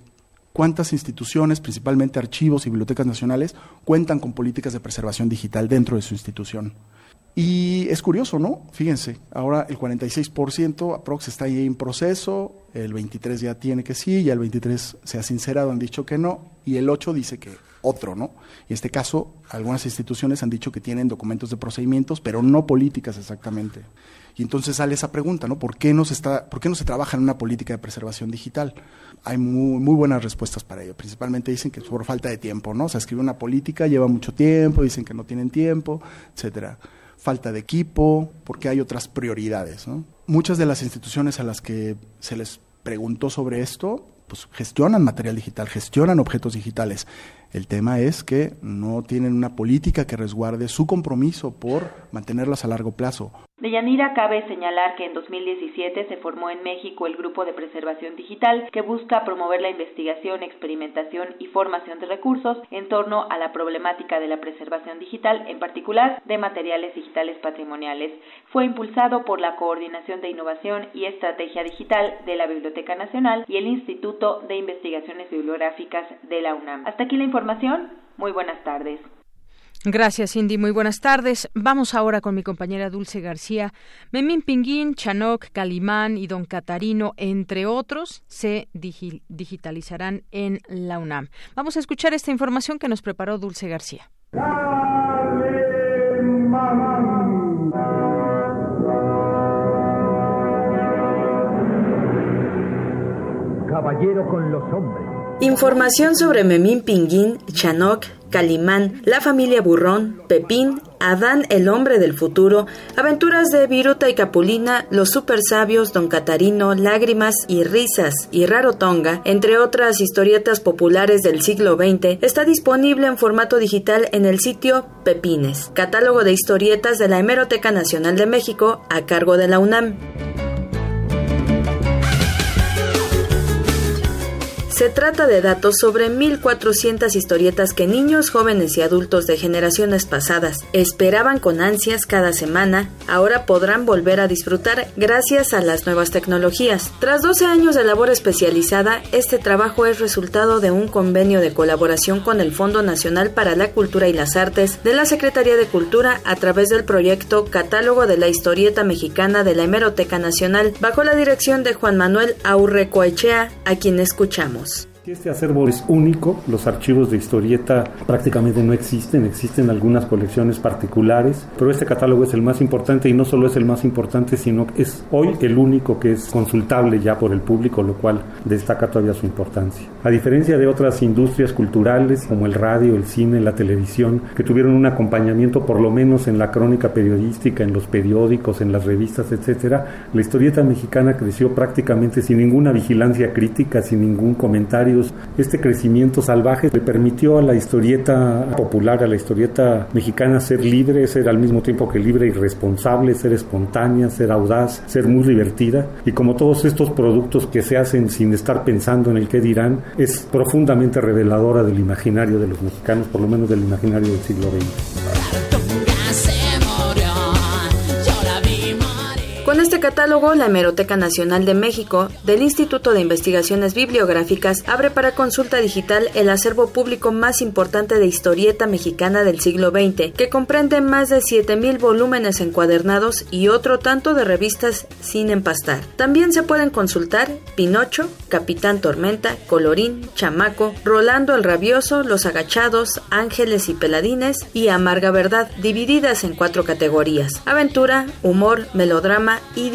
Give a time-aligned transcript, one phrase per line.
[0.53, 6.03] cuántas instituciones, principalmente archivos y bibliotecas nacionales, cuentan con políticas de preservación digital dentro de
[6.03, 6.75] su institución.
[7.35, 8.62] Y es curioso, ¿no?
[8.73, 14.25] Fíjense, ahora el 46% aprox está ahí en proceso, el 23 ya tiene que sí,
[14.25, 17.53] ya el 23 se ha sincerado, han dicho que no, y el 8 dice que
[17.83, 18.33] otro, ¿no?
[18.69, 23.17] En este caso, algunas instituciones han dicho que tienen documentos de procedimientos, pero no políticas
[23.17, 23.83] exactamente.
[24.40, 25.59] Y entonces sale esa pregunta, ¿no?
[25.59, 28.30] ¿Por qué no se, está, por qué no se trabaja en una política de preservación
[28.30, 28.73] digital?
[29.23, 30.97] Hay muy, muy buenas respuestas para ello.
[30.97, 32.87] Principalmente dicen que es por falta de tiempo, ¿no?
[32.87, 36.00] O sea, escribir una política lleva mucho tiempo, dicen que no tienen tiempo,
[36.35, 36.78] etcétera.
[37.18, 40.04] Falta de equipo, porque hay otras prioridades, ¿no?
[40.26, 45.37] Muchas de las instituciones a las que se les preguntó sobre esto, pues gestionan material
[45.37, 47.06] digital, gestionan objetos digitales.
[47.52, 52.68] El tema es que no tienen una política que resguarde su compromiso por mantenerlas a
[52.68, 53.32] largo plazo.
[53.61, 58.17] De Yanira cabe señalar que en 2017 se formó en México el Grupo de Preservación
[58.17, 63.52] Digital que busca promover la investigación, experimentación y formación de recursos en torno a la
[63.52, 68.12] problemática de la preservación digital, en particular de materiales digitales patrimoniales.
[68.47, 73.59] Fue impulsado por la Coordinación de Innovación y Estrategia Digital de la Biblioteca Nacional y
[73.59, 76.87] el Instituto de Investigaciones Bibliográficas de la UNAM.
[76.87, 77.90] Hasta aquí la información.
[78.17, 79.00] Muy buenas tardes.
[79.85, 80.59] Gracias, Cindy.
[80.59, 81.49] Muy buenas tardes.
[81.55, 83.73] Vamos ahora con mi compañera Dulce García.
[84.13, 91.29] Memín Pinguín, Chanoc, Calimán y Don Catarino, entre otros, se digitalizarán en la UNAM.
[91.57, 94.11] Vamos a escuchar esta información que nos preparó Dulce García.
[103.67, 105.07] Caballero con los hombres.
[105.41, 112.67] Información sobre Memín Pinguín, Chanoc, Calimán, la familia Burrón, Pepín, Adán el hombre del futuro,
[112.97, 119.23] aventuras de Viruta y Capulina, los super sabios, Don Catarino, Lágrimas y Risas y Rarotonga,
[119.25, 124.87] entre otras historietas populares del siglo XX, está disponible en formato digital en el sitio
[125.05, 130.50] Pepines, catálogo de historietas de la Hemeroteca Nacional de México a cargo de la UNAM.
[134.81, 140.61] Se trata de datos sobre 1.400 historietas que niños, jóvenes y adultos de generaciones pasadas
[140.73, 146.91] esperaban con ansias cada semana, ahora podrán volver a disfrutar gracias a las nuevas tecnologías.
[146.99, 152.21] Tras 12 años de labor especializada, este trabajo es resultado de un convenio de colaboración
[152.21, 156.23] con el Fondo Nacional para la Cultura y las Artes de la Secretaría de Cultura
[156.25, 161.17] a través del proyecto Catálogo de la Historieta Mexicana de la Hemeroteca Nacional, bajo la
[161.17, 164.70] dirección de Juan Manuel Aurrecoechea, a quien escuchamos.
[165.07, 171.49] Este acervo es único, los archivos de historieta prácticamente no existen, existen algunas colecciones particulares,
[171.59, 174.66] pero este catálogo es el más importante y no solo es el más importante, sino
[174.66, 178.90] que es hoy el único que es consultable ya por el público, lo cual destaca
[178.90, 179.88] todavía su importancia.
[180.04, 184.75] A diferencia de otras industrias culturales como el radio, el cine, la televisión, que tuvieron
[184.75, 189.33] un acompañamiento por lo menos en la crónica periodística, en los periódicos, en las revistas,
[189.33, 194.89] etcétera, la historieta mexicana creció prácticamente sin ninguna vigilancia crítica, sin ningún comentario
[195.37, 201.06] este crecimiento salvaje le permitió a la historieta popular, a la historieta mexicana ser libre,
[201.06, 205.87] ser al mismo tiempo que libre y responsable, ser espontánea, ser audaz, ser muy divertida.
[206.04, 209.80] Y como todos estos productos que se hacen sin estar pensando en el qué dirán,
[209.99, 214.50] es profundamente reveladora del imaginario de los mexicanos, por lo menos del imaginario del siglo
[214.50, 215.20] XX.
[219.81, 226.09] Catálogo, la Hemeroteca Nacional de México del Instituto de Investigaciones Bibliográficas abre para consulta digital
[226.15, 231.19] el acervo público más importante de historieta mexicana del siglo XX, que comprende más de
[231.19, 235.81] 7.000 volúmenes encuadernados y otro tanto de revistas sin empastar.
[235.97, 243.69] También se pueden consultar Pinocho, Capitán Tormenta, Colorín, Chamaco, Rolando el Rabioso, Los Agachados, Ángeles
[243.69, 249.71] y Peladines y Amarga Verdad, divididas en cuatro categorías: aventura, humor, melodrama, y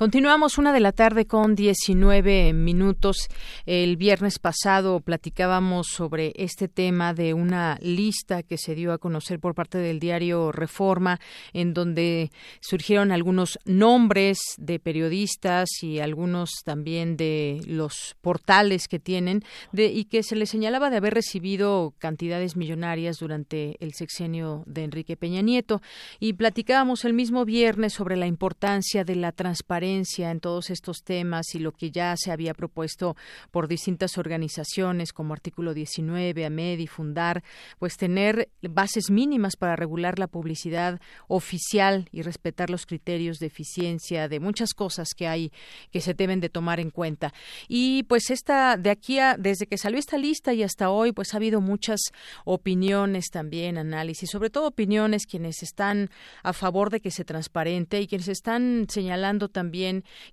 [0.00, 3.28] Continuamos una de la tarde con 19 minutos.
[3.66, 9.40] El viernes pasado platicábamos sobre este tema de una lista que se dio a conocer
[9.40, 11.20] por parte del diario Reforma,
[11.52, 12.30] en donde
[12.62, 20.06] surgieron algunos nombres de periodistas y algunos también de los portales que tienen de, y
[20.06, 25.42] que se les señalaba de haber recibido cantidades millonarias durante el sexenio de Enrique Peña
[25.42, 25.82] Nieto.
[26.18, 31.54] Y platicábamos el mismo viernes sobre la importancia de la transparencia en todos estos temas
[31.54, 33.16] y lo que ya se había propuesto
[33.50, 37.42] por distintas organizaciones como Artículo 19, AMED y Fundar,
[37.78, 44.28] pues tener bases mínimas para regular la publicidad oficial y respetar los criterios de eficiencia
[44.28, 45.52] de muchas cosas que hay
[45.90, 47.34] que se deben de tomar en cuenta.
[47.68, 51.34] Y pues esta de aquí a desde que salió esta lista y hasta hoy pues
[51.34, 52.00] ha habido muchas
[52.44, 56.10] opiniones también, análisis, sobre todo opiniones quienes están
[56.42, 59.79] a favor de que se transparente y quienes están señalando también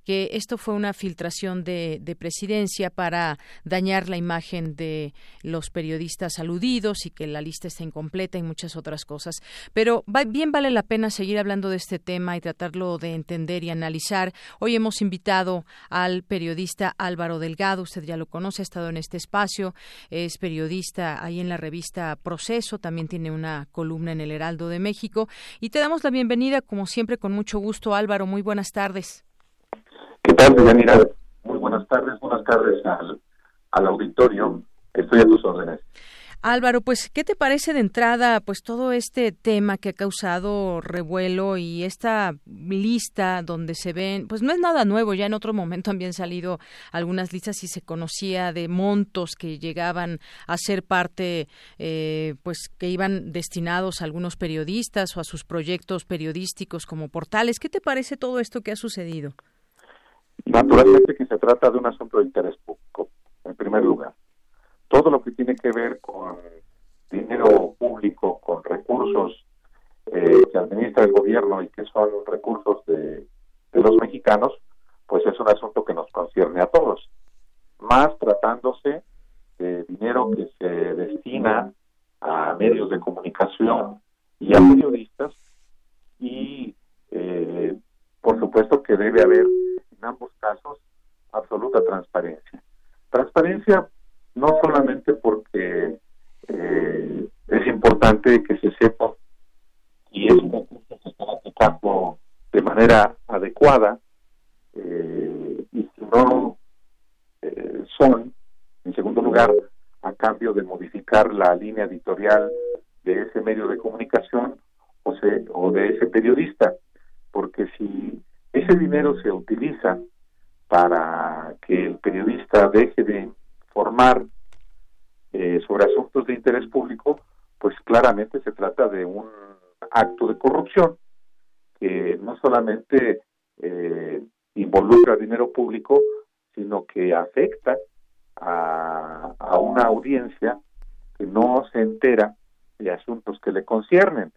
[0.05, 5.13] que esto fue una filtración de, presidencia para dañar la imagen de
[5.43, 9.35] los periodistas aludidos y que la lista está incompleta y muchas otras cosas.
[9.73, 13.69] Pero bien vale la pena seguir hablando de este tema y tratarlo de entender y
[13.69, 14.33] analizar.
[14.59, 19.17] Hoy hemos invitado al periodista Álvaro Delgado, usted ya lo conoce, ha estado en este
[19.17, 19.75] espacio,
[20.09, 24.79] es periodista ahí en la revista Proceso, también tiene una columna en el Heraldo de
[24.79, 25.27] México
[25.59, 29.23] y te damos la bienvenida como siempre con mucho gusto Álvaro, muy buenas tardes.
[31.43, 33.19] Muy buenas tardes, buenas tardes al,
[33.71, 34.61] al auditorio.
[34.93, 35.79] Estoy a tus órdenes.
[36.43, 41.57] Álvaro, pues, ¿qué te parece de entrada, pues, todo este tema que ha causado revuelo
[41.57, 45.89] y esta lista donde se ven, pues, no es nada nuevo, ya en otro momento
[45.89, 46.59] habían salido
[46.91, 51.47] algunas listas y se conocía de montos que llegaban a ser parte,
[51.79, 57.57] eh, pues, que iban destinados a algunos periodistas o a sus proyectos periodísticos como portales.
[57.59, 59.33] ¿Qué te parece todo esto que ha sucedido?
[60.47, 63.09] Naturalmente que se trata de un asunto de interés público,
[63.43, 64.13] en primer lugar.
[64.87, 66.37] Todo lo que tiene que ver con
[67.11, 69.45] dinero público, con recursos
[70.11, 73.27] eh, que administra el gobierno y que son recursos de,
[73.73, 74.53] de los mexicanos,
[75.05, 77.09] pues es un asunto que nos concierne a todos.
[77.79, 79.03] Más tratándose
[79.57, 81.73] de dinero que se destina
[82.21, 84.01] a medios de comunicación
[84.39, 85.33] y a periodistas
[86.19, 86.75] y
[87.11, 87.75] eh,
[88.21, 89.45] por supuesto que debe haber
[90.07, 90.79] ambos casos
[91.31, 92.63] absoluta transparencia.
[93.09, 93.87] Transparencia
[94.35, 95.99] no solamente porque
[96.47, 99.13] eh, es importante que se sepa
[100.11, 102.19] y es un recurso que está aplicando
[102.51, 103.99] de manera adecuada
[104.73, 106.57] eh, y si no
[107.41, 108.33] eh, son,
[108.85, 109.51] en segundo lugar,
[110.01, 112.51] a cambio de modificar la línea editorial
[113.03, 114.59] de ese medio de comunicación
[115.03, 116.73] o, se, o de ese periodista,
[117.31, 118.21] porque si
[118.59, 119.99] ese dinero se utiliza
[120.67, 123.29] para que el periodista deje de
[123.67, 124.25] informar
[125.33, 127.21] eh, sobre asuntos de interés público,
[127.57, 129.27] pues claramente se trata de un
[129.91, 130.97] acto de corrupción
[131.79, 133.21] que no solamente
[133.61, 134.21] eh,
[134.55, 136.01] involucra dinero público,
[136.55, 137.77] sino que afecta
[138.35, 140.59] a, a una audiencia
[141.17, 142.35] que no se entera
[142.79, 144.31] de asuntos que le conciernen.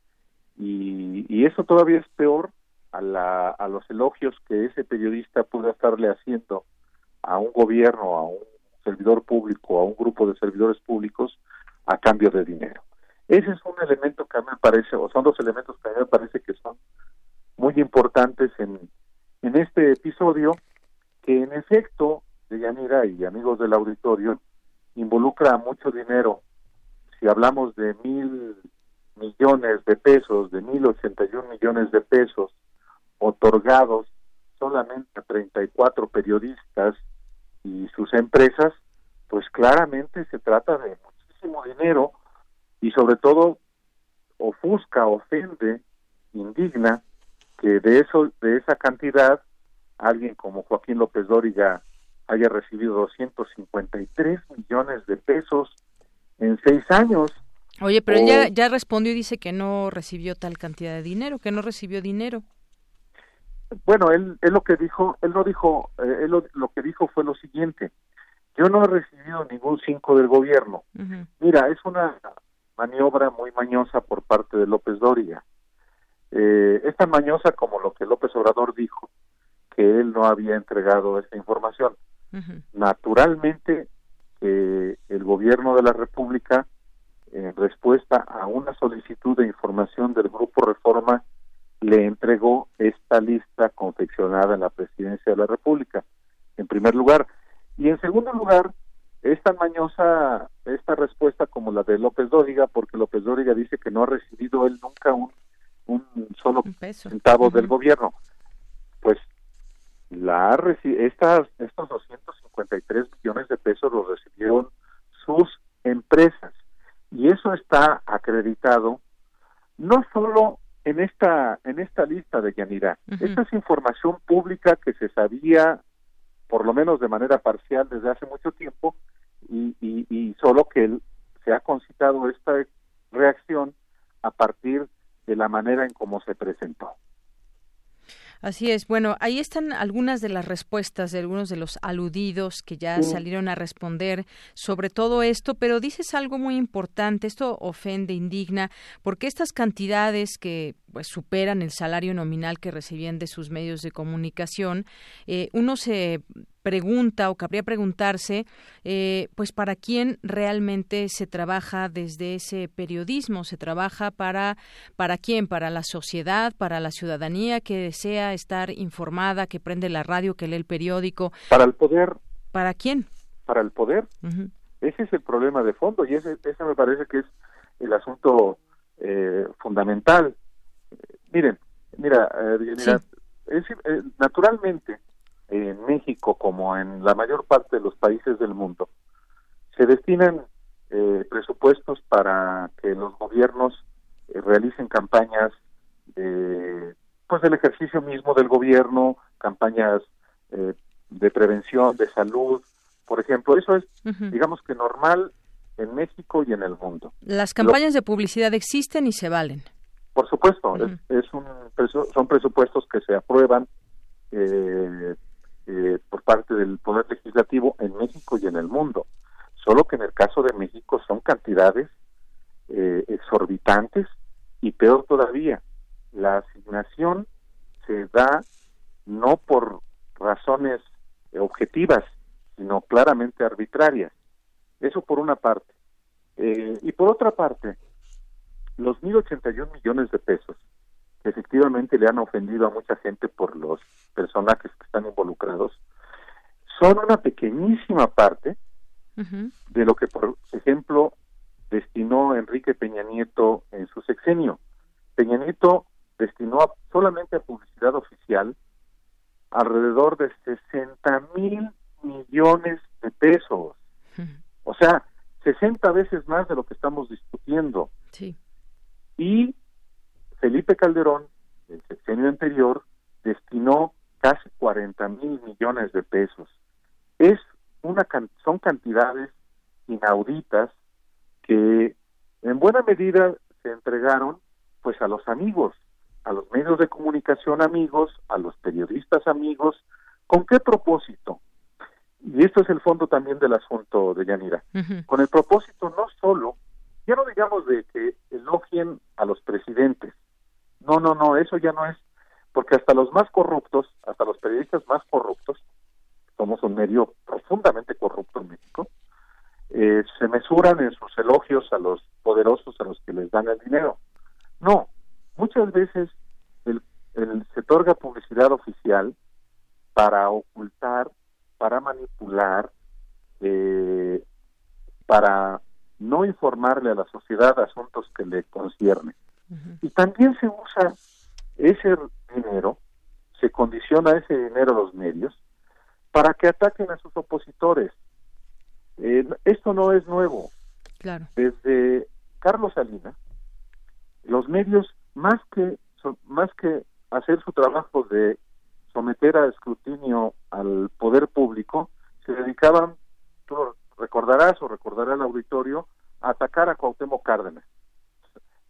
[0.59, 2.51] Y, y eso todavía es peor
[2.93, 6.65] a, la, a los elogios que ese periodista pudo estarle haciendo
[7.23, 8.39] a un gobierno, a un
[8.85, 11.39] servidor público, a un grupo de servidores públicos
[11.87, 12.83] a cambio de dinero.
[13.29, 15.93] Ese es un elemento que a mí me parece, o son dos elementos que a
[15.93, 16.77] mí me parece que son
[17.57, 18.89] muy importantes en,
[19.43, 20.57] en este episodio,
[21.23, 24.41] que en efecto, de Yanira y amigos del auditorio,
[24.95, 26.41] involucra mucho dinero.
[27.19, 28.57] Si hablamos de mil
[29.17, 32.51] millones de pesos, de mil ochenta y un millones de pesos,
[33.21, 34.09] otorgados
[34.59, 36.97] solamente a 34 periodistas
[37.63, 38.73] y sus empresas,
[39.29, 42.13] pues claramente se trata de muchísimo dinero
[42.81, 43.59] y sobre todo
[44.39, 45.81] ofusca, ofende,
[46.33, 47.03] indigna
[47.59, 49.41] que de eso de esa cantidad
[49.99, 51.83] alguien como Joaquín López Dóriga
[52.27, 55.69] haya recibido 253 millones de pesos
[56.39, 57.31] en seis años.
[57.83, 61.39] Oye, pero él ya, ya respondió y dice que no recibió tal cantidad de dinero,
[61.39, 62.43] que no recibió dinero.
[63.85, 67.25] Bueno, él, él lo que dijo, él no dijo, eh, él lo, que dijo fue
[67.25, 67.93] lo siguiente,
[68.57, 70.83] yo no he recibido ningún cinco del gobierno.
[71.39, 72.17] Mira, es una
[72.77, 75.45] maniobra muy mañosa por parte de López Dóriga.
[76.33, 79.11] Eh, es tan mañosa como lo que López Obrador dijo,
[79.75, 81.95] que él no había entregado esta información.
[82.73, 83.89] Naturalmente,
[84.41, 86.67] eh, el gobierno de la República,
[87.33, 91.25] en respuesta a una solicitud de información del Grupo Reforma,
[91.81, 96.05] le entregó esta lista confeccionada en la presidencia de la República,
[96.57, 97.27] en primer lugar.
[97.79, 98.73] Y en segundo lugar,
[99.23, 103.91] es tan mañosa esta respuesta como la de López Dóriga, porque López Dóriga dice que
[103.91, 105.33] no ha recibido él nunca un,
[105.87, 106.05] un
[106.43, 106.63] solo
[106.93, 108.15] centavo del gobierno.
[109.01, 109.19] Pues
[110.11, 114.69] la estas, estos 253 millones de pesos los recibieron
[115.25, 115.49] sus
[115.85, 116.53] empresas.
[117.11, 119.01] Y eso está acreditado
[119.79, 120.59] no solo
[120.91, 122.99] en esta en esta lista de Yanira.
[123.21, 125.81] Esta es información pública que se sabía
[126.49, 128.97] por lo menos de manera parcial desde hace mucho tiempo
[129.49, 131.03] y, y, y solo que él,
[131.45, 132.53] se ha concitado esta
[133.13, 133.75] reacción
[134.23, 134.87] a partir
[135.27, 136.95] de la manera en cómo se presentó.
[138.41, 138.87] Así es.
[138.87, 143.49] Bueno, ahí están algunas de las respuestas de algunos de los aludidos que ya salieron
[143.49, 148.71] a responder sobre todo esto, pero dices algo muy importante, esto ofende, indigna,
[149.03, 153.91] porque estas cantidades que pues superan el salario nominal que recibían de sus medios de
[153.91, 154.87] comunicación,
[155.27, 156.23] eh, uno se
[156.63, 158.45] pregunta o cabría preguntarse,
[158.85, 164.57] eh, pues para quién realmente se trabaja desde ese periodismo, se trabaja para
[164.97, 170.03] para quién, para la sociedad, para la ciudadanía que desea estar informada, que prende la
[170.03, 171.33] radio, que lee el periódico.
[171.49, 172.17] Para el poder.
[172.53, 173.07] ¿Para quién?
[173.47, 174.07] Para el poder.
[174.81, 177.27] Ese es el problema de fondo y ese, ese me parece que es
[177.81, 178.59] el asunto
[178.99, 180.35] eh, fundamental.
[181.33, 181.59] Miren,
[181.97, 182.77] mira, eh,
[183.51, 184.99] eh, naturalmente
[185.51, 188.89] en México como en la mayor parte de los países del mundo
[189.77, 190.43] se destinan
[190.91, 193.85] eh, presupuestos para que los gobiernos
[194.33, 195.53] realicen campañas
[196.15, 196.95] de
[197.29, 200.03] pues del ejercicio mismo del gobierno, campañas
[200.51, 202.61] de prevención, de salud,
[203.07, 203.85] por ejemplo, eso es
[204.33, 205.33] digamos que normal
[205.81, 207.13] en México y en el mundo.
[207.23, 209.63] Las campañas de publicidad existen y se valen.
[210.13, 210.77] Por supuesto,
[211.09, 211.45] es, un,
[212.13, 213.67] son presupuestos que se aprueban
[214.33, 215.15] eh,
[215.73, 219.07] eh, por parte del Poder Legislativo en México y en el mundo.
[219.55, 221.89] Solo que en el caso de México son cantidades
[222.69, 224.09] eh, exorbitantes
[224.61, 225.63] y peor todavía,
[226.11, 227.29] la asignación
[227.87, 228.43] se da
[229.07, 229.79] no por
[230.17, 230.81] razones
[231.39, 232.03] objetivas,
[232.57, 234.13] sino claramente arbitrarias.
[234.81, 235.73] Eso por una parte.
[236.37, 237.77] y por otra parte,
[238.77, 240.57] los 1.081 millones de pesos
[241.23, 243.81] que efectivamente le han ofendido a mucha gente por los
[244.15, 245.73] personajes que están involucrados,
[246.79, 248.57] son una pequeñísima parte
[249.17, 251.13] de lo que, por ejemplo,
[251.71, 254.59] destinó Enrique Peña Nieto en su sexenio.
[255.15, 255.85] Peña Nieto
[256.19, 258.57] destinó solamente a publicidad oficial
[259.51, 261.69] alrededor de 60 mil
[262.03, 263.77] millones de pesos.
[264.65, 265.05] O sea,
[265.45, 267.91] 60 veces más de lo que estamos discutiendo.
[268.13, 268.37] Sí.
[269.17, 269.55] Y
[270.41, 271.27] Felipe Calderón,
[271.69, 272.85] el sexenio anterior,
[273.23, 276.49] destinó casi 40 mil millones de pesos.
[277.19, 277.39] Es
[277.83, 278.07] una
[278.45, 279.31] son cantidades
[279.89, 280.71] inauditas
[281.43, 281.97] que
[282.43, 284.39] en buena medida se entregaron
[284.83, 285.75] pues a los amigos,
[286.25, 289.77] a los medios de comunicación amigos, a los periodistas amigos,
[290.27, 291.41] ¿con qué propósito?
[292.21, 294.63] Y esto es el fondo también del asunto de Yanira.
[295.07, 296.57] Con el propósito no solo
[297.07, 300.15] ya no digamos de que elogien a los presidentes.
[300.81, 301.97] No, no, no, eso ya no es,
[302.53, 305.59] porque hasta los más corruptos, hasta los periodistas más corruptos,
[306.37, 308.89] somos un medio profundamente corrupto en México,
[309.71, 313.59] eh, se mesuran en sus elogios a los poderosos a los que les dan el
[313.59, 313.99] dinero.
[314.59, 314.89] No,
[315.37, 316.11] muchas veces
[316.65, 316.83] el,
[317.55, 319.15] se otorga publicidad oficial
[319.95, 321.11] para ocultar,
[321.59, 322.71] para manipular,
[323.41, 324.25] eh,
[325.07, 325.61] para
[325.99, 329.15] no informarle a la sociedad asuntos que le conciernen.
[329.83, 330.95] Y también se usa
[331.57, 331.97] ese
[332.35, 332.79] dinero
[333.41, 335.35] se condiciona ese dinero a los medios
[336.13, 337.91] para que ataquen a sus opositores.
[338.99, 340.51] Eh, esto no es nuevo.
[340.99, 341.27] Claro.
[341.35, 342.07] Desde
[342.39, 343.15] Carlos Salinas,
[344.25, 345.79] los medios, más que,
[346.27, 348.39] más que hacer su trabajo de
[348.93, 351.91] someter a escrutinio al poder público,
[352.27, 352.97] se dedicaban,
[353.47, 353.57] tú
[353.99, 355.87] recordarás o recordará el auditorio,
[356.21, 357.65] a atacar a Cuauhtémoc Cárdenas.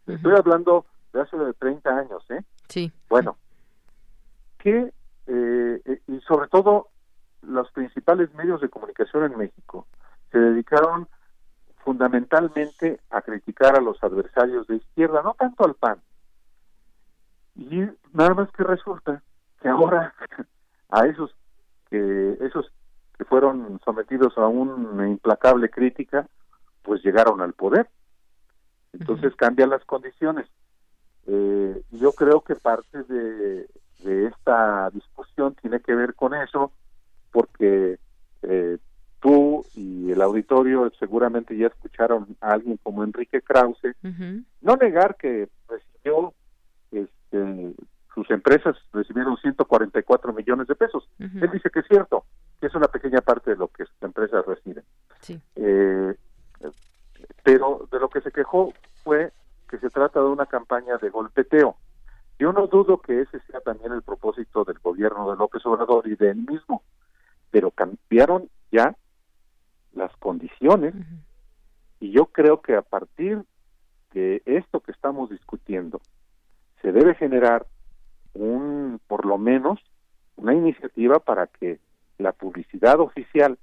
[0.07, 2.41] Estoy hablando de hace 30 años, ¿eh?
[2.67, 2.91] Sí.
[3.09, 3.37] Bueno,
[4.57, 4.93] que,
[5.27, 6.89] eh, y sobre todo
[7.41, 9.87] los principales medios de comunicación en México
[10.31, 11.07] se dedicaron
[11.83, 15.99] fundamentalmente a criticar a los adversarios de izquierda, no tanto al PAN.
[17.55, 17.81] Y
[18.13, 19.21] nada más que resulta
[19.61, 20.13] que ahora
[20.89, 21.35] a esos
[21.89, 22.71] que esos
[23.17, 26.27] que fueron sometidos a una implacable crítica,
[26.81, 27.89] pues llegaron al poder.
[28.93, 30.47] Entonces cambian las condiciones.
[31.27, 33.67] Eh, yo creo que parte de,
[34.03, 36.71] de, esta discusión tiene que ver con eso,
[37.31, 37.99] porque
[38.41, 38.77] eh,
[39.19, 43.95] tú y el auditorio seguramente ya escucharon a alguien como Enrique Krause,
[44.61, 46.33] no negar que recibió,
[46.91, 47.75] este,
[48.13, 51.07] sus empresas recibieron 144 millones de pesos.
[51.19, 52.25] Él dice que es cierto,
[52.59, 54.83] que es una pequeña parte de lo que sus empresas reciben.
[55.55, 56.15] Eh,
[57.43, 59.31] pero de lo que se quejó fue
[59.69, 61.75] que se trata de una campaña de golpeteo.
[62.37, 66.15] Yo no dudo que ese sea también el propósito del gobierno de López Obrador y
[66.15, 66.83] de él mismo,
[67.51, 68.95] pero cambiaron ya
[69.93, 70.93] las condiciones
[71.99, 73.43] y yo creo que a partir
[74.13, 76.01] de esto que estamos discutiendo
[76.81, 77.65] se debe generar
[78.33, 79.79] un por lo menos
[80.35, 81.79] una iniciativa para que
[82.17, 83.57] la publicidad oficial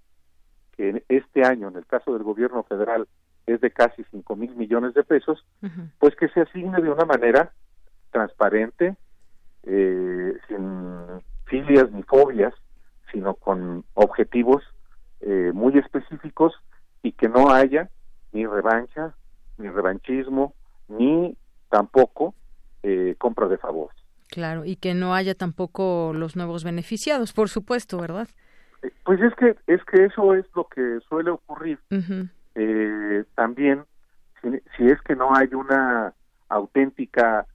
[0.77, 3.09] que este año en el caso del gobierno federal
[3.49, 5.45] es de casi cinco mil millones de pesos
[5.99, 7.53] pues que se asigne de una manera
[8.11, 8.97] transparente
[9.65, 12.55] eh, sin filias ni fobias
[13.13, 14.63] sino con objetivos
[15.21, 16.55] eh, muy específicos
[17.03, 17.91] y que no haya
[18.33, 19.15] ni revancha,
[19.57, 20.55] ni revanchismo,
[20.89, 21.37] ni
[21.71, 22.35] tampoco
[22.83, 23.97] eh, compra de favores.
[24.31, 28.29] Claro, y que no haya tampoco los nuevos beneficiados, por supuesto, ¿verdad?
[28.83, 31.79] Eh, pues es que es que eso es lo que suele ocurrir.
[33.35, 33.85] También
[34.43, 36.15] si, es que no hay una
[36.49, 37.47] auténtica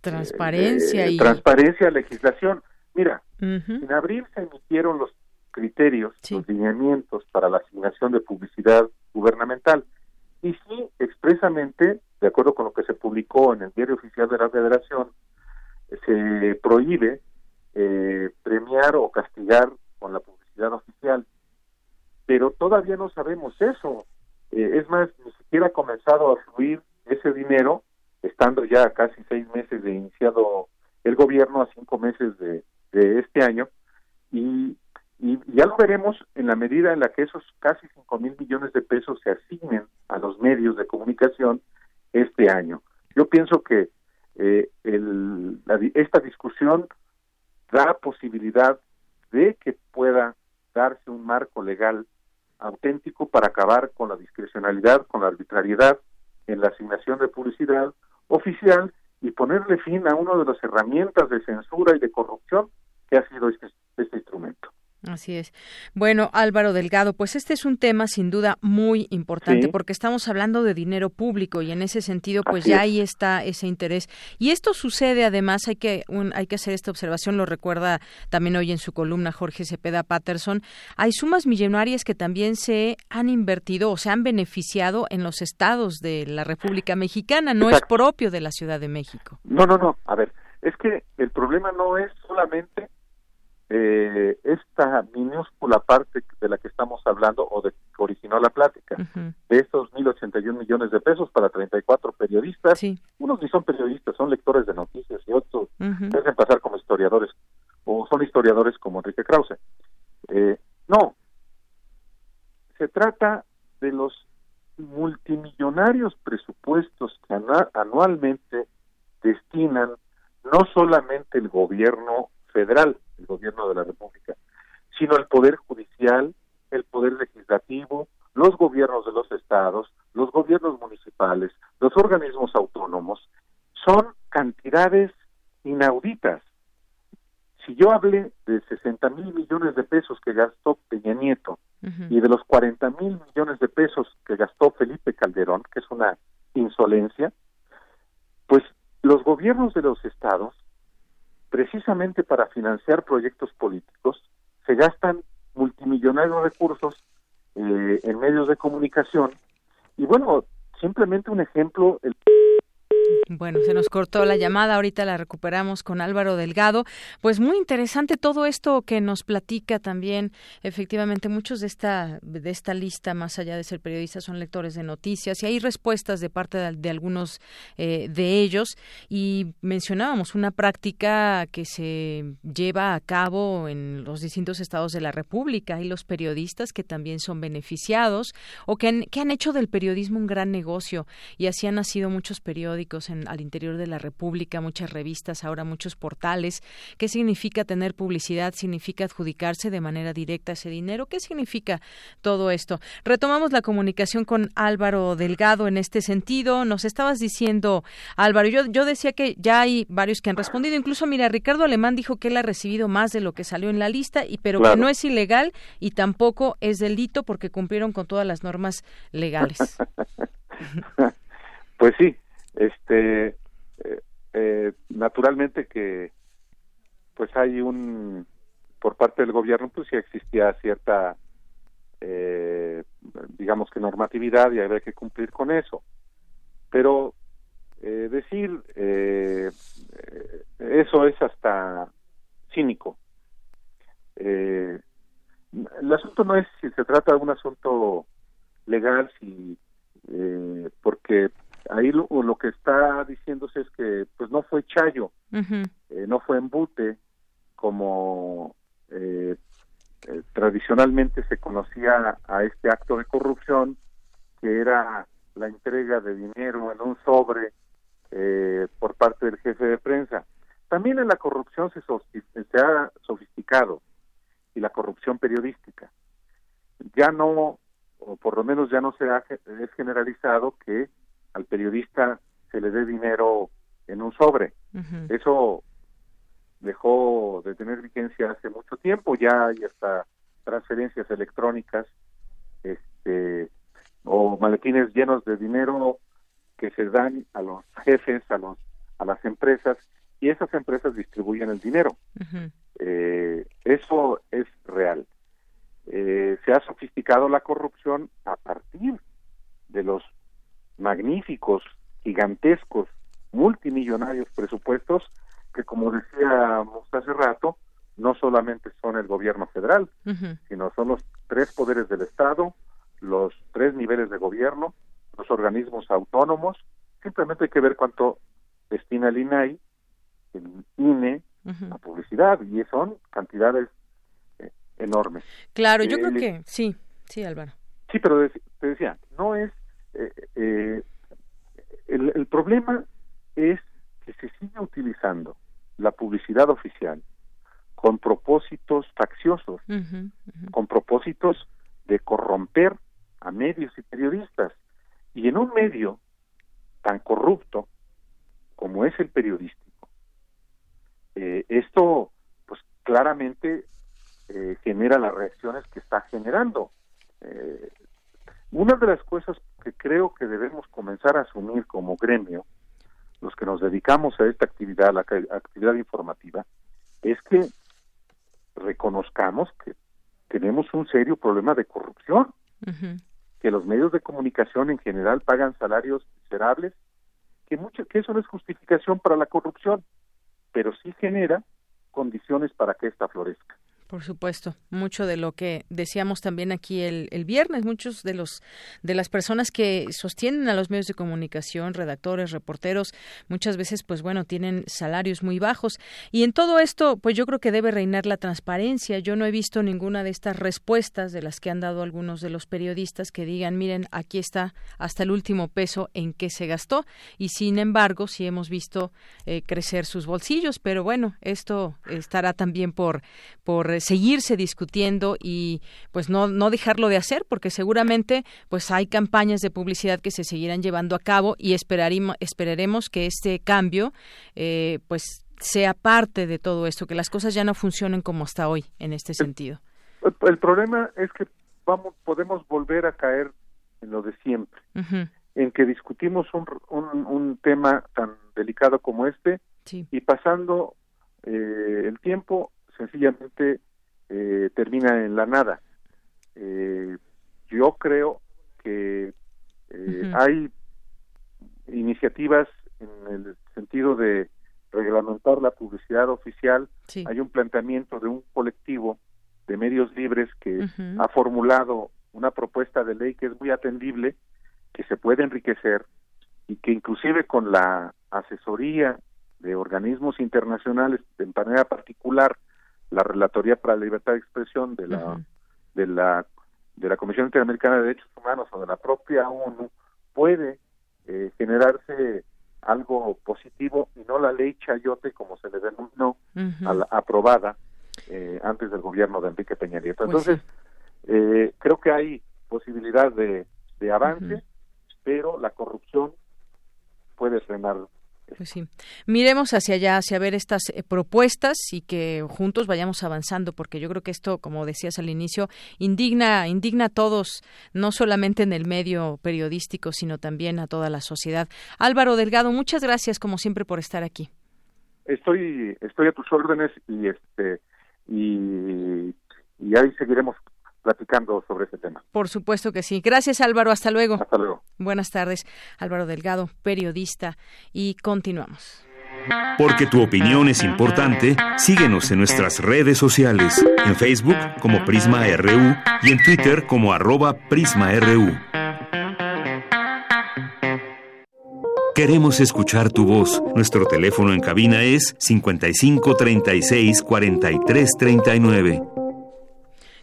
[0.00, 2.62] transparencia y transparencia legislación.
[2.94, 5.10] Mira, en abril se emitieron los
[5.50, 9.84] criterios, los lineamientos para la asignación de publicidad gubernamental.
[10.42, 14.38] Y sí, expresamente, de acuerdo con lo que se publicó en el diario oficial de
[14.38, 15.10] la Federación,
[16.04, 17.20] se prohíbe
[17.74, 21.24] eh, premiar o castigar con la publicidad oficial.
[22.26, 24.06] Pero todavía no sabemos eso.
[24.50, 27.82] Eh, es más, ni siquiera ha comenzado a fluir ese dinero,
[28.22, 30.68] estando ya casi seis meses de iniciado
[31.04, 33.68] el gobierno, a cinco meses de, de este año,
[34.32, 34.76] y
[35.18, 38.72] y ya lo veremos en la medida en la que esos casi cinco mil millones
[38.72, 41.60] de pesos se asignen a los medios de comunicación
[42.12, 42.82] este año.
[43.14, 43.90] Yo pienso que
[44.36, 45.60] eh, el,
[45.94, 46.88] esta discusión
[47.70, 48.78] da posibilidad
[49.30, 50.34] de que pueda
[50.74, 52.06] darse un marco legal
[52.64, 55.98] auténtico para acabar con la discrecionalidad, con la arbitrariedad
[56.46, 57.92] en la asignación de publicidad
[58.28, 62.68] oficial y ponerle fin a una de las herramientas de censura y de corrupción
[63.08, 64.73] que ha sido este, este instrumento.
[65.08, 65.52] Así es.
[65.94, 70.62] Bueno, Álvaro Delgado, pues este es un tema sin duda muy importante porque estamos hablando
[70.62, 74.08] de dinero público y en ese sentido pues ya ahí está ese interés.
[74.38, 78.72] Y esto sucede además, hay que, hay que hacer esta observación, lo recuerda también hoy
[78.72, 80.62] en su columna Jorge Cepeda Patterson,
[80.96, 85.98] hay sumas millonarias que también se han invertido o se han beneficiado en los estados
[86.00, 89.38] de la República Mexicana, no es propio de la Ciudad de México.
[89.44, 92.88] No, no, no, a ver, es que el problema no es solamente
[93.76, 98.94] eh, esta minúscula parte de la que estamos hablando o de que originó la plática,
[98.94, 102.80] de estos 1.081 millones de pesos para 34 periodistas,
[103.18, 107.30] unos ni son periodistas, son lectores de noticias y otros uh pasar como historiadores
[107.84, 109.58] o son historiadores como Enrique Krause.
[110.28, 110.56] Eh,
[110.86, 111.16] no,
[112.78, 113.44] se trata
[113.80, 114.12] de los
[114.78, 117.34] multimillonarios presupuestos que
[117.74, 118.68] anualmente
[119.22, 119.90] destinan
[120.44, 124.34] no solamente el gobierno federal, el gobierno de la República,
[124.98, 126.34] sino el poder judicial,
[126.70, 133.28] el poder legislativo, los gobiernos de los estados, los gobiernos municipales, los organismos autónomos,
[133.84, 135.10] son cantidades
[135.64, 136.42] inauditas.
[137.64, 141.58] Si yo hablé de 60 mil millones de pesos que gastó Peña Nieto
[142.08, 146.16] y de los 40 mil millones de pesos que gastó Felipe Calderón, que es una
[146.54, 147.32] insolencia,
[148.46, 148.62] pues
[149.02, 150.54] los gobiernos de los estados
[151.54, 154.20] precisamente para financiar proyectos políticos,
[154.66, 155.20] se gastan
[155.54, 156.96] multimillonarios recursos
[157.54, 159.30] eh, en medios de comunicación.
[159.96, 160.46] Y bueno,
[160.80, 162.16] simplemente un ejemplo, el
[163.28, 166.84] bueno, se nos cortó la llamada, ahorita la recuperamos con Álvaro Delgado.
[167.20, 170.32] Pues muy interesante todo esto que nos platica también.
[170.62, 174.82] Efectivamente, muchos de esta de esta lista, más allá de ser periodistas, son lectores de
[174.82, 177.40] noticias y hay respuestas de parte de, algunos
[177.78, 178.76] eh, de ellos.
[179.08, 185.12] Y mencionábamos una práctica que se lleva a cabo en los distintos estados de la
[185.12, 185.76] República.
[185.76, 188.34] Hay los periodistas que también son beneficiados
[188.66, 191.06] o que han, que han hecho del periodismo un gran negocio
[191.38, 195.96] y así han nacido muchos periódicos al interior de la República, muchas revistas, ahora muchos
[195.96, 196.62] portales.
[196.98, 198.54] ¿Qué significa tener publicidad?
[198.54, 201.06] ¿Significa adjudicarse de manera directa ese dinero?
[201.06, 201.80] ¿Qué significa
[202.20, 202.80] todo esto?
[203.04, 206.64] Retomamos la comunicación con Álvaro Delgado en este sentido.
[206.64, 207.84] Nos estabas diciendo,
[208.16, 210.76] Álvaro, yo, yo decía que ya hay varios que han respondido.
[210.76, 213.78] Incluso, mira, Ricardo Alemán dijo que él ha recibido más de lo que salió en
[213.78, 218.06] la lista, y pero que no es ilegal y tampoco es delito porque cumplieron con
[218.06, 219.58] todas las normas legales.
[221.78, 222.16] pues sí,
[222.56, 223.36] este,
[223.78, 224.00] eh,
[224.32, 226.12] eh, naturalmente que
[227.14, 228.26] pues hay un,
[228.80, 231.16] por parte del gobierno, pues sí existía cierta,
[232.00, 232.82] eh,
[233.38, 235.82] digamos que normatividad y había que cumplir con eso.
[236.70, 237.14] Pero
[237.80, 238.62] decir
[240.58, 241.86] eso es hasta
[242.52, 242.96] cínico.
[244.16, 244.82] el
[245.92, 248.06] asunto no es si se trata de un asunto
[248.66, 249.58] legal, si
[250.82, 251.30] porque
[251.70, 256.38] ahí lo, lo, que está diciéndose es que pues no fue Chayo, eh, no fue
[256.38, 256.98] embute
[257.56, 258.54] como
[258.90, 259.36] eh,
[260.06, 263.76] eh, tradicionalmente se conocía a este acto de corrupción,
[264.40, 267.52] que era la entrega de dinero en un sobre
[268.78, 270.24] por parte del jefe de prensa.
[270.68, 273.82] También en la corrupción se, se ha sofisticado
[274.54, 275.90] y la corrupción periodística.
[276.94, 277.58] Ya no,
[277.98, 280.88] o por lo menos ya no se ha es generalizado que
[281.34, 282.20] al periodista
[282.50, 283.50] se le dé dinero
[283.86, 284.52] en un sobre.
[285.08, 285.62] Eso
[286.60, 290.06] dejó de tener vigencia hace mucho tiempo, ya hay hasta
[290.44, 291.86] transferencias electrónicas
[292.62, 293.50] este
[294.04, 295.98] o maletines llenos de dinero
[296.56, 298.58] que se dan a los jefes, a los
[298.98, 299.76] a las empresas
[300.20, 301.96] y esas empresas distribuyen el dinero.
[302.78, 305.06] Eh, eso es real.
[305.86, 308.98] Eh, se ha sofisticado la corrupción a partir
[309.68, 310.02] de los
[310.78, 311.62] magníficos,
[312.02, 312.88] gigantescos,
[313.32, 315.02] multimillonarios presupuestos
[315.52, 317.56] que, como decíamos hace rato,
[317.96, 319.88] no solamente son el gobierno federal,
[320.48, 322.54] sino son los tres poderes del Estado,
[323.00, 324.74] los tres niveles de gobierno,
[325.16, 326.56] los organismos autónomos.
[327.02, 328.18] Simplemente hay que ver cuánto
[328.68, 329.60] destina el INAI,
[330.32, 331.22] el INE,
[331.70, 333.68] a publicidad, y son cantidades
[334.38, 335.22] eh, enormes.
[335.52, 337.52] Claro, yo creo que sí, sí, Álvaro.
[337.92, 339.52] Sí, pero te decía, no es
[339.94, 340.82] eh, eh,
[341.86, 342.84] el, problema
[343.36, 343.60] es
[344.04, 345.36] que se sigue utilizando
[345.78, 347.02] la publicidad oficial
[347.74, 349.60] con propósitos facciosos,
[350.50, 351.48] con propósitos
[351.84, 352.76] de corromper
[353.20, 354.52] a medios y periodistas.
[355.12, 356.00] Y en un medio
[356.82, 357.68] tan corrupto
[358.56, 359.88] como es el periodístico,
[361.14, 362.10] eh, esto
[362.46, 363.66] pues claramente
[364.62, 366.70] genera las reacciones que está generando.
[368.50, 372.44] Una de las cosas que creo que debemos comenzar a asumir como gremio,
[373.20, 376.44] los que nos dedicamos a esta actividad, la actividad informativa,
[377.02, 377.48] es que
[378.54, 379.74] reconozcamos que
[380.28, 382.32] tenemos un serio problema de corrupción,
[383.40, 386.74] que los medios de comunicación en general pagan salarios miserables,
[387.48, 389.82] que, mucho, que eso no es justificación para la corrupción,
[390.52, 391.42] pero sí genera
[391.90, 393.56] condiciones para que ésta florezca.
[393.86, 398.42] Por supuesto, mucho de lo que decíamos también aquí el, el, viernes, muchos de los
[398.82, 402.94] de las personas que sostienen a los medios de comunicación, redactores, reporteros,
[403.28, 405.78] muchas veces, pues bueno, tienen salarios muy bajos.
[406.10, 409.00] Y en todo esto, pues yo creo que debe reinar la transparencia.
[409.00, 412.30] Yo no he visto ninguna de estas respuestas de las que han dado algunos de
[412.30, 416.86] los periodistas que digan, miren, aquí está hasta el último peso en que se gastó
[417.18, 418.92] y sin embargo, sí hemos visto
[419.26, 423.02] eh, crecer sus bolsillos, pero bueno, esto estará también por
[423.42, 425.62] por seguirse discutiendo y
[425.92, 430.24] pues no, no dejarlo de hacer porque seguramente pues hay campañas de publicidad que se
[430.24, 433.92] seguirán llevando a cabo y esperaremos, esperaremos que este cambio
[434.34, 438.48] eh, pues sea parte de todo esto, que las cosas ya no funcionen como hasta
[438.48, 439.60] hoy en este sentido.
[440.02, 441.26] El, problema es que
[441.66, 443.30] vamos podemos volver a caer
[443.80, 444.60] en lo de siempre,
[445.34, 450.74] en que discutimos un, un, un, tema tan delicado como este y pasando
[451.24, 453.60] eh, el tiempo sencillamente
[454.08, 455.60] eh, termina en la nada.
[456.34, 456.96] Eh,
[457.48, 458.20] yo creo
[458.62, 459.12] que
[460.14, 460.50] hay
[461.66, 462.48] iniciativas
[462.78, 464.30] en el sentido de
[464.70, 466.68] reglamentar la publicidad oficial.
[467.06, 468.98] Hay un planteamiento de un colectivo
[469.46, 470.66] de medios libres que
[470.98, 474.16] ha formulado una propuesta de ley que es muy atendible,
[474.72, 475.86] que se puede enriquecer
[476.46, 478.98] y que inclusive con la asesoría
[479.40, 482.36] de organismos internacionales, en manera particular
[482.90, 485.20] la Relatoría para la Libertad de Expresión de la
[485.74, 486.26] de la
[486.76, 489.70] de la Comisión Interamericana de Derechos Humanos o de la propia ONU
[490.12, 490.58] puede
[491.06, 492.24] eh, generarse
[492.62, 496.16] algo positivo y no la ley Chayote como se le denominó
[496.90, 497.56] aprobada
[498.08, 500.06] eh, antes del gobierno de Enrique Peña Nieto.
[500.06, 500.40] Pues Entonces
[501.06, 503.46] eh, creo que hay posibilidad de,
[503.80, 504.42] de avance,
[505.02, 506.12] pero la corrupción
[507.16, 507.76] puede frenar
[508.36, 508.64] pues sí.
[509.06, 513.88] Miremos hacia allá, hacia ver estas eh, propuestas y que juntos vayamos avanzando, porque yo
[513.88, 515.48] creo que esto, como decías al inicio,
[515.78, 521.00] indigna, indigna a todos, no solamente en el medio periodístico, sino también a toda la
[521.00, 521.48] sociedad.
[521.78, 524.30] Álvaro Delgado, muchas gracias como siempre por estar aquí.
[525.04, 527.60] Estoy, estoy a tus órdenes y este
[528.08, 529.14] y,
[529.58, 530.36] y ahí seguiremos
[530.84, 532.04] platicando sobre ese tema.
[532.12, 533.00] Por supuesto que sí.
[533.00, 534.14] Gracias Álvaro, hasta luego.
[534.14, 534.62] Hasta luego.
[534.78, 535.44] Buenas tardes,
[535.78, 537.36] Álvaro Delgado, periodista,
[537.72, 538.86] y continuamos.
[539.56, 545.74] Porque tu opinión es importante, síguenos en nuestras redes sociales, en Facebook como Prisma RU
[546.02, 548.36] y en Twitter como arroba PrismaRU.
[551.94, 553.40] Queremos escuchar tu voz.
[553.54, 558.93] Nuestro teléfono en cabina es 55 36 43 39.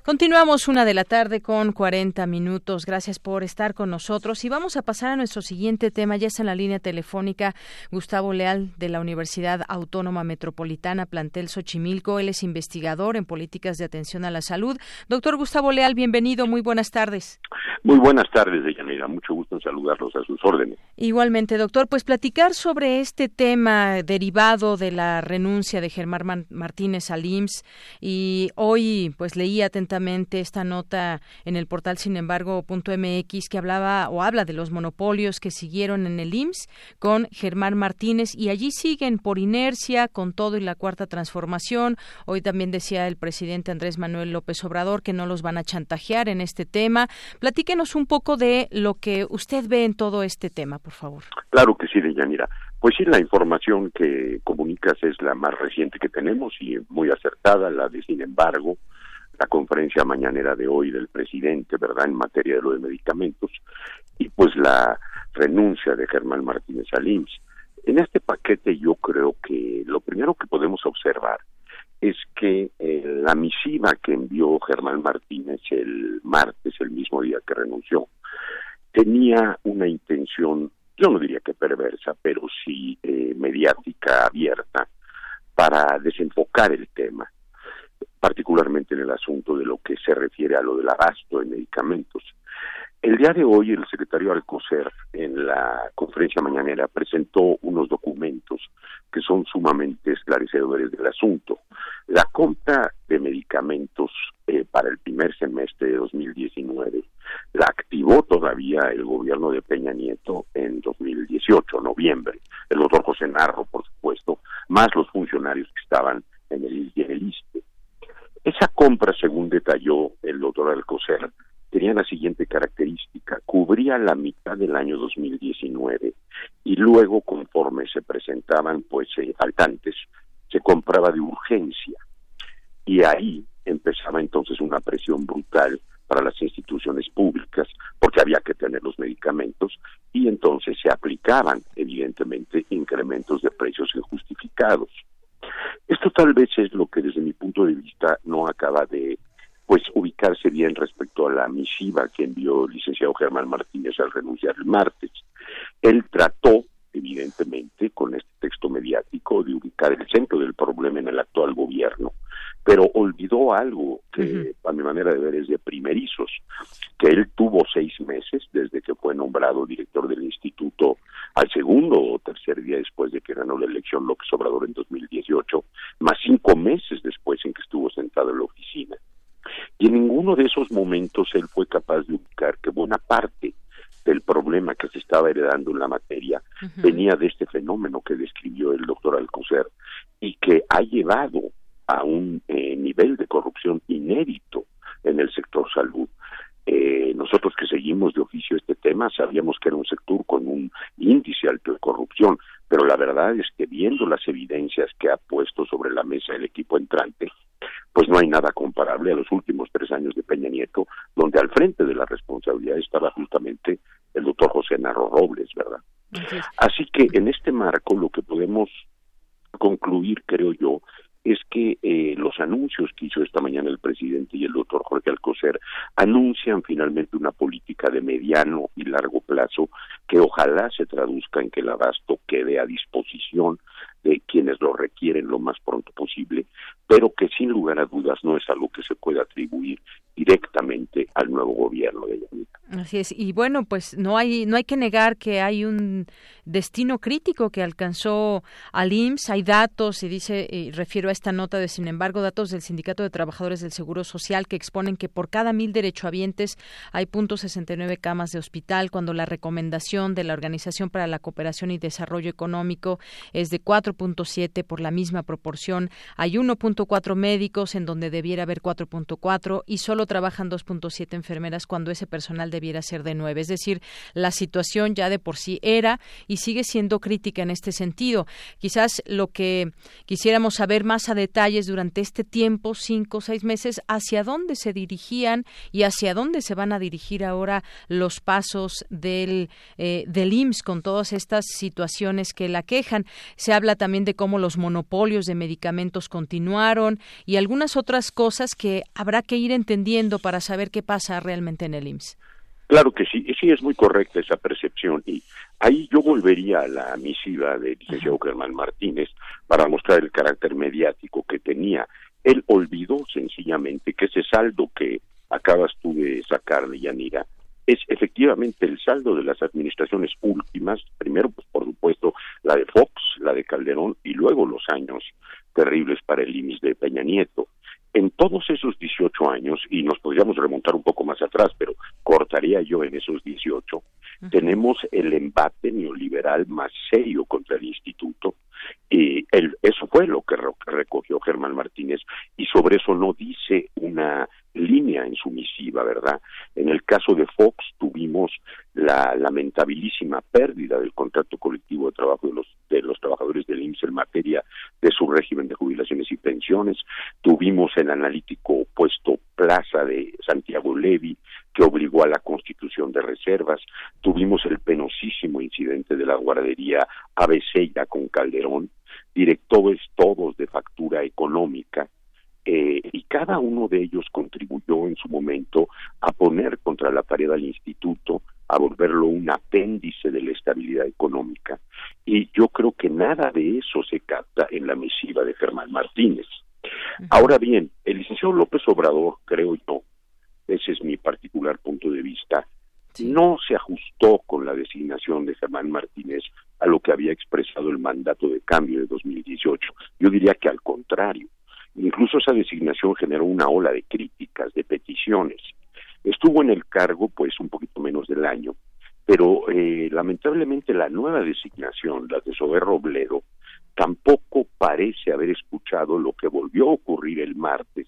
[0.04, 2.88] Continuamos una de la tarde con 40 minutos.
[2.88, 6.18] Gracias por estar con nosotros y vamos a pasar a nuestro siguiente tema.
[6.18, 7.54] Ya está en la línea telefónica
[7.91, 12.18] Gustavo Leal de la Universidad Autónoma Metropolitana Plantel Xochimilco.
[12.18, 14.76] Él es investigador en políticas de atención a la salud.
[15.08, 16.47] Doctor Gustavo Leal, bienvenido.
[16.47, 17.39] Muy buenas tardes.
[17.84, 19.08] Muy buenas tardes, Deyanira.
[19.08, 20.80] Mucho gusto en saludarlos a sus órdenes.
[20.97, 27.24] Igualmente, doctor, pues platicar sobre este tema derivado de la renuncia de Germán Martínez al
[27.24, 27.64] IMSS
[27.99, 29.91] y hoy pues leí atentamente
[30.32, 35.39] esta nota en el portal sin embargo .mx que hablaba o habla de los monopolios
[35.39, 36.68] que siguieron en el IMSS
[36.99, 41.97] con Germán Martínez y allí siguen por inercia con todo y la cuarta transformación.
[42.26, 46.30] Hoy también decía el presidente Andrés Manuel López Obrador que no los van a chantajear
[46.30, 47.08] en este tema.
[47.39, 51.24] Platíquenos un poco de lo que usted ve en todo este tema, por favor.
[51.49, 52.49] Claro que sí, Deyanira.
[52.80, 57.70] Pues sí, la información que comunicas es la más reciente que tenemos y muy acertada,
[57.70, 58.78] la de sin embargo,
[59.41, 63.49] la conferencia mañanera de hoy del presidente, ¿verdad?, en materia de lo de medicamentos,
[64.19, 64.99] y pues la
[65.33, 67.31] renuncia de Germán Martínez Alims.
[67.83, 71.39] En este paquete yo creo que lo primero que podemos observar
[71.99, 77.55] es que eh, la misiva que envió Germán Martínez el martes, el mismo día que
[77.55, 78.09] renunció,
[78.91, 84.87] tenía una intención, yo no diría que perversa, pero sí eh, mediática abierta,
[85.55, 87.27] para desenfocar el tema
[88.20, 92.24] particularmente en el asunto de lo que se refiere a lo del abasto de medicamentos.
[93.02, 98.62] El día de hoy el secretario Alcocer en la conferencia mañanera presentó unos documentos
[99.12, 101.62] que son sumamente esclarecedores del asunto.
[102.08, 104.12] La compra de medicamentos
[104.45, 107.04] eh, para el primer semestre de 2019
[107.54, 112.39] la activó todavía el gobierno de Peña Nieto en 2018, noviembre.
[112.70, 114.39] El doctor José Narro, por supuesto,
[114.70, 117.64] más los funcionarios que estaban en el, en el ISTE.
[118.43, 121.29] Esa compra, según detalló el doctor Alcocer,
[121.69, 126.13] tenía la siguiente característica, cubría la mitad del año 2019
[126.63, 129.95] y luego, conforme se presentaban pues eh, faltantes,
[130.49, 131.97] se compraba de urgencia.
[132.85, 137.67] Y ahí empezaba entonces una presión brutal para las instituciones públicas,
[137.97, 139.79] porque había que tener los medicamentos,
[140.11, 144.89] y entonces se aplicaban, evidentemente, incrementos de precios injustificados.
[145.88, 149.18] Esto tal vez es lo que desde mi punto de vista no acaba de
[149.66, 154.56] pues ubicarse bien respecto a la misiva que envió el licenciado Germán Martínez al renunciar
[154.58, 155.12] el martes.
[155.82, 161.19] Él trató, evidentemente, con este texto mediático, de ubicar el centro del problema en el
[161.19, 162.13] actual gobierno,
[162.63, 166.31] pero olvidó algo que a mi manera de ver es de primerizos,
[166.99, 170.97] que él tuvo seis meses desde que fue nombrado director del instituto
[171.35, 175.63] al segundo o tercer día después de que ganó la elección López Obrador en 2018,
[176.01, 178.95] más cinco meses después en que estuvo sentado en la oficina.
[179.79, 183.55] Y en ninguno de esos momentos él fue capaz de ubicar que buena parte
[184.06, 186.41] del problema que se estaba heredando en la materia
[186.78, 189.68] venía de este fenómeno que describió el doctor Alcocer
[190.20, 191.41] y que ha llevado
[191.88, 194.66] a un eh, nivel de corrupción inédito
[195.04, 196.08] en el sector salud.
[196.66, 200.72] Eh, nosotros que seguimos de oficio este tema sabíamos que era un sector con un
[200.97, 202.38] índice alto de corrupción,
[202.72, 206.45] pero la verdad es que viendo las evidencias que ha puesto sobre la mesa el
[206.45, 207.30] equipo entrante,
[207.91, 211.49] pues no hay nada comparable a los últimos tres años de Peña Nieto, donde al
[211.49, 213.80] frente de la responsabilidad estaba justamente
[214.13, 215.80] el doctor José Narro Robles, ¿verdad?
[216.55, 218.69] Así que en este marco lo que podemos
[219.51, 220.82] concluir, creo yo,
[221.24, 225.11] es que eh, los anuncios que hizo esta mañana el presidente y el doctor Jorge
[225.11, 225.59] Alcocer
[225.95, 229.69] anuncian finalmente una política de mediano y largo plazo
[230.07, 233.59] que ojalá se traduzca en que el abasto quede a disposición
[234.03, 236.45] de quienes lo requieren lo más pronto posible,
[236.88, 239.80] pero que sin lugar a dudas no es algo que se pueda atribuir
[240.15, 242.61] directamente al nuevo gobierno de Yanita.
[242.72, 246.07] Así es, y bueno, pues no hay no hay que negar que hay un
[246.45, 251.57] destino crítico que alcanzó al IMSS, hay datos y dice y refiero a esta nota
[251.57, 255.30] de sin embargo datos del Sindicato de Trabajadores del Seguro Social que exponen que por
[255.30, 256.57] cada mil derechohabientes
[256.93, 261.78] hay .69 camas de hospital cuando la recomendación de la Organización para la Cooperación y
[261.78, 262.99] Desarrollo Económico
[263.34, 269.63] es de 4.7 por la misma proporción, hay 1.4 médicos en donde debiera haber 4.4
[269.65, 273.41] y solo trabajan 2.7 enfermeras cuando ese personal de debiera ser de nueve.
[273.41, 273.82] Es decir,
[274.14, 278.28] la situación ya de por sí era y sigue siendo crítica en este sentido.
[278.59, 279.72] Quizás lo que
[280.05, 284.74] quisiéramos saber más a detalles durante este tiempo, cinco o seis meses, hacia dónde se
[284.74, 289.49] dirigían y hacia dónde se van a dirigir ahora los pasos del,
[289.80, 293.07] eh, del IMSS con todas estas situaciones que la quejan.
[293.38, 298.84] Se habla también de cómo los monopolios de medicamentos continuaron y algunas otras cosas que
[298.93, 302.18] habrá que ir entendiendo para saber qué pasa realmente en el IMSS.
[302.72, 305.22] Claro que sí, sí es muy correcta esa percepción y
[305.59, 309.09] ahí yo volvería a la misiva del licenciado Germán Martínez
[309.45, 311.86] para mostrar el carácter mediático que tenía.
[312.24, 317.26] Él olvidó sencillamente que ese saldo que acabas tú de sacar de Yanira
[317.67, 322.13] es efectivamente el saldo de las administraciones últimas, primero pues por supuesto
[322.43, 325.03] la de Fox, la de Calderón y luego los años
[325.53, 327.49] terribles para el IMIS de Peña Nieto
[327.93, 331.73] en todos esos 18 años, y nos podríamos remontar un poco más atrás, pero
[332.03, 333.83] cortaría yo en esos 18,
[334.30, 338.36] tenemos el embate neoliberal más serio contra el instituto,
[338.89, 339.26] y
[339.61, 340.36] eso fue lo que
[340.67, 342.01] recogió Germán Martínez,
[342.38, 346.22] y sobre eso no dice una línea en su misiva, ¿verdad?
[346.55, 348.32] En el caso de Fox tuvimos
[348.74, 353.84] la lamentabilísima pérdida del contrato colectivo de trabajo de los de los trabajadores del IMSS
[353.84, 354.43] en materia
[354.82, 356.78] de su régimen de jubilaciones y pensiones.
[357.22, 361.17] Tuvimos el analítico puesto Plaza de Santiago Levi,
[361.54, 363.62] que obligó a la constitución de reservas.
[364.02, 366.88] Tuvimos el penosísimo incidente de la guardería
[367.76, 368.70] ya con Calderón,
[369.14, 371.88] directores todos de factura económica,
[372.43, 375.68] eh, y cada uno de ellos contribuyó en su momento
[375.99, 381.60] a poner contra la pared al instituto, a volverlo un apéndice de la estabilidad económica.
[382.04, 386.26] Y yo creo que nada de eso se capta en la misiva de Germán Martínez.
[387.10, 389.84] Ahora bien, el licenciado López Obrador, creo yo,
[390.47, 392.47] ese es mi particular punto de vista,
[392.99, 396.23] no se ajustó con la designación de Germán Martínez
[396.59, 399.73] a lo que había expresado el mandato de cambio de 2018.
[399.99, 401.27] Yo diría que al contrario,
[401.75, 405.41] Incluso esa designación generó una ola de críticas, de peticiones.
[406.03, 408.55] Estuvo en el cargo pues un poquito menos del año,
[409.05, 413.23] pero eh, lamentablemente la nueva designación, la de Sober Robledo,
[413.76, 417.88] tampoco parece haber escuchado lo que volvió a ocurrir el martes,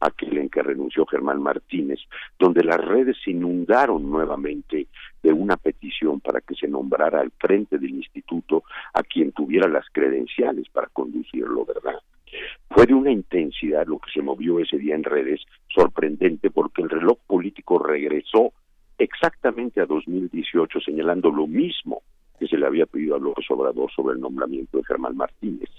[0.00, 2.00] aquel en que renunció Germán Martínez,
[2.38, 4.86] donde las redes se inundaron nuevamente
[5.22, 9.86] de una petición para que se nombrara al frente del instituto a quien tuviera las
[9.92, 12.00] credenciales para conducirlo, ¿verdad?
[12.70, 16.90] Fue de una intensidad lo que se movió ese día en redes, sorprendente porque el
[16.90, 18.52] reloj político regresó
[18.98, 22.02] exactamente a 2018 señalando lo mismo
[22.46, 25.70] se le había pedido a López Obrador sobre el nombramiento de Germán Martínez.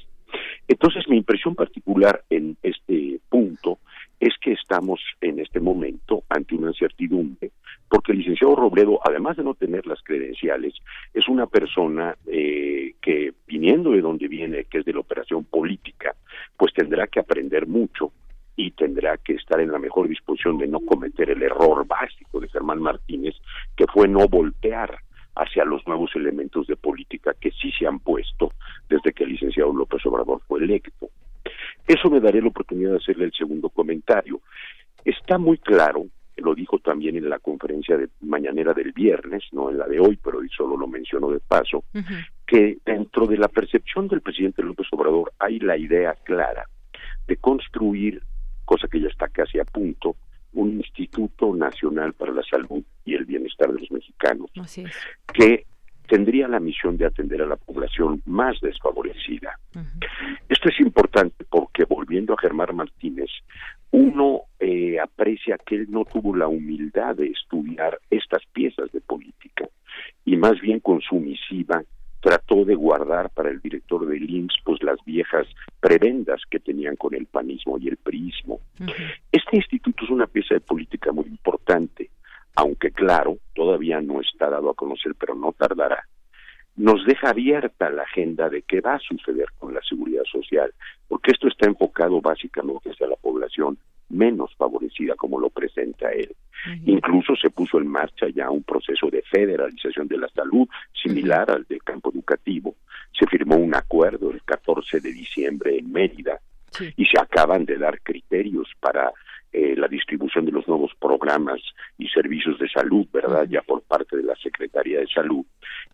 [0.67, 3.79] Entonces, mi impresión particular en este punto
[4.19, 7.51] es que estamos en este momento ante una incertidumbre,
[7.89, 10.73] porque el licenciado Robledo, además de no tener las credenciales,
[11.13, 16.15] es una persona eh, que, viniendo de donde viene, que es de la operación política,
[16.57, 18.11] pues tendrá que aprender mucho
[18.55, 22.47] y tendrá que estar en la mejor disposición de no cometer el error básico de
[22.47, 23.35] Germán Martínez,
[23.75, 24.97] que fue no voltear
[25.35, 28.53] hacia los nuevos elementos de política que sí se han puesto
[28.89, 31.09] desde que el licenciado López Obrador fue electo.
[31.87, 34.41] Eso me daré la oportunidad de hacerle el segundo comentario.
[35.03, 36.07] Está muy claro,
[36.37, 40.17] lo dijo también en la conferencia de mañanera del viernes, no en la de hoy,
[40.21, 41.83] pero hoy solo lo mencionó de paso,
[42.47, 46.67] que dentro de la percepción del presidente López Obrador hay la idea clara
[47.27, 48.21] de construir,
[48.65, 50.15] cosa que ya está casi a punto,
[50.55, 54.49] un Instituto Nacional para la Salud y el Bienestar de los Mexicanos,
[55.33, 55.65] que
[56.07, 59.59] tendría la misión de atender a la población más desfavorecida.
[60.49, 63.29] Esto es importante porque, volviendo a Germán Martínez,
[63.91, 69.67] uno eh, aprecia que él no tuvo la humildad de estudiar estas piezas de política
[70.25, 71.83] y más bien con su misiva
[72.25, 75.45] trató de guardar para el director del IMSS pues las viejas
[75.79, 78.61] prebendas que tenían con el panismo y el priismo.
[79.31, 82.09] Este instituto es una pieza de política muy importante,
[82.55, 86.03] aunque claro, todavía no está dado a conocer, pero no tardará.
[86.75, 90.73] Nos deja abierta la agenda de qué va a suceder con la seguridad social,
[91.07, 93.77] porque esto está enfocado básicamente hacia la población
[94.09, 96.35] menos favorecida como lo presenta él.
[96.85, 101.65] Incluso se puso en marcha ya un proceso de federalización de la salud similar al
[101.65, 102.75] del campo educativo.
[103.17, 106.39] Se firmó un acuerdo el 14 de diciembre en Mérida
[106.95, 109.11] y se acaban de dar criterios para
[109.51, 111.61] eh, la distribución de los nuevos programas
[111.97, 113.47] y servicios de salud, ¿verdad?
[113.49, 115.45] Ya por parte de la Secretaría de Salud.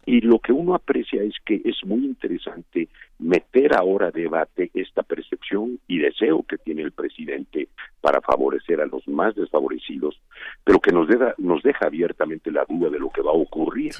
[0.05, 2.87] Y lo que uno aprecia es que es muy interesante
[3.19, 7.69] meter ahora a debate esta percepción y deseo que tiene el presidente
[8.01, 10.19] para favorecer a los más desfavorecidos,
[10.63, 13.93] pero que nos deja, nos deja abiertamente la duda de lo que va a ocurrir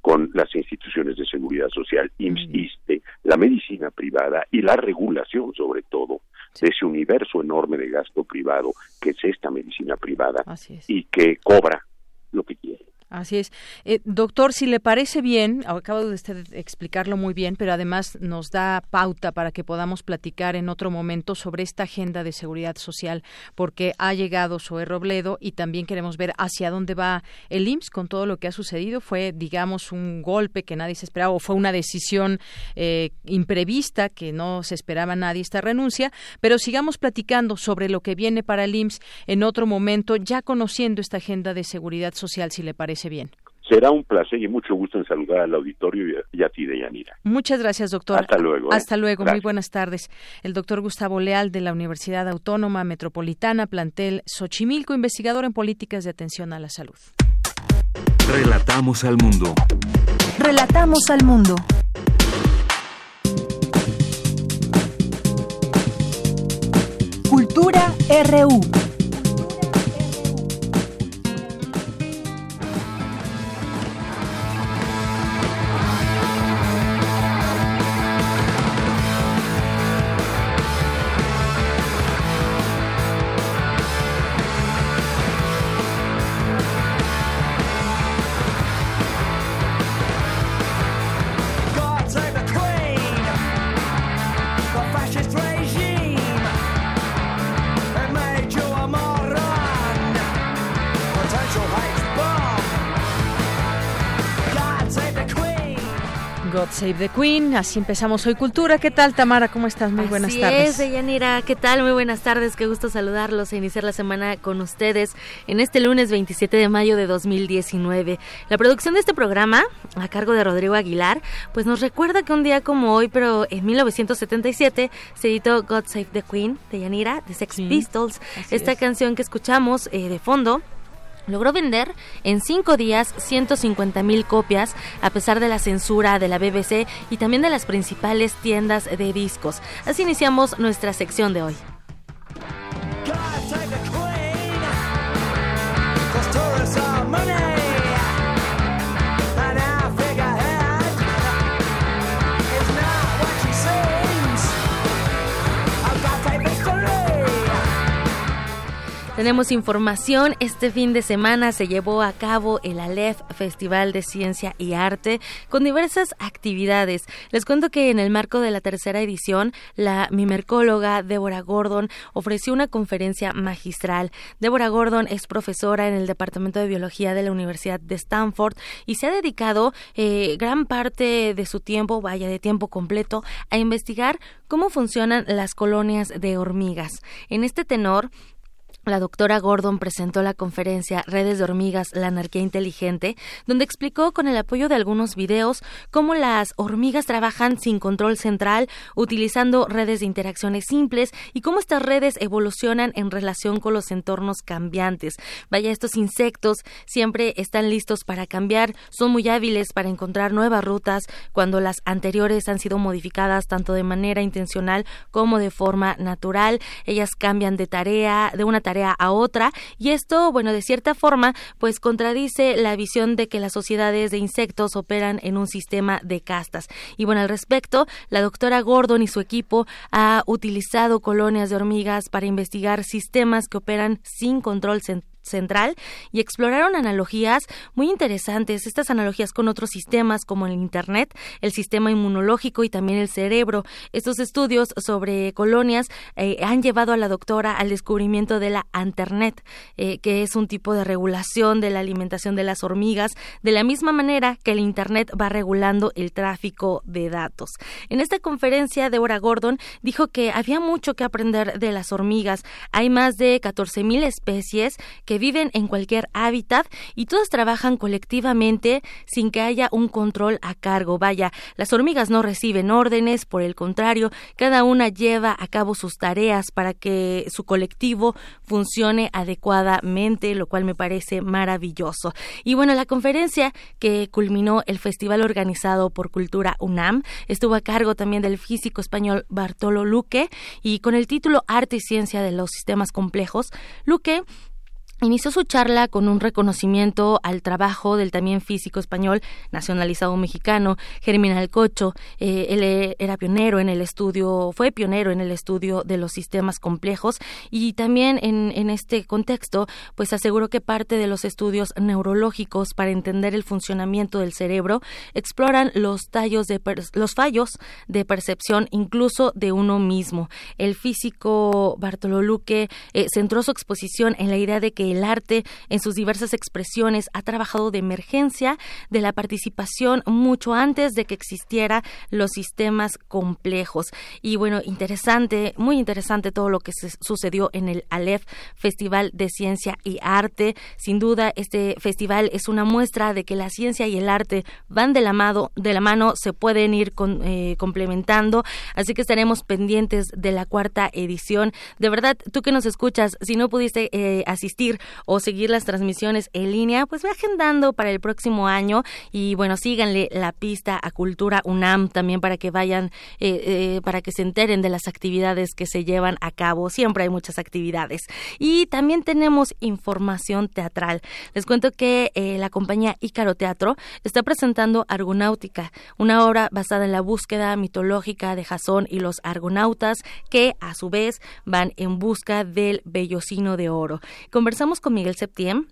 [0.00, 6.20] con las instituciones de seguridad social, IMSS, la medicina privada y la regulación sobre todo
[6.58, 10.44] de ese universo enorme de gasto privado que es esta medicina privada
[10.88, 11.84] y que cobra
[12.32, 12.89] lo que quiere.
[13.10, 13.50] Así es.
[13.84, 18.50] Eh, doctor, si le parece bien, acabo de usted explicarlo muy bien, pero además nos
[18.50, 23.24] da pauta para que podamos platicar en otro momento sobre esta agenda de seguridad social,
[23.56, 28.06] porque ha llegado Zoe Robledo y también queremos ver hacia dónde va el IMSS con
[28.06, 29.00] todo lo que ha sucedido.
[29.00, 32.38] Fue, digamos, un golpe que nadie se esperaba o fue una decisión
[32.76, 38.14] eh, imprevista que no se esperaba nadie esta renuncia, pero sigamos platicando sobre lo que
[38.14, 42.62] viene para el IMSS en otro momento, ya conociendo esta agenda de seguridad social, si
[42.62, 43.30] le parece bien.
[43.68, 47.16] Será un placer y mucho gusto en saludar al auditorio y a, ti, Deyanira.
[47.22, 48.18] Muchas gracias, doctor.
[48.18, 48.72] Hasta luego.
[48.72, 48.76] ¿eh?
[48.76, 49.24] Hasta luego.
[49.24, 50.10] Muy buenas tardes.
[50.42, 56.10] El doctor Gustavo Leal de la Universidad Autónoma Metropolitana, plantel Xochimilco, investigador en políticas de
[56.10, 56.96] atención a la salud.
[58.28, 59.54] Relatamos al mundo.
[60.38, 61.54] Relatamos al mundo.
[67.28, 67.92] Cultura
[68.28, 68.79] RU.
[106.80, 108.78] Save the Queen, así empezamos hoy Cultura.
[108.78, 109.48] ¿Qué tal, Tamara?
[109.48, 109.92] ¿Cómo estás?
[109.92, 110.80] Muy buenas tardes.
[110.80, 111.42] Es, Yanira.
[111.42, 111.82] ¿Qué tal?
[111.82, 112.56] Muy buenas tardes.
[112.56, 115.14] Qué gusto saludarlos e iniciar la semana con ustedes
[115.46, 118.18] en este lunes 27 de mayo de 2019.
[118.48, 119.62] La producción de este programa,
[119.94, 121.20] a cargo de Rodrigo Aguilar,
[121.52, 126.06] pues nos recuerda que un día como hoy, pero en 1977, se editó God Save
[126.14, 128.22] the Queen de Yanira, de Sex Pistols.
[128.50, 130.62] Esta canción que escuchamos eh, de fondo
[131.26, 131.94] logró vender
[132.24, 137.16] en cinco días 150 mil copias a pesar de la censura de la BBC y
[137.16, 139.60] también de las principales tiendas de discos.
[139.86, 141.56] Así iniciamos nuestra sección de hoy.
[159.20, 160.34] Tenemos información.
[160.40, 165.20] Este fin de semana se llevó a cabo el Aleph Festival de Ciencia y Arte
[165.50, 167.02] con diversas actividades.
[167.30, 172.54] Les cuento que en el marco de la tercera edición, la mimercóloga Débora Gordon ofreció
[172.54, 174.10] una conferencia magistral.
[174.38, 178.54] Débora Gordon es profesora en el Departamento de Biología de la Universidad de Stanford
[178.86, 183.58] y se ha dedicado eh, gran parte de su tiempo, vaya de tiempo completo, a
[183.58, 184.18] investigar
[184.48, 187.02] cómo funcionan las colonias de hormigas.
[187.28, 188.10] En este tenor,
[188.84, 193.16] la doctora Gordon presentó la conferencia Redes de Hormigas, la anarquía inteligente,
[193.46, 198.68] donde explicó con el apoyo de algunos videos cómo las hormigas trabajan sin control central,
[198.96, 204.38] utilizando redes de interacciones simples y cómo estas redes evolucionan en relación con los entornos
[204.42, 205.14] cambiantes.
[205.50, 211.04] Vaya, estos insectos siempre están listos para cambiar, son muy hábiles para encontrar nuevas rutas
[211.32, 216.60] cuando las anteriores han sido modificadas tanto de manera intencional como de forma natural.
[216.86, 220.94] Ellas cambian de tarea, de una tarea tarea a otra y esto, bueno, de cierta
[220.94, 226.00] forma, pues contradice la visión de que las sociedades de insectos operan en un sistema
[226.04, 226.68] de castas.
[226.96, 232.08] Y bueno, al respecto, la doctora Gordon y su equipo ha utilizado colonias de hormigas
[232.10, 235.76] para investigar sistemas que operan sin control central central
[236.12, 241.90] y exploraron analogías muy interesantes, estas analogías con otros sistemas como el Internet, el sistema
[241.90, 243.64] inmunológico y también el cerebro.
[243.92, 249.42] Estos estudios sobre colonias eh, han llevado a la doctora al descubrimiento de la Internet,
[249.76, 253.12] eh, que es un tipo de regulación de la alimentación de las hormigas,
[253.42, 257.50] de la misma manera que el Internet va regulando el tráfico de datos.
[257.88, 262.42] En esta conferencia, Deborah Gordon dijo que había mucho que aprender de las hormigas.
[262.72, 266.66] Hay más de 14.000 especies que viven en cualquier hábitat
[266.96, 270.98] y todas trabajan colectivamente sin que haya un control a cargo.
[270.98, 275.96] Vaya, las hormigas no reciben órdenes, por el contrario, cada una lleva a cabo sus
[275.96, 282.12] tareas para que su colectivo funcione adecuadamente, lo cual me parece maravilloso.
[282.42, 287.94] Y bueno, la conferencia que culminó el festival organizado por Cultura UNAM estuvo a cargo
[287.94, 290.28] también del físico español Bartolo Luque
[290.62, 293.50] y con el título Arte y Ciencia de los Sistemas Complejos,
[293.84, 294.22] Luque
[295.02, 301.38] Inició su charla con un reconocimiento al trabajo del también físico español nacionalizado mexicano, Germán
[301.38, 301.94] Alcocho.
[302.18, 306.12] Eh, él e, era pionero en el estudio, fue pionero en el estudio de los
[306.12, 307.16] sistemas complejos
[307.50, 312.90] y también en, en este contexto, pues aseguró que parte de los estudios neurológicos para
[312.90, 314.82] entender el funcionamiento del cerebro
[315.14, 316.60] exploran los, tallos de
[316.92, 320.28] los fallos de percepción incluso de uno mismo.
[320.58, 325.44] El físico Bartolo Luque eh, centró su exposición en la idea de que el arte
[325.68, 328.58] en sus diversas expresiones ha trabajado de emergencia
[328.90, 333.86] de la participación mucho antes de que existiera los sistemas complejos.
[334.22, 338.24] Y bueno, interesante, muy interesante todo lo que se sucedió en el Aleph
[338.54, 340.56] Festival de Ciencia y Arte.
[340.76, 344.92] Sin duda, este festival es una muestra de que la ciencia y el arte van
[344.92, 346.92] de la mano, de la mano se pueden ir
[347.24, 348.44] eh, complementando.
[348.74, 351.52] Así que estaremos pendientes de la cuarta edición.
[351.78, 356.30] De verdad, tú que nos escuchas, si no pudiste eh, asistir o seguir las transmisiones
[356.32, 360.90] en línea, pues ve agendando para el próximo año y bueno, síganle la pista a
[360.90, 365.50] Cultura UNAM también para que vayan, eh, eh, para que se enteren de las actividades
[365.54, 366.70] que se llevan a cabo.
[366.70, 368.02] Siempre hay muchas actividades.
[368.38, 371.00] Y también tenemos información teatral.
[371.34, 376.92] Les cuento que eh, la compañía Ícaro Teatro está presentando Argonáutica, una obra basada en
[376.92, 379.98] la búsqueda mitológica de Jasón y los argonautas
[380.30, 384.00] que a su vez van en busca del vellocino de oro.
[384.30, 385.66] Conversamos con Miguel Septién.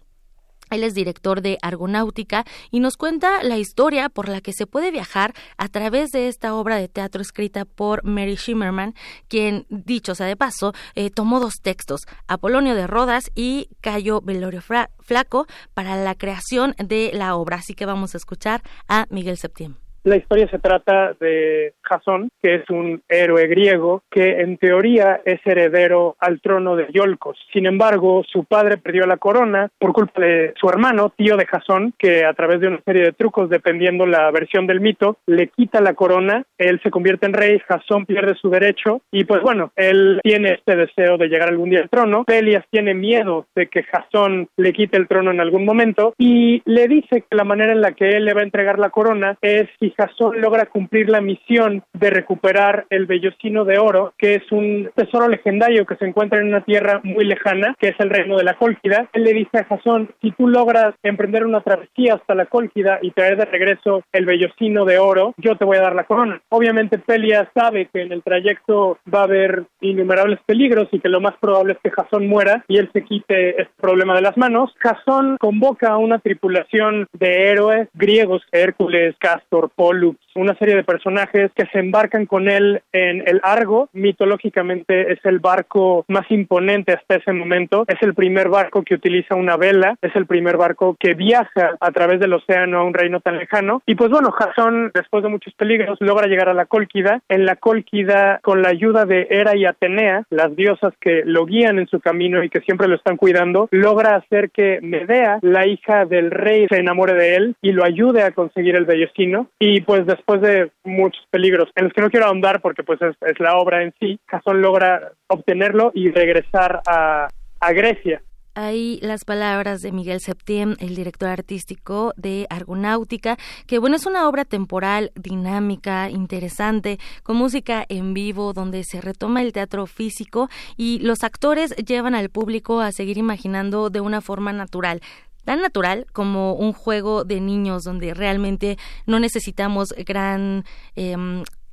[0.70, 4.90] Él es director de Argonáutica y nos cuenta la historia por la que se puede
[4.90, 8.94] viajar a través de esta obra de teatro escrita por Mary Shimmerman,
[9.28, 14.60] quien, dicho sea de paso, eh, tomó dos textos, Apolonio de Rodas y Cayo Velorio
[14.60, 17.56] Flaco, para la creación de la obra.
[17.56, 19.87] Así que vamos a escuchar a Miguel Septién.
[20.04, 25.40] La historia se trata de Jasón, que es un héroe griego que en teoría es
[25.44, 27.36] heredero al trono de Yolcos.
[27.52, 31.94] Sin embargo, su padre perdió la corona por culpa de su hermano, tío de Jasón,
[31.98, 35.80] que a través de una serie de trucos, dependiendo la versión del mito, le quita
[35.80, 40.20] la corona, él se convierte en rey, Jasón pierde su derecho y pues bueno, él
[40.22, 42.24] tiene este deseo de llegar algún día al trono.
[42.24, 46.86] Pelias tiene miedo de que Jasón le quite el trono en algún momento y le
[46.86, 49.68] dice que la manera en la que él le va a entregar la corona es
[49.96, 55.28] Jasón logra cumplir la misión de recuperar el vellocino de oro, que es un tesoro
[55.28, 58.54] legendario que se encuentra en una tierra muy lejana, que es el reino de la
[58.54, 59.08] Cólquida.
[59.12, 63.10] Él le dice a Jasón, si tú logras emprender una travesía hasta la Cólquida y
[63.10, 66.40] traer de regreso el vellocino de oro, yo te voy a dar la corona.
[66.48, 71.20] Obviamente Pelia sabe que en el trayecto va a haber innumerables peligros y que lo
[71.20, 74.74] más probable es que Jasón muera y él se quite este problema de las manos.
[74.78, 81.52] Jasón convoca a una tripulación de héroes griegos, Hércules, Castor, Pollux, una serie de personajes
[81.54, 83.88] que se embarcan con él en el Argo.
[83.92, 87.84] Mitológicamente es el barco más imponente hasta ese momento.
[87.86, 91.90] Es el primer barco que utiliza una vela, es el primer barco que viaja a
[91.92, 93.80] través del océano a un reino tan lejano.
[93.86, 97.22] Y pues bueno, Jasón, después de muchos peligros, logra llegar a la Cólquida.
[97.28, 101.78] En la Cólquida, con la ayuda de Hera y Atenea, las diosas que lo guían
[101.78, 106.04] en su camino y que siempre lo están cuidando, logra hacer que Medea, la hija
[106.04, 109.46] del rey, se enamore de él y lo ayude a conseguir el bellocino.
[109.60, 113.40] Y pues después de muchos peligros, en los que no quiero ahondar porque pues es,
[113.40, 117.28] la obra en sí, Jasón logra obtenerlo y regresar a,
[117.60, 118.22] a Grecia.
[118.60, 123.36] Hay las palabras de Miguel Septién, el director artístico de Argonáutica,
[123.68, 129.42] que bueno, es una obra temporal, dinámica, interesante, con música en vivo, donde se retoma
[129.42, 134.52] el teatro físico y los actores llevan al público a seguir imaginando de una forma
[134.52, 135.02] natural
[135.48, 138.76] tan natural como un juego de niños donde realmente
[139.06, 141.16] no necesitamos gran eh,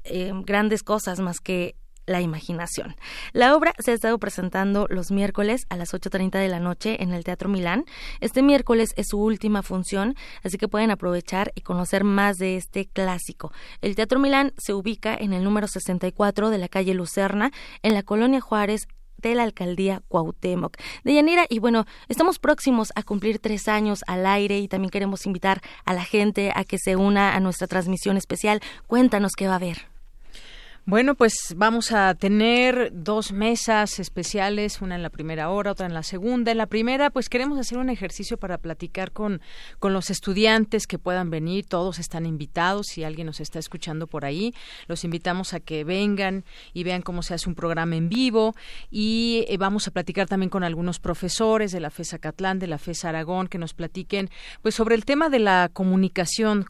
[0.05, 2.95] eh, grandes cosas más que la imaginación.
[3.34, 7.11] La obra se ha estado presentando los miércoles a las 8.30 de la noche en
[7.11, 7.84] el Teatro Milán.
[8.21, 12.86] Este miércoles es su última función, así que pueden aprovechar y conocer más de este
[12.86, 13.51] clásico.
[13.82, 17.51] El Teatro Milán se ubica en el número 64 de la calle Lucerna,
[17.84, 18.88] en la colonia Juárez,
[19.30, 20.78] de la alcaldía Cuauhtémoc.
[21.03, 25.61] Deyanira, y bueno, estamos próximos a cumplir tres años al aire y también queremos invitar
[25.86, 28.61] a la gente a que se una a nuestra transmisión especial.
[28.88, 29.95] Cuéntanos qué va a haber.
[30.88, 35.95] Bueno, pues vamos a tener dos mesas especiales, una en la primera hora, otra en
[35.95, 36.51] la segunda.
[36.51, 39.41] En la primera, pues queremos hacer un ejercicio para platicar con,
[39.79, 41.65] con los estudiantes que puedan venir.
[41.65, 42.86] Todos están invitados.
[42.86, 44.53] Si alguien nos está escuchando por ahí,
[44.86, 48.53] los invitamos a que vengan y vean cómo se hace un programa en vivo.
[48.91, 52.77] Y eh, vamos a platicar también con algunos profesores de la FES Catlán, de la
[52.77, 54.29] FES Aragón, que nos platiquen
[54.61, 56.63] pues sobre el tema de la comunicación,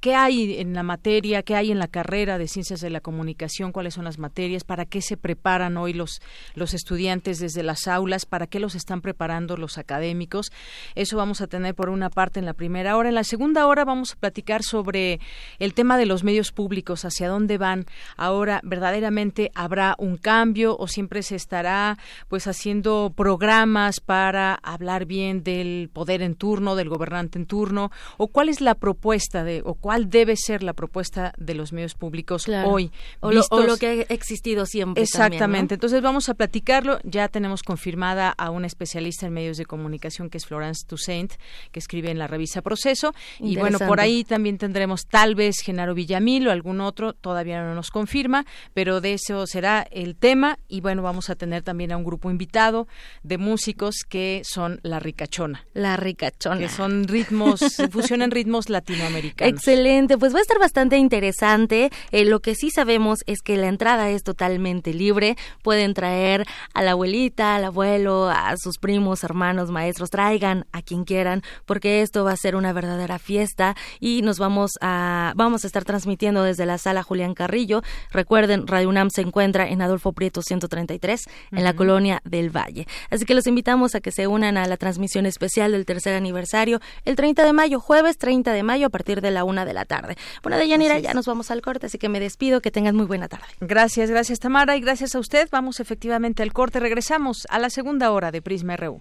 [0.00, 3.25] qué hay en la materia, qué hay en la carrera de ciencias de la comunicación
[3.26, 6.20] comunicación, cuáles son las materias, para qué se preparan hoy los,
[6.54, 10.52] los estudiantes desde las aulas, para qué los están preparando los académicos.
[10.94, 13.08] Eso vamos a tener por una parte en la primera hora.
[13.08, 15.18] En la segunda hora vamos a platicar sobre
[15.58, 17.86] el tema de los medios públicos, hacia dónde van.
[18.16, 21.98] Ahora, verdaderamente habrá un cambio o siempre se estará
[22.28, 28.28] pues haciendo programas para hablar bien del poder en turno, del gobernante en turno, o
[28.28, 32.46] cuál es la propuesta de, o cuál debe ser la propuesta de los medios públicos
[32.64, 32.92] hoy.
[33.20, 35.02] O lo, que ha existido siempre.
[35.02, 35.74] Exactamente.
[35.74, 36.98] Entonces vamos a platicarlo.
[37.04, 41.32] Ya tenemos confirmada a una especialista en medios de comunicación que es Florence Toussaint,
[41.72, 43.14] que escribe en la revista Proceso.
[43.40, 47.74] Y bueno, por ahí también tendremos tal vez Genaro Villamil o algún otro, todavía no
[47.74, 48.44] nos confirma,
[48.74, 50.58] pero de eso será el tema.
[50.68, 52.88] Y bueno, vamos a tener también a un grupo invitado
[53.22, 55.66] de músicos que son La Ricachona.
[55.74, 56.58] La Ricachona.
[56.58, 57.60] Que son ritmos,
[57.90, 59.54] fusionan ritmos latinoamericanos.
[59.54, 61.90] Excelente, pues va a estar bastante interesante.
[62.10, 65.36] Eh, lo que sí sabemos es que la entrada es totalmente libre.
[65.62, 71.04] Pueden traer a la abuelita, al abuelo, a sus primos, hermanos, maestros, traigan a quien
[71.04, 75.66] quieran, porque esto va a ser una verdadera fiesta y nos vamos a vamos a
[75.66, 77.82] estar transmitiendo desde la sala Julián Carrillo.
[78.10, 82.86] Recuerden, Radio UNAM se encuentra en Adolfo Prieto 133 en la colonia del Valle.
[83.10, 86.80] Así que los invitamos a que se unan a la transmisión especial del tercer aniversario
[87.04, 89.84] el 30 de mayo, jueves 30 de mayo a partir de la una de la
[89.84, 90.16] tarde.
[90.42, 93.28] Bueno, Deyanira, ya nos vamos al corte, así que me despido, que tengan muy buena
[93.28, 93.46] tarde.
[93.60, 95.48] Gracias, gracias Tamara y gracias a usted.
[95.52, 96.80] Vamos efectivamente al corte.
[96.80, 99.00] Regresamos a la segunda hora de Prisma RU.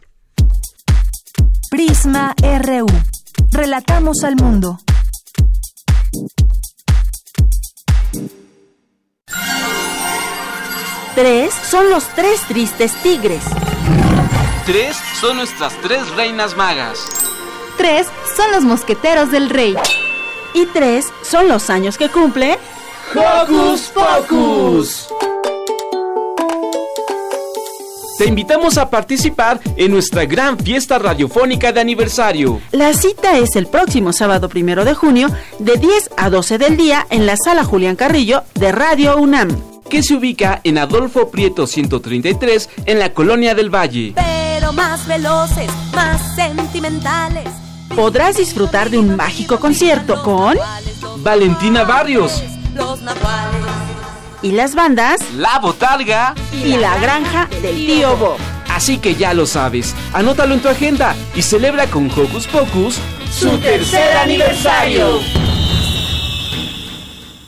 [1.72, 2.86] Prisma RU.
[3.52, 4.80] Relatamos al mundo.
[11.16, 13.44] Tres son los tres tristes tigres.
[14.66, 17.00] Tres son nuestras tres reinas magas.
[17.78, 19.76] Tres son los mosqueteros del rey.
[20.54, 22.58] Y tres son los años que cumple
[23.14, 25.08] Hocus Pocus.
[28.18, 32.62] Te invitamos a participar en nuestra gran fiesta radiofónica de aniversario.
[32.72, 35.30] La cita es el próximo sábado primero de junio,
[35.60, 39.50] de 10 a 12 del día, en la sala Julián Carrillo de Radio UNAM.
[39.90, 44.14] Que se ubica en Adolfo Prieto 133, en la Colonia del Valle.
[44.16, 47.48] Pero más veloces, más sentimentales.
[47.96, 50.58] Podrás disfrutar de un mágico concierto con
[51.18, 52.42] Valentina Barrios
[54.42, 58.38] Y las bandas La Botarga y La Granja del Tío Bob.
[58.70, 63.00] Así que ya lo sabes, anótalo en tu agenda y celebra con Hocus Pocus
[63.32, 65.20] su tercer aniversario.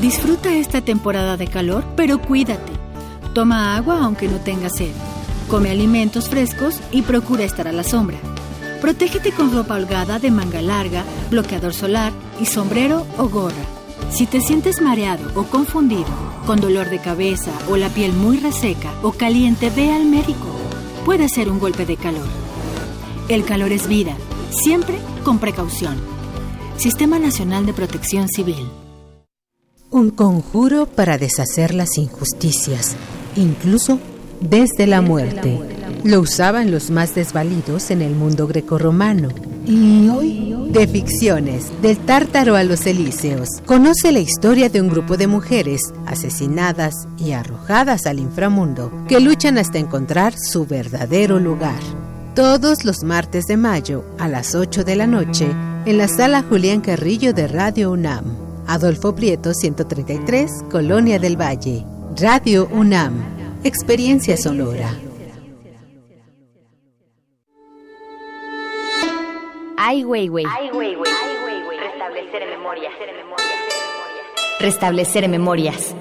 [0.00, 2.72] Disfruta esta temporada de calor, pero cuídate.
[3.34, 4.92] Toma agua aunque no tengas sed.
[5.48, 8.16] Come alimentos frescos y procura estar a la sombra.
[8.80, 13.62] Protégete con ropa holgada de manga larga, bloqueador solar y sombrero o gorra.
[14.10, 16.08] Si te sientes mareado o confundido,
[16.46, 20.48] con dolor de cabeza o la piel muy reseca o caliente, ve al médico.
[21.04, 22.26] Puede ser un golpe de calor.
[23.28, 24.16] El calor es vida,
[24.50, 25.96] siempre con precaución.
[26.78, 28.79] Sistema Nacional de Protección Civil.
[29.92, 32.94] Un conjuro para deshacer las injusticias,
[33.34, 33.98] incluso
[34.40, 35.58] desde la muerte.
[36.04, 39.30] Lo usaban los más desvalidos en el mundo grecorromano.
[39.66, 45.16] Y hoy, de ficciones, del tártaro a los elíseos, conoce la historia de un grupo
[45.16, 51.80] de mujeres asesinadas y arrojadas al inframundo que luchan hasta encontrar su verdadero lugar.
[52.36, 55.50] Todos los martes de mayo a las 8 de la noche
[55.84, 58.49] en la sala Julián Carrillo de Radio UNAM.
[58.72, 61.84] Adolfo Prieto 133, Colonia del Valle.
[62.16, 63.60] Radio UNAM.
[63.64, 64.94] Experiencia sonora.
[69.76, 70.44] Ai Weiwei.
[71.80, 72.92] Restablecer memorias.
[74.60, 75.94] Restablecer memorias.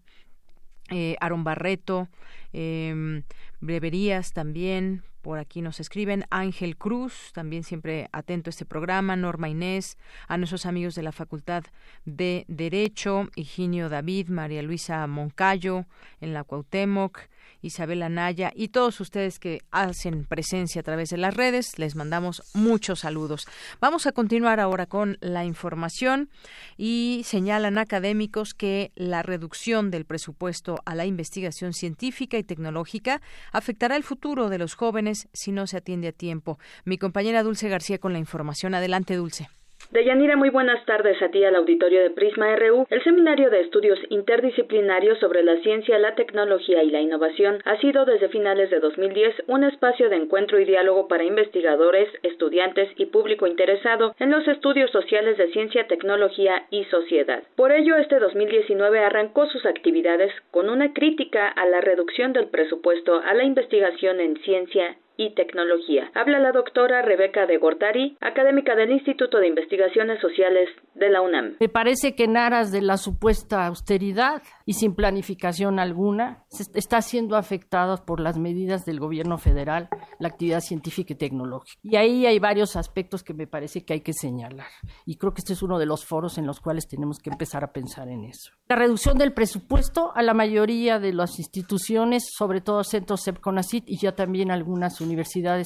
[0.90, 2.08] Eh, Aaron Barreto,
[2.52, 3.22] eh,
[3.60, 9.48] Breverías también, por aquí nos escriben Ángel Cruz, también siempre atento a este programa, Norma
[9.48, 9.96] Inés,
[10.26, 11.62] a nuestros amigos de la Facultad
[12.04, 15.86] de Derecho, Higinio David, María Luisa Moncayo,
[16.20, 17.20] en la Cuauhtémoc,
[17.62, 22.42] Isabel Anaya y todos ustedes que hacen presencia a través de las redes, les mandamos
[22.54, 23.46] muchos saludos.
[23.80, 26.28] Vamos a continuar ahora con la información
[26.76, 33.96] y señalan académicos que la reducción del presupuesto a la investigación científica y tecnológica afectará
[33.96, 36.58] el futuro de los jóvenes si no se atiende a tiempo.
[36.84, 38.74] Mi compañera Dulce García con la información.
[38.74, 39.48] Adelante, Dulce.
[39.90, 42.86] Deyanira, muy buenas tardes a ti al auditorio de Prisma RU.
[42.88, 48.04] El Seminario de Estudios Interdisciplinarios sobre la Ciencia, la Tecnología y la Innovación ha sido
[48.04, 53.46] desde finales de 2010 un espacio de encuentro y diálogo para investigadores, estudiantes y público
[53.46, 57.42] interesado en los estudios sociales de ciencia, tecnología y sociedad.
[57.56, 63.20] Por ello, este 2019 arrancó sus actividades con una crítica a la reducción del presupuesto
[63.24, 64.96] a la investigación en ciencia
[65.26, 66.10] y Tecnología.
[66.14, 71.56] Habla la doctora Rebeca de Gortari, académica del Instituto de Investigaciones Sociales de la UNAM.
[71.60, 77.00] Me parece que en aras de la supuesta austeridad y sin planificación alguna, se está
[77.02, 81.78] siendo afectada por las medidas del gobierno federal la actividad científica y tecnológica.
[81.82, 84.66] Y ahí hay varios aspectos que me parece que hay que señalar.
[85.06, 87.64] Y creo que este es uno de los foros en los cuales tenemos que empezar
[87.64, 88.52] a pensar en eso.
[88.68, 93.98] La reducción del presupuesto a la mayoría de las instituciones, sobre todo centros CEPCONACIT y
[93.98, 95.11] ya también algunas universidades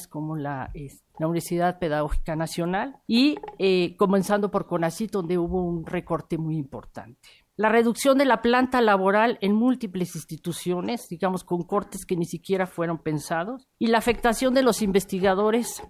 [0.09, 0.71] como la,
[1.19, 7.29] la Universidad Pedagógica Nacional y eh, comenzando por CONACIT donde hubo un recorte muy importante.
[7.55, 12.67] La reducción de la planta laboral en múltiples instituciones, digamos con cortes que ni siquiera
[12.67, 15.81] fueron pensados, y la afectación de los investigadores.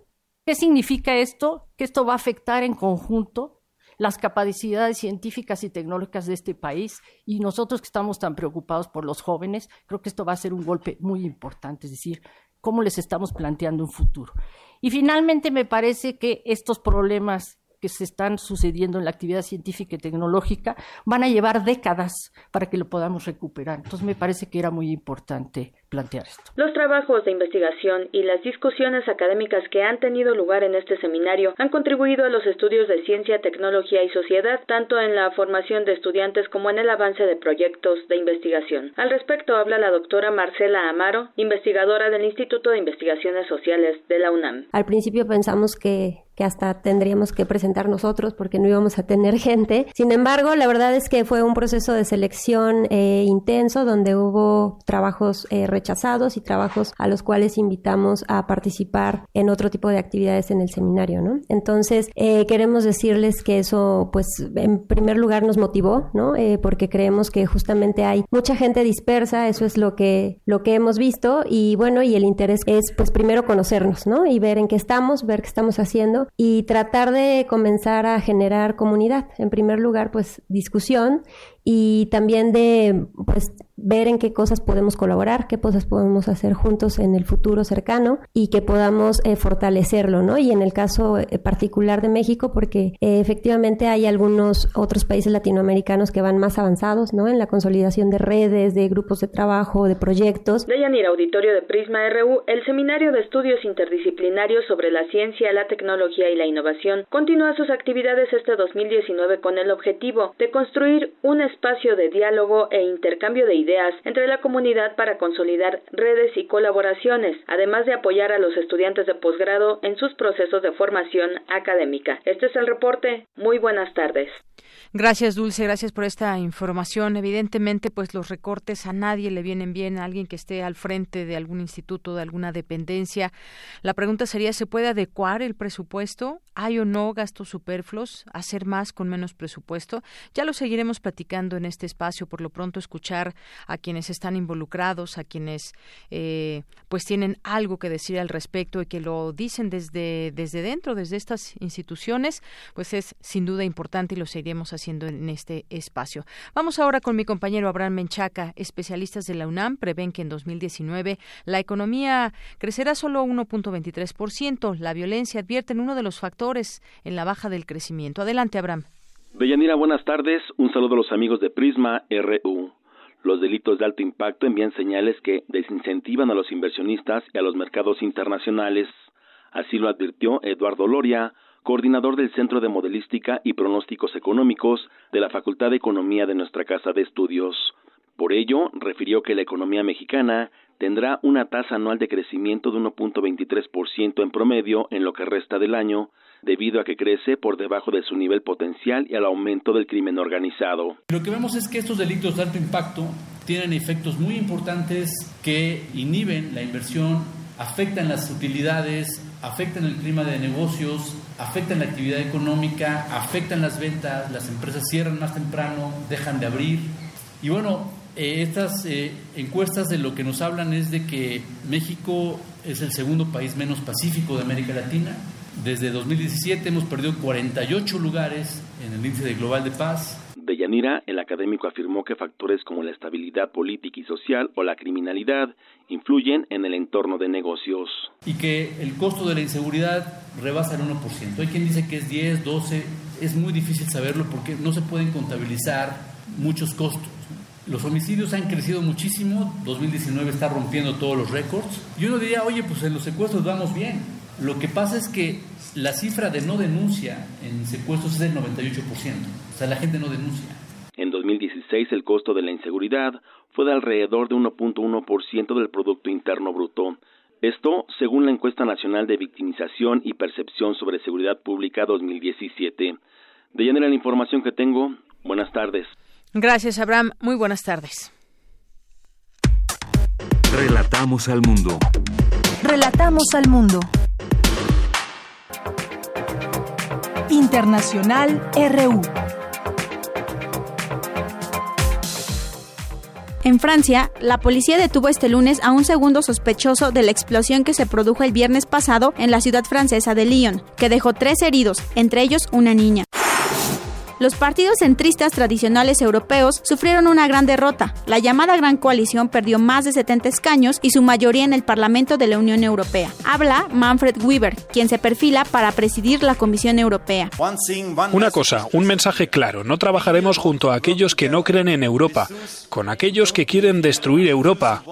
[0.46, 1.68] ¿Qué significa esto?
[1.76, 3.58] Que esto va a afectar en conjunto
[3.98, 9.04] las capacidades científicas y tecnológicas de este país y nosotros que estamos tan preocupados por
[9.04, 12.22] los jóvenes, creo que esto va a ser un golpe muy importante, es decir,
[12.68, 14.34] cómo les estamos planteando un futuro.
[14.82, 19.96] Y finalmente me parece que estos problemas que se están sucediendo en la actividad científica
[19.96, 23.78] y tecnológica van a llevar décadas para que lo podamos recuperar.
[23.78, 26.52] Entonces me parece que era muy importante plantear esto.
[26.56, 31.54] Los trabajos de investigación y las discusiones académicas que han tenido lugar en este seminario
[31.58, 35.94] han contribuido a los estudios de ciencia, tecnología y sociedad, tanto en la formación de
[35.94, 38.94] estudiantes como en el avance de proyectos de investigación.
[38.96, 44.32] Al respecto habla la doctora Marcela Amaro, investigadora del Instituto de Investigaciones Sociales de la
[44.32, 44.68] UNAM.
[44.72, 49.40] Al principio pensamos que que hasta tendríamos que presentar nosotros porque no íbamos a tener
[49.40, 49.88] gente.
[49.94, 54.78] Sin embargo, la verdad es que fue un proceso de selección eh, intenso donde hubo
[54.86, 60.00] trabajos eh, rechazados y trabajos a los cuales invitamos a participar en otro tipo de
[60.00, 61.40] actividades en el seminario, ¿no?
[61.50, 64.26] Entonces, eh, queremos decirles que eso, pues,
[64.56, 66.36] en primer lugar nos motivó, ¿no?
[66.36, 70.74] Eh, porque creemos que justamente hay mucha gente dispersa, eso es lo que, lo que
[70.74, 74.26] hemos visto y bueno, y el interés es, pues, primero conocernos, ¿no?
[74.26, 78.76] Y ver en qué estamos, ver qué estamos haciendo y tratar de comenzar a generar
[78.76, 79.28] comunidad.
[79.38, 81.22] En primer lugar, pues, discusión
[81.70, 86.98] y también de, pues, ver en qué cosas podemos colaborar, qué cosas podemos hacer juntos
[86.98, 90.38] en el futuro cercano y que podamos eh, fortalecerlo, ¿no?
[90.38, 95.34] Y en el caso eh, particular de México, porque eh, efectivamente hay algunos otros países
[95.34, 97.28] latinoamericanos que van más avanzados, ¿no?
[97.28, 100.66] En la consolidación de redes, de grupos de trabajo, de proyectos.
[100.68, 105.68] De Yanir, auditorio de Prisma RU, el Seminario de Estudios Interdisciplinarios sobre la Ciencia, la
[105.68, 111.42] Tecnología y la Innovación continúa sus actividades este 2019 con el objetivo de construir un
[111.42, 117.38] espacio de diálogo e intercambio de ideas entre la comunidad para consolidar redes y colaboraciones,
[117.48, 122.20] además de apoyar a los estudiantes de posgrado en sus procesos de formación académica.
[122.26, 123.26] Este es el reporte.
[123.36, 124.30] Muy buenas tardes.
[124.98, 127.18] Gracias, Dulce, gracias por esta información.
[127.18, 131.28] Evidentemente, pues los recortes a nadie le vienen bien, a alguien que esté al frente
[131.28, 133.32] de algún instituto, de alguna dependencia.
[133.84, 136.42] La pregunta sería, ¿se puede adecuar el presupuesto?
[136.56, 138.26] ¿Hay o no gastos superfluos?
[138.34, 140.02] ¿Hacer más con menos presupuesto?
[140.34, 142.26] Ya lo seguiremos platicando en este espacio.
[142.26, 143.36] Por lo pronto, escuchar
[143.68, 145.74] a quienes están involucrados, a quienes
[146.10, 150.96] eh, pues tienen algo que decir al respecto y que lo dicen desde, desde dentro,
[150.96, 152.42] desde estas instituciones,
[152.74, 156.24] pues es sin duda importante y lo seguiremos haciendo en este espacio.
[156.56, 158.54] Vamos ahora con mi compañero Abraham Menchaca.
[158.56, 164.78] Especialistas de la UNAM prevén que en 2019 la economía crecerá solo 1.23%.
[164.80, 168.22] La violencia advierten uno de los factores en la baja del crecimiento.
[168.22, 168.84] Adelante, Abraham.
[169.34, 170.42] Deyanira, buenas tardes.
[170.58, 172.72] Un saludo a los amigos de Prisma RU.
[173.24, 177.56] Los delitos de alto impacto envían señales que desincentivan a los inversionistas y a los
[177.56, 178.88] mercados internacionales.
[179.52, 181.34] Así lo advirtió Eduardo Loria,
[181.68, 184.80] coordinador del Centro de Modelística y Pronósticos Económicos
[185.12, 187.58] de la Facultad de Economía de nuestra Casa de Estudios.
[188.16, 194.24] Por ello, refirió que la economía mexicana tendrá una tasa anual de crecimiento de 1.23%
[194.24, 196.10] en promedio en lo que resta del año,
[196.42, 200.20] debido a que crece por debajo de su nivel potencial y al aumento del crimen
[200.20, 200.96] organizado.
[201.10, 203.04] Lo que vemos es que estos delitos de alto impacto
[203.46, 207.26] tienen efectos muy importantes que inhiben la inversión,
[207.60, 214.32] afectan las utilidades, afectan el clima de negocios, afectan la actividad económica, afectan las ventas,
[214.32, 216.80] las empresas cierran más temprano, dejan de abrir.
[217.42, 222.40] Y bueno, eh, estas eh, encuestas de lo que nos hablan es de que México
[222.66, 225.16] es el segundo país menos pacífico de América Latina.
[225.64, 230.18] Desde 2017 hemos perdido 48 lugares en el índice global de paz.
[230.48, 234.78] De Yanira, el académico afirmó que factores como la estabilidad política y social o la
[234.78, 235.54] criminalidad
[235.90, 237.90] influyen en el entorno de negocios.
[238.26, 241.40] Y que el costo de la inseguridad rebasa el 1%.
[241.40, 242.82] Hay quien dice que es 10, 12,
[243.20, 245.98] es muy difícil saberlo porque no se pueden contabilizar
[246.38, 247.10] muchos costos.
[247.66, 251.82] Los homicidios han crecido muchísimo, 2019 está rompiendo todos los récords.
[252.00, 254.00] Y uno diría, oye, pues en los secuestros vamos bien.
[254.42, 255.42] Lo que pasa es que
[255.76, 258.78] la cifra de no denuncia en secuestros es del 98%.
[259.58, 260.56] O sea, la gente no denuncia.
[260.98, 263.20] En 2016 el costo de la inseguridad
[263.54, 266.98] fue de alrededor de 1.1% del Producto Interno Bruto.
[267.42, 272.98] Esto según la encuesta nacional de victimización y percepción sobre seguridad pública 2017.
[273.56, 274.94] De llenar la información que tengo,
[275.24, 275.88] buenas tardes.
[276.36, 277.14] Gracias, Abraham.
[277.20, 278.14] Muy buenas tardes.
[280.56, 281.80] Relatamos al mundo.
[282.62, 283.80] Relatamos al mundo.
[287.32, 289.02] Internacional RU.
[293.48, 297.74] En Francia, la policía detuvo este lunes a un segundo sospechoso de la explosión que
[297.74, 301.82] se produjo el viernes pasado en la ciudad francesa de Lyon, que dejó tres heridos,
[301.96, 303.07] entre ellos una niña.
[304.20, 307.94] Los partidos centristas tradicionales europeos sufrieron una gran derrota.
[308.08, 312.18] La llamada Gran Coalición perdió más de 70 escaños y su mayoría en el Parlamento
[312.18, 313.14] de la Unión Europea.
[313.24, 317.30] Habla Manfred Weber, quien se perfila para presidir la Comisión Europea.
[318.12, 319.64] Una cosa, un mensaje claro.
[319.64, 322.28] No trabajaremos junto a aquellos que no creen en Europa,
[322.70, 324.84] con aquellos que quieren destruir Europa.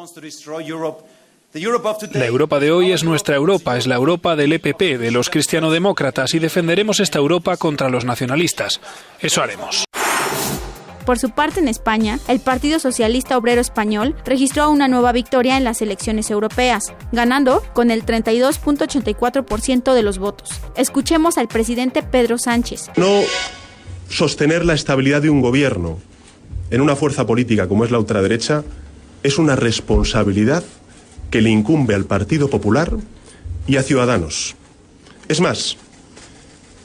[2.12, 6.34] La Europa de hoy es nuestra Europa, es la Europa del EPP, de los cristianodemócratas,
[6.34, 8.82] y defenderemos esta Europa contra los nacionalistas.
[9.22, 9.86] Eso haremos.
[11.06, 15.64] Por su parte, en España, el Partido Socialista Obrero Español registró una nueva victoria en
[15.64, 20.50] las elecciones europeas, ganando con el 32.84% de los votos.
[20.76, 22.90] Escuchemos al presidente Pedro Sánchez.
[22.98, 23.22] No
[24.10, 26.00] sostener la estabilidad de un gobierno
[26.70, 28.66] en una fuerza política como es la ultraderecha
[29.24, 30.66] es una responsabilidad
[31.36, 32.96] que le incumbe al Partido Popular
[33.68, 34.56] y a Ciudadanos.
[35.28, 35.76] Es más,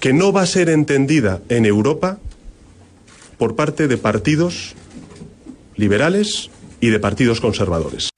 [0.00, 2.18] que no va a ser entendida en Europa
[3.38, 4.74] por parte de partidos
[5.76, 6.50] liberales
[6.80, 8.09] y de partidos conservadores.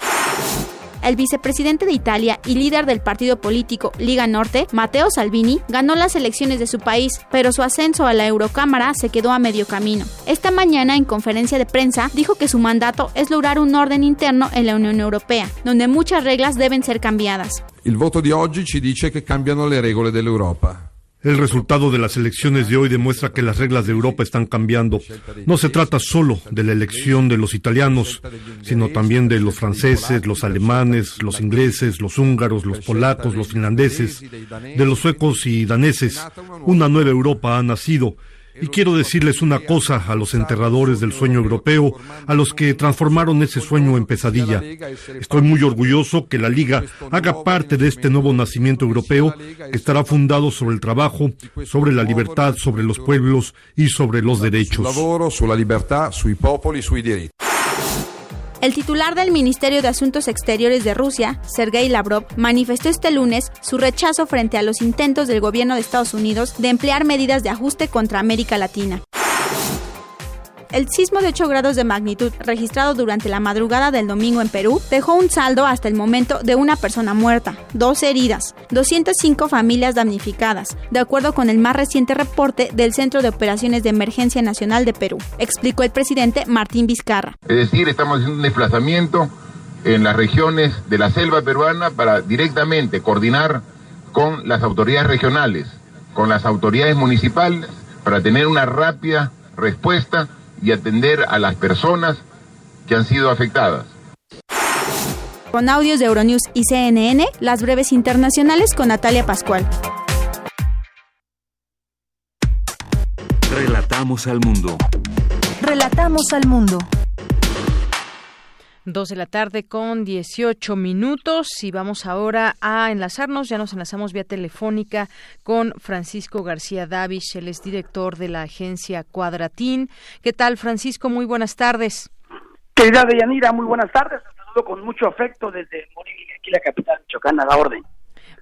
[1.03, 6.16] El vicepresidente de Italia y líder del partido político Liga Norte, Matteo Salvini, ganó las
[6.16, 10.05] elecciones de su país, pero su ascenso a la Eurocámara se quedó a medio camino.
[10.27, 14.49] Esta mañana, en conferencia de prensa, dijo que su mandato es lograr un orden interno
[14.53, 17.65] en la Unión Europea, donde muchas reglas deben ser cambiadas.
[17.85, 20.91] El voto de oggi ci dice que cambiano le regole dell'Europa.
[21.23, 25.01] El resultado de las elecciones de hoy demuestra que las reglas de Europa están cambiando.
[25.47, 28.20] No se trata solo de la elección de los italianos,
[28.62, 34.20] sino también de los franceses, los alemanes, los ingleses, los húngaros, los polacos, los finlandeses,
[34.20, 36.20] de los suecos y daneses.
[36.66, 38.16] Una nueva Europa ha nacido
[38.61, 41.95] y quiero decirles una cosa a los enterradores del sueño europeo,
[42.27, 44.62] a los que transformaron ese sueño en pesadilla.
[45.20, 50.05] Estoy muy orgulloso que la Liga haga parte de este nuevo nacimiento europeo que estará
[50.05, 51.31] fundado sobre el trabajo,
[51.65, 54.87] sobre la libertad, sobre los pueblos y sobre los derechos.
[58.62, 63.76] El titular del Ministerio de Asuntos Exteriores de Rusia, Sergei Lavrov, manifestó este lunes su
[63.76, 67.89] rechazo frente a los intentos del gobierno de Estados Unidos de emplear medidas de ajuste
[67.89, 69.02] contra América Latina.
[70.73, 74.81] El sismo de 8 grados de magnitud registrado durante la madrugada del domingo en Perú
[74.90, 80.78] dejó un saldo hasta el momento de una persona muerta, dos heridas, 205 familias damnificadas,
[80.90, 84.94] de acuerdo con el más reciente reporte del Centro de Operaciones de Emergencia Nacional de
[84.94, 87.36] Perú, explicó el presidente Martín Vizcarra.
[87.47, 89.28] Es decir, estamos haciendo un desplazamiento
[89.85, 93.61] en las regiones de la selva peruana para directamente coordinar
[94.12, 95.66] con las autoridades regionales,
[96.15, 97.69] con las autoridades municipales,
[98.05, 100.28] para tener una rápida respuesta
[100.62, 102.18] y atender a las personas
[102.86, 103.86] que han sido afectadas.
[105.51, 109.68] Con audios de Euronews y CNN, las breves internacionales con Natalia Pascual.
[113.55, 114.78] Relatamos al mundo.
[115.60, 116.78] Relatamos al mundo.
[118.85, 124.13] Dos de la tarde con 18 minutos y vamos ahora a enlazarnos, ya nos enlazamos
[124.13, 125.07] vía telefónica
[125.45, 129.89] con Francisco García Davis, él es director de la agencia Cuadratín.
[130.21, 131.09] ¿Qué tal Francisco?
[131.09, 132.11] Muy buenas tardes.
[132.75, 134.21] Querida Deyanira, muy buenas tardes.
[134.21, 137.85] Te saludo con mucho afecto desde Morelia, aquí la capital Michoacán, a la orden.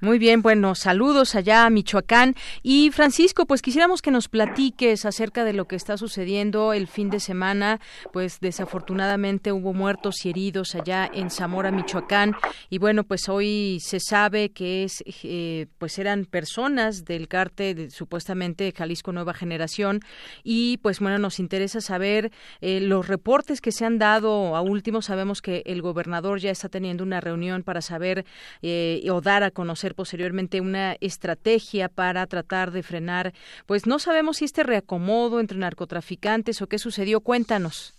[0.03, 2.35] Muy bien, bueno, saludos allá a Michoacán.
[2.63, 7.11] Y Francisco, pues quisiéramos que nos platiques acerca de lo que está sucediendo el fin
[7.11, 7.81] de semana.
[8.11, 12.35] Pues desafortunadamente hubo muertos y heridos allá en Zamora, Michoacán.
[12.71, 18.73] Y bueno, pues hoy se sabe que es, eh, pues eran personas del cártel supuestamente
[18.75, 20.01] Jalisco Nueva Generación.
[20.43, 22.33] Y pues bueno, nos interesa saber
[22.63, 25.03] eh, los reportes que se han dado a último.
[25.03, 28.25] Sabemos que el gobernador ya está teniendo una reunión para saber
[28.63, 33.33] eh, o dar a conocer posteriormente una estrategia para tratar de frenar,
[33.67, 37.21] pues no sabemos si este reacomodo entre narcotraficantes o qué sucedió.
[37.21, 37.95] Cuéntanos.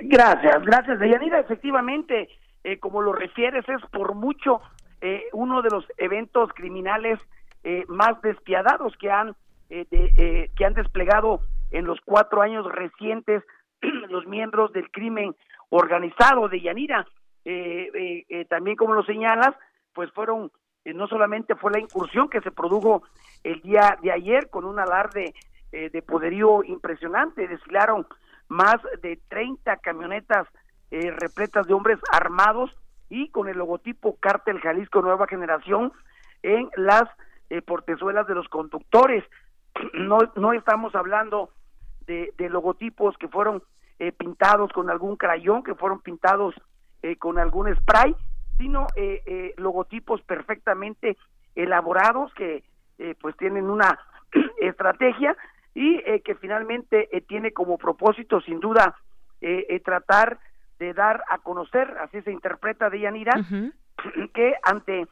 [0.00, 1.40] Gracias, gracias, Deyanira.
[1.40, 2.28] Efectivamente,
[2.64, 4.60] eh, como lo refieres, es por mucho
[5.00, 7.18] eh, uno de los eventos criminales
[7.64, 9.34] eh, más despiadados que han,
[9.68, 13.44] que han desplegado en los cuatro años recientes
[14.08, 15.36] los miembros del crimen
[15.68, 17.06] organizado de Yanira.
[18.48, 19.54] también, como lo señalas,
[19.94, 20.50] pues fueron
[20.84, 23.02] eh, no solamente fue la incursión que se produjo
[23.44, 25.34] el día de ayer con un alarde
[25.72, 28.06] eh, de poderío impresionante, desfilaron
[28.48, 30.48] más de 30 camionetas
[30.90, 32.70] eh, repletas de hombres armados
[33.10, 35.92] y con el logotipo Cártel Jalisco Nueva Generación
[36.42, 37.02] en las
[37.66, 39.24] portezuelas de los conductores.
[39.94, 41.50] No, no estamos hablando
[42.06, 43.62] de, de logotipos que fueron
[44.18, 46.54] pintados con algún crayón, que fueron pintados
[47.18, 48.14] con algún spray,
[48.60, 51.16] sino eh, eh, logotipos perfectamente
[51.54, 52.62] elaborados que
[52.98, 53.98] eh, pues tienen una
[54.60, 55.34] estrategia
[55.72, 58.96] y que finalmente tiene como propósito sin duda
[59.84, 60.40] tratar
[60.80, 63.32] de dar a conocer, así se interpreta de Yanira,
[64.34, 65.06] que ante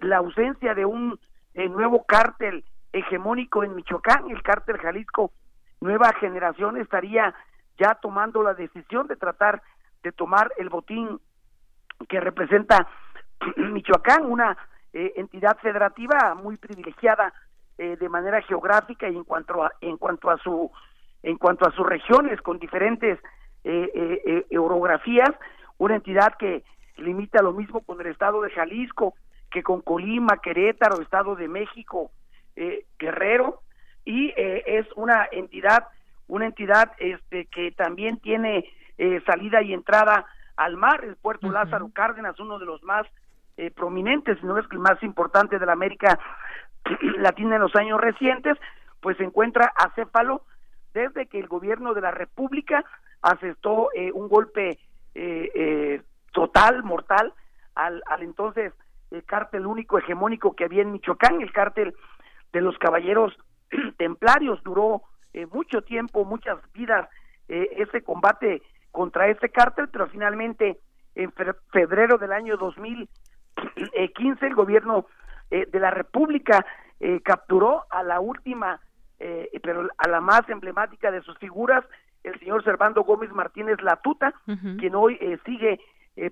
[0.00, 1.18] la ausencia de un
[1.54, 5.32] nuevo cártel hegemónico en Michoacán, el cártel Jalisco
[5.80, 7.34] Nueva Generación estaría
[7.76, 9.62] ya tomando la decisión de tratar
[10.04, 11.18] de tomar el botín
[12.06, 12.86] que representa
[13.56, 14.56] Michoacán, una
[14.92, 17.32] eh, entidad federativa muy privilegiada
[17.76, 20.70] eh, de manera geográfica y en cuanto a, en cuanto a su
[21.20, 23.18] en cuanto a sus regiones con diferentes
[23.64, 25.30] eh, orografías,
[25.76, 26.62] una entidad que
[26.96, 29.14] limita lo mismo con el estado de Jalisco
[29.50, 32.12] que con Colima, Querétaro, Estado de México,
[32.98, 33.62] Guerrero
[34.04, 35.88] y es una entidad
[36.28, 38.64] una entidad este que también tiene
[39.26, 40.24] salida y entrada
[40.58, 43.06] al mar, el puerto Lázaro Cárdenas, uno de los más
[43.56, 46.18] eh, prominentes, no es que el más importante de la América
[47.18, 48.56] Latina en los años recientes,
[49.00, 50.42] pues se encuentra acéfalo
[50.92, 52.84] desde que el gobierno de la República
[53.22, 54.78] asestó eh, un golpe
[55.14, 56.02] eh,
[56.32, 57.32] total, mortal,
[57.74, 58.72] al, al entonces
[59.10, 61.94] el cártel único hegemónico que había en Michoacán, el cártel
[62.52, 63.36] de los caballeros
[63.96, 64.62] templarios.
[64.62, 65.02] Duró
[65.32, 67.08] eh, mucho tiempo, muchas vidas
[67.48, 68.62] eh, ese combate
[68.98, 70.80] contra este cártel, pero finalmente
[71.14, 71.32] en
[71.70, 75.06] febrero del año 2015 el gobierno
[75.52, 76.66] eh, de la República
[77.22, 78.80] capturó a la última,
[79.62, 81.84] pero a la más emblemática de sus figuras,
[82.24, 84.34] el señor Servando Gómez Martínez Latuta,
[84.80, 85.78] quien hoy sigue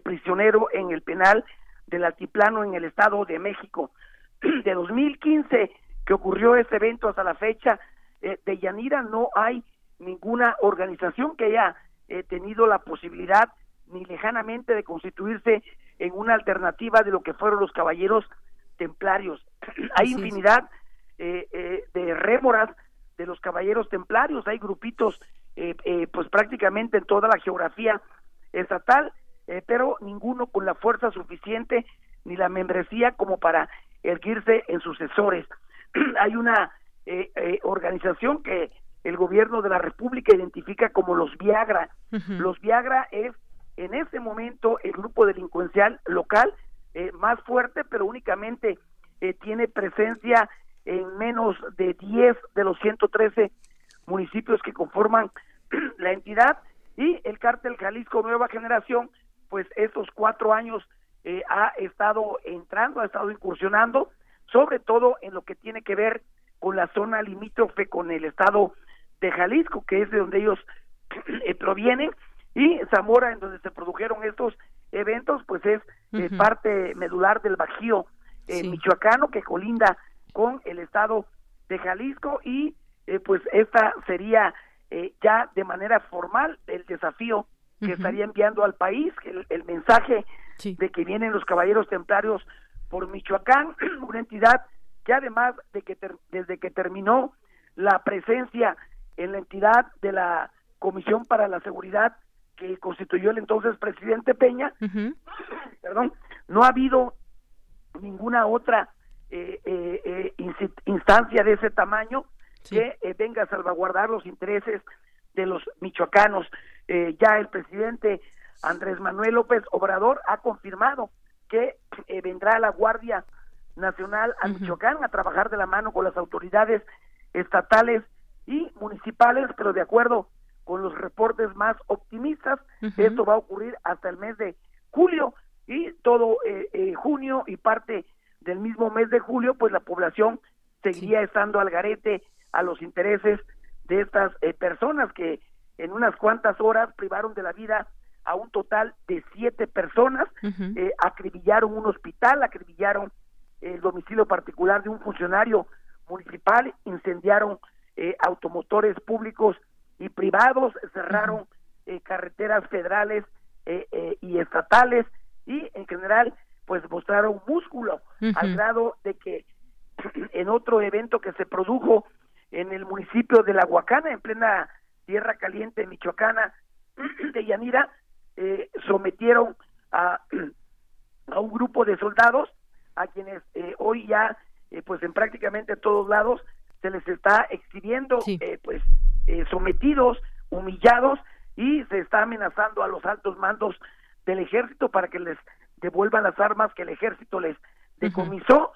[0.02, 1.44] prisionero en el penal
[1.86, 3.92] del Altiplano en el Estado de México.
[4.64, 5.70] De 2015
[6.06, 7.78] que ocurrió ese evento hasta la fecha,
[8.22, 9.62] eh, de Yanira no hay
[9.98, 11.74] ninguna organización que haya
[12.08, 13.52] eh, tenido la posibilidad
[13.86, 15.62] ni lejanamente de constituirse
[15.98, 18.24] en una alternativa de lo que fueron los caballeros
[18.76, 19.46] templarios.
[19.96, 20.68] hay infinidad
[21.18, 22.70] eh, de rémoras
[23.16, 25.20] de los caballeros templarios, hay grupitos
[26.12, 28.02] pues prácticamente en toda la geografía
[28.52, 29.10] estatal
[29.46, 31.86] eh, pero ninguno con la fuerza suficiente
[32.24, 33.68] ni la membresía como para
[34.02, 35.46] erguirse en sucesores.
[36.20, 36.72] Hay una
[37.06, 38.72] eh, eh, organización que
[39.08, 41.90] el gobierno de la República identifica como los Viagra.
[42.28, 43.32] Los Viagra es
[43.76, 46.52] en ese momento el grupo delincuencial local
[47.14, 48.78] más fuerte, pero únicamente
[49.42, 50.48] tiene presencia
[50.84, 53.52] en menos de 10 de los 113
[54.06, 55.30] municipios que conforman
[55.98, 56.58] la entidad
[56.96, 59.10] y el cártel Jalisco Nueva Generación
[59.48, 60.82] pues estos cuatro años
[61.24, 64.10] eh, ha estado entrando, ha estado incursionando,
[64.50, 66.22] sobre todo en lo que tiene que ver
[66.58, 68.74] con la zona limítrofe con el estado
[69.20, 70.58] de Jalisco, que es de donde ellos
[71.44, 72.10] eh, provienen,
[72.54, 74.56] y Zamora, en donde se produjeron estos
[74.92, 75.82] eventos, pues es
[76.12, 78.06] eh, parte medular del Bajío
[78.48, 79.98] michoacano que colinda
[80.32, 81.26] con el estado
[81.68, 82.76] de Jalisco y
[83.24, 84.54] pues esta sería
[85.20, 87.46] ya de manera formal el desafío
[87.80, 90.24] que estaría enviando al país, el, mensaje
[90.62, 92.46] de que vienen los caballeros templarios
[92.88, 93.76] por Michoacán,
[94.08, 94.64] una entidad
[95.04, 95.96] que además de que
[96.30, 97.32] desde que terminó
[97.74, 98.76] la presencia
[99.16, 102.16] en la entidad de la Comisión para la Seguridad
[102.56, 104.72] que constituyó el entonces presidente Peña,
[105.82, 106.12] perdón,
[106.48, 107.14] no ha habido
[108.00, 108.90] ninguna otra
[109.30, 112.24] eh, eh, eh instancia de ese tamaño
[112.68, 114.82] que eh, venga a salvaguardar los intereses
[115.34, 116.46] de los michoacanos.
[116.88, 118.20] Eh, ya el presidente
[118.62, 121.10] Andrés Manuel López Obrador ha confirmado
[121.48, 121.76] que
[122.22, 123.24] vendrá la Guardia
[123.76, 126.82] Nacional a Michoacán a trabajar de la mano con las autoridades
[127.34, 128.02] estatales
[128.46, 130.28] y municipales, pero de acuerdo
[130.64, 132.58] con los reportes más optimistas,
[132.96, 134.56] esto va a ocurrir hasta el mes de
[134.90, 135.34] julio
[135.66, 138.04] y todo eh, junio y parte
[138.40, 140.40] del mismo mes de julio, pues la población
[140.82, 143.40] seguiría estando al garete a los intereses
[143.84, 145.40] de estas personas que
[145.78, 147.88] en unas cuantas horas privaron de la vida
[148.24, 153.12] a un total de siete personas, eh, acribillaron un hospital, acribillaron
[153.60, 155.66] el domicilio particular de un funcionario
[156.08, 157.58] municipal, incendiaron
[157.96, 159.56] eh, automotores públicos
[159.98, 161.46] y privados, cerraron
[161.86, 163.24] eh, carreteras federales
[164.20, 165.06] y estatales
[165.44, 166.32] y en general
[166.66, 168.00] pues mostraron músculo
[168.36, 169.44] al grado de que
[170.32, 172.04] en otro evento que se produjo
[172.50, 174.68] en el municipio de La Huacana, en plena
[175.04, 176.54] Tierra Caliente, Michoacana,
[177.32, 177.90] de Yanira,
[178.36, 179.56] eh, sometieron
[179.92, 180.20] a,
[181.28, 182.50] a, un grupo de soldados
[182.94, 184.36] a quienes eh, hoy ya,
[184.70, 186.40] eh, pues en prácticamente todos lados,
[186.82, 188.18] se les está exhibiendo,
[188.62, 188.82] pues
[189.50, 190.18] sometidos,
[190.50, 191.18] humillados
[191.56, 193.76] y se está amenazando a los altos mandos
[194.24, 195.38] del ejército para que les
[195.78, 197.56] devuelvan las armas que el ejército les
[197.98, 198.72] decomisó,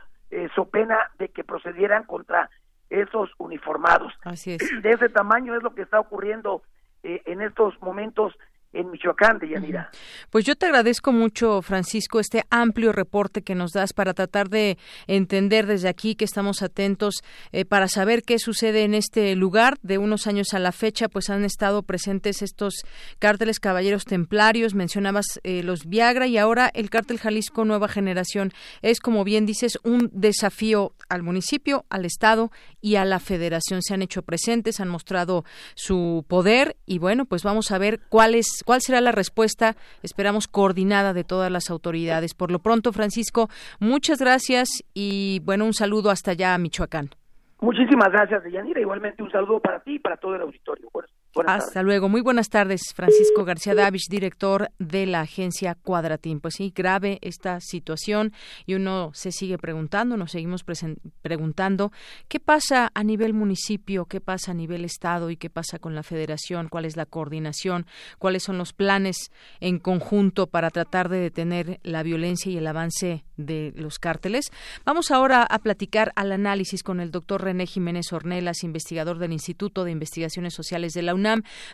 [0.54, 2.50] so pena de que procedieran contra
[2.90, 4.12] esos uniformados.
[4.24, 4.58] Así es.
[4.82, 6.62] De ese tamaño es lo que está ocurriendo
[7.02, 8.36] eh, en estos momentos
[8.72, 9.90] en Michoacán de Yanira.
[10.30, 14.78] Pues yo te agradezco mucho, Francisco, este amplio reporte que nos das para tratar de
[15.06, 17.22] entender desde aquí que estamos atentos
[17.52, 19.78] eh, para saber qué sucede en este lugar.
[19.82, 22.74] De unos años a la fecha, pues han estado presentes estos
[23.18, 28.52] cárteles caballeros templarios, mencionabas eh, los Viagra y ahora el cártel Jalisco Nueva Generación.
[28.82, 33.82] Es, como bien dices, un desafío al municipio, al Estado y a la Federación.
[33.82, 35.44] Se han hecho presentes, han mostrado
[35.74, 38.34] su poder y bueno, pues vamos a ver cuál
[38.64, 42.34] cuál será la respuesta, esperamos, coordinada de todas las autoridades.
[42.34, 47.10] Por lo pronto, Francisco, muchas gracias y bueno, un saludo hasta allá a Michoacán.
[47.60, 48.80] Muchísimas gracias, Deyanira.
[48.80, 50.88] Igualmente un saludo para ti y para todo el auditorio.
[51.46, 52.08] Hasta luego.
[52.08, 56.40] Muy buenas tardes, Francisco García Davich, director de la agencia Cuadratín.
[56.40, 58.32] Pues sí, grave esta situación
[58.66, 60.64] y uno se sigue preguntando, nos seguimos
[61.22, 61.92] preguntando
[62.26, 66.02] qué pasa a nivel municipio, qué pasa a nivel estado y qué pasa con la
[66.02, 67.86] federación, cuál es la coordinación,
[68.18, 69.30] cuáles son los planes
[69.60, 74.50] en conjunto para tratar de detener la violencia y el avance de los cárteles.
[74.84, 79.84] Vamos ahora a platicar al análisis con el doctor René Jiménez Ornelas, investigador del Instituto
[79.84, 81.14] de Investigaciones Sociales de la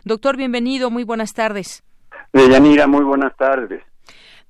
[0.03, 1.83] Doctor, bienvenido, muy buenas tardes.
[2.33, 3.83] Deyanira, muy buenas tardes.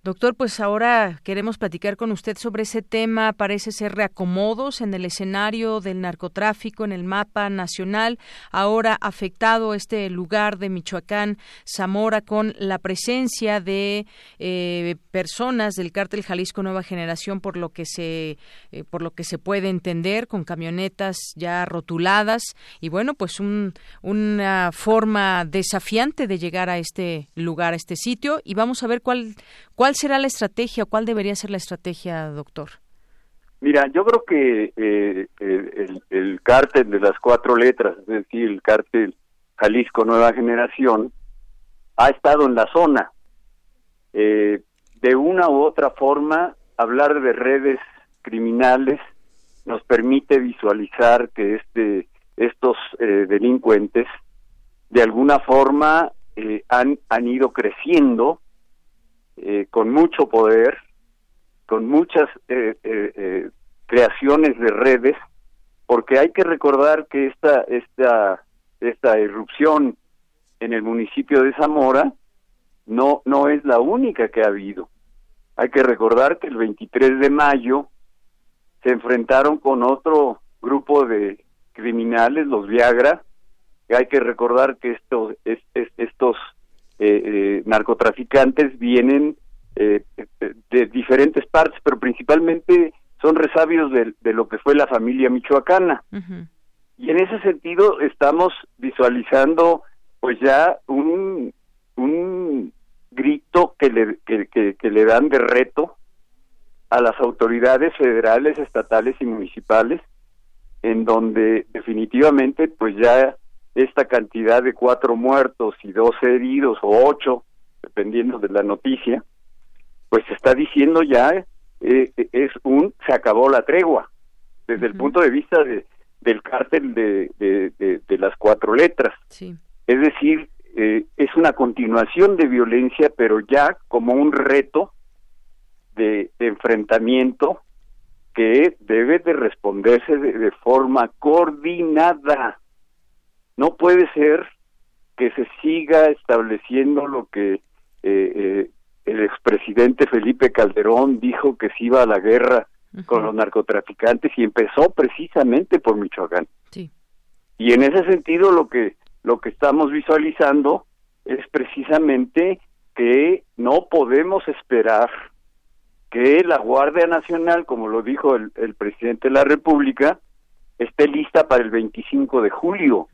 [0.07, 3.33] Doctor, pues ahora queremos platicar con usted sobre ese tema.
[3.33, 8.17] Parece ser reacomodos en el escenario del narcotráfico en el mapa nacional.
[8.49, 14.05] Ahora afectado este lugar de Michoacán, Zamora, con la presencia de
[14.39, 18.37] eh, personas del cártel Jalisco Nueva Generación, por lo que se
[18.71, 22.43] eh, por lo que se puede entender, con camionetas ya rotuladas
[22.79, 28.39] y bueno, pues una forma desafiante de llegar a este lugar, a este sitio.
[28.45, 29.35] Y vamos a ver cuál
[29.75, 32.69] cuál será la estrategia o cuál debería ser la estrategia, doctor?
[33.59, 38.61] Mira, yo creo que eh, el, el, cártel de las cuatro letras, es decir, el
[38.61, 39.15] cártel
[39.55, 41.11] Jalisco Nueva Generación,
[41.95, 43.11] ha estado en la zona.
[44.13, 44.61] Eh,
[45.01, 47.79] de una u otra forma, hablar de redes
[48.21, 48.99] criminales
[49.65, 54.05] nos permite visualizar que este, estos eh, delincuentes
[54.89, 56.11] de alguna forma
[56.69, 58.41] han, han ido creciendo
[59.37, 60.77] eh, con mucho poder,
[61.67, 63.49] con muchas eh, eh,
[63.85, 65.15] creaciones de redes,
[65.85, 68.43] porque hay que recordar que esta, esta,
[68.79, 69.95] esta irrupción
[70.59, 72.13] en el municipio de Zamora
[72.87, 74.89] no, no es la única que ha habido.
[75.55, 77.89] Hay que recordar que el 23 de mayo
[78.83, 81.43] se enfrentaron con otro grupo de
[81.73, 83.21] criminales, los Viagra,
[83.87, 86.35] y hay que recordar que estos, estos
[86.99, 89.37] eh, eh, narcotraficantes vienen
[89.75, 90.03] eh,
[90.71, 96.03] de diferentes partes, pero principalmente son resabios de, lo que fue la familia michoacana.
[96.97, 99.83] Y en ese sentido estamos visualizando
[100.19, 101.53] pues ya un,
[101.95, 102.73] un
[103.11, 105.95] grito que le, que, que le dan de reto
[106.89, 110.01] a las autoridades federales, estatales y municipales,
[110.81, 113.35] en donde definitivamente pues ya
[113.77, 117.43] esta cantidad de cuatro muertos y dos heridos o ocho,
[117.81, 119.23] dependiendo de la noticia,
[120.09, 121.45] pues se está diciendo ya
[121.81, 124.09] eh, es un se acabó la tregua.
[124.67, 125.85] Desde el punto de vista de,
[126.21, 129.13] del cártel de, de, las cuatro letras.
[129.39, 134.91] Es decir, eh, es una continuación de violencia, pero ya como un reto
[135.95, 137.61] de, enfrentamiento
[138.33, 142.59] que debe de responderse de forma coordinada
[143.57, 144.47] no puede ser
[145.17, 147.61] que se siga estableciendo lo que eh,
[148.03, 148.69] eh,
[149.05, 152.67] el expresidente Felipe Calderón dijo que se iba a la guerra
[153.05, 156.47] con los narcotraficantes y empezó precisamente por Michoacán.
[157.59, 160.85] Y en ese sentido lo que lo que estamos visualizando
[161.25, 162.59] es precisamente
[162.95, 165.09] que no podemos esperar
[166.11, 170.19] que la Guardia Nacional, como lo dijo el presidente de la República,
[170.77, 173.07] esté lista para el 25 de julio.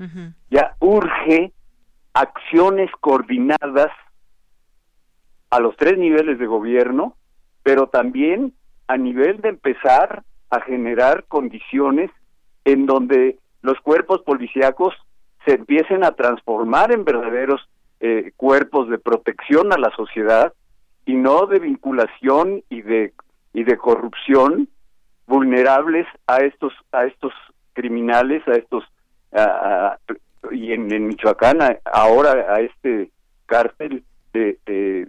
[0.50, 1.52] Ya urge
[2.14, 3.92] acciones coordinadas
[5.50, 7.16] a los tres niveles de gobierno,
[7.64, 8.54] pero también
[8.88, 12.12] a nivel de empezar a generar condiciones
[12.66, 14.94] en donde los cuerpos policíacos
[15.46, 17.62] se empiecen a transformar en verdaderos
[18.00, 20.54] eh, cuerpos de protección a la sociedad
[21.06, 23.14] y no de vinculación y de
[23.54, 24.68] y de corrupción
[25.28, 27.34] vulnerables a estos a estos
[27.74, 28.84] criminales, a estos,
[30.52, 33.10] y en, Michoacán ahora a este
[33.46, 35.08] cártel de, de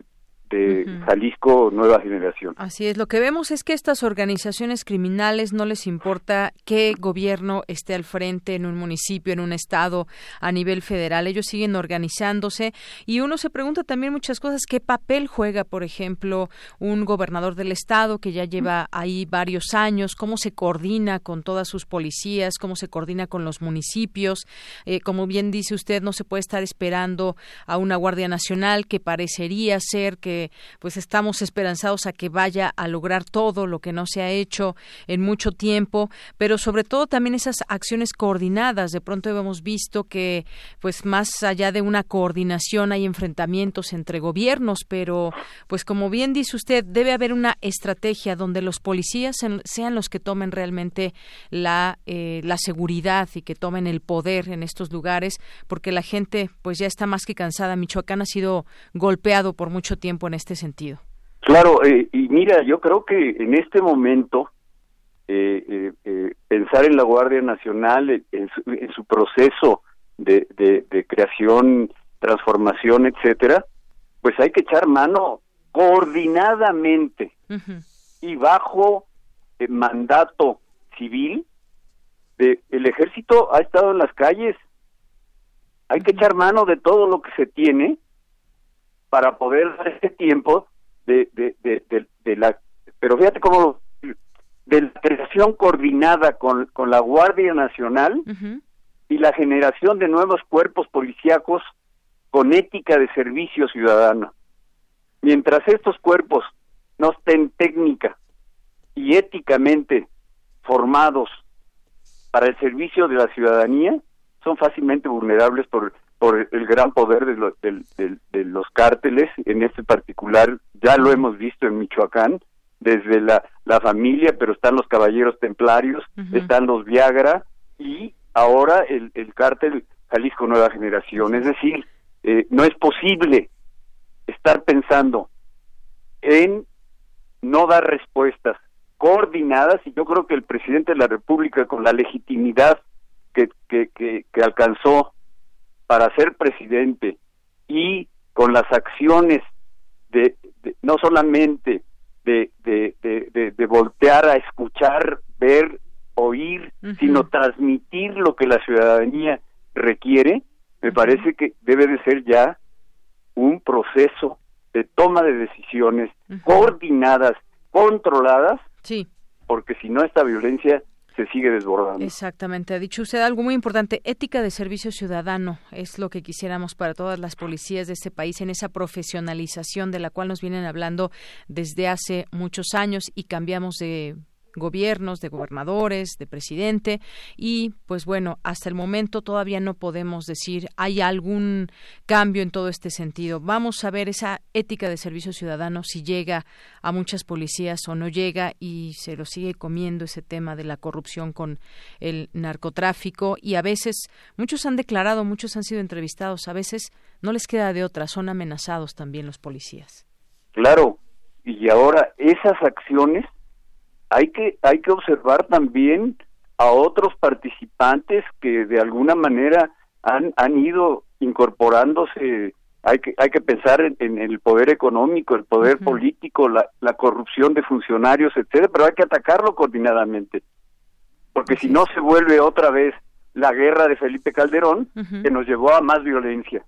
[1.07, 2.55] Jalisco Nueva Generación.
[2.57, 7.63] Así es, lo que vemos es que estas organizaciones criminales no les importa qué gobierno
[7.69, 10.07] esté al frente en un municipio, en un estado,
[10.41, 11.27] a nivel federal.
[11.27, 12.73] Ellos siguen organizándose
[13.07, 14.63] y uno se pregunta también muchas cosas.
[14.69, 16.49] ¿Qué papel juega, por ejemplo,
[16.79, 20.15] un gobernador del estado que ya lleva ahí varios años?
[20.15, 22.59] ¿Cómo se coordina con todas sus policías?
[22.59, 24.47] ¿Cómo se coordina con los municipios?
[24.87, 27.37] Eh, como bien dice usted, no se puede estar esperando
[27.67, 30.44] a una Guardia Nacional que parecería ser que
[30.79, 34.77] pues estamos esperanzados a que vaya a lograr todo lo que no se ha hecho
[35.07, 38.91] en mucho tiempo, pero sobre todo también esas acciones coordinadas.
[38.91, 40.47] De pronto hemos visto que,
[40.81, 45.33] pues más allá de una coordinación hay enfrentamientos entre gobiernos, pero
[45.67, 50.21] pues como bien dice usted, debe haber una estrategia donde los policías sean los que
[50.21, 51.15] tomen realmente
[51.51, 56.51] la, eh, la seguridad y que tomen el poder en estos lugares, porque la gente
[56.63, 57.77] pues ya está más que cansada.
[57.77, 60.99] Michoacán ha sido golpeado por mucho tiempo en este sentido.
[61.41, 64.51] Claro, eh, y mira, yo creo que en este momento
[65.29, 65.93] eh,
[66.49, 68.49] pensar en la Guardia Nacional, en
[68.95, 69.83] su, proceso
[70.19, 73.65] de, de, creación, transformación, etcétera,
[74.21, 75.41] pues hay que echar mano
[75.73, 77.33] coordinadamente
[78.21, 79.07] y bajo
[79.69, 80.61] mandato
[80.99, 81.47] civil
[82.39, 84.57] el ejército ha estado en las calles.
[85.89, 87.99] Hay que echar mano de todo lo que se tiene
[89.15, 90.67] para poder dar este tiempo
[91.07, 91.55] de, de,
[92.25, 92.59] de, la...
[92.99, 93.79] Pero fíjate cómo
[94.67, 98.21] de la creación coordinada con, con la Guardia Nacional
[99.09, 101.63] y la generación de nuevos cuerpos policíacos
[102.31, 104.35] con ética de servicio ciudadano.
[105.23, 106.43] Mientras estos cuerpos
[106.99, 108.19] no estén técnica
[108.97, 110.09] y éticamente
[110.63, 111.31] formados
[112.33, 113.97] para el servicio de la ciudadanía
[114.43, 115.93] son fácilmente vulnerables por,
[116.25, 121.67] por el gran poder de, de, los cárteles, en este particular, ya lo hemos visto
[121.67, 122.41] en Michoacán,
[122.81, 126.03] desde la, la familia, pero están los caballeros templarios,
[126.33, 127.45] están los Viagra
[127.79, 131.35] y ahora el, el cártel Jalisco Nueva Generación.
[131.35, 131.85] Es decir,
[132.23, 133.51] eh, no es posible
[134.27, 135.29] estar pensando
[136.23, 136.65] en
[137.43, 138.57] no dar respuestas
[138.97, 142.81] coordinadas y yo creo que el presidente de la República con la legitimidad
[143.35, 145.13] que, que, que, alcanzó
[145.87, 147.19] para ser presidente
[147.69, 149.43] y con las acciones
[150.11, 150.37] de,
[150.83, 151.83] no solamente
[152.25, 152.95] de, de,
[153.57, 155.81] de, voltear a escuchar, ver,
[156.15, 159.41] oír, sino transmitir lo que la ciudadanía
[159.75, 160.43] requiere,
[160.81, 162.59] me parece que debe de ser ya
[163.35, 164.39] un proceso
[164.73, 166.11] de toma de decisiones
[166.45, 167.33] coordinadas,
[167.71, 169.09] controladas, Sí.
[169.47, 170.83] Porque si no, esta violencia
[171.17, 172.05] se sigue desbordando.
[172.05, 172.75] Exactamente.
[172.75, 174.01] Ha dicho usted algo muy importante.
[174.05, 178.41] Ética de servicio ciudadano es lo que quisiéramos para todas las policías de este país
[178.41, 181.11] en esa profesionalización de la cual nos vienen hablando
[181.47, 184.17] desde hace muchos años y cambiamos de
[184.55, 187.01] gobiernos, de gobernadores, de presidente
[187.37, 191.69] y pues bueno, hasta el momento todavía no podemos decir hay algún
[192.07, 193.41] cambio en todo este sentido.
[193.41, 196.45] Vamos a ver esa ética de servicio ciudadano si llega
[196.83, 200.77] a muchas policías o no llega y se lo sigue comiendo ese tema de la
[200.77, 201.59] corrupción con
[202.01, 207.33] el narcotráfico y a veces muchos han declarado, muchos han sido entrevistados, a veces no
[207.33, 210.07] les queda de otra, son amenazados también los policías.
[210.53, 210.99] Claro,
[211.45, 213.25] y ahora esas acciones
[214.15, 216.17] hay que hay que observar también
[216.57, 219.71] a otros participantes que de alguna manera
[220.03, 222.55] han, han ido incorporándose.
[222.85, 227.55] Hay que hay que pensar en, el poder económico el poder político la, la corrupción
[227.55, 230.43] de funcionarios etcétera pero hay que atacarlo coordinadamente
[231.33, 232.95] porque si no se vuelve otra vez
[233.33, 236.63] la guerra de Felipe Calderón que nos llevó a más violencia.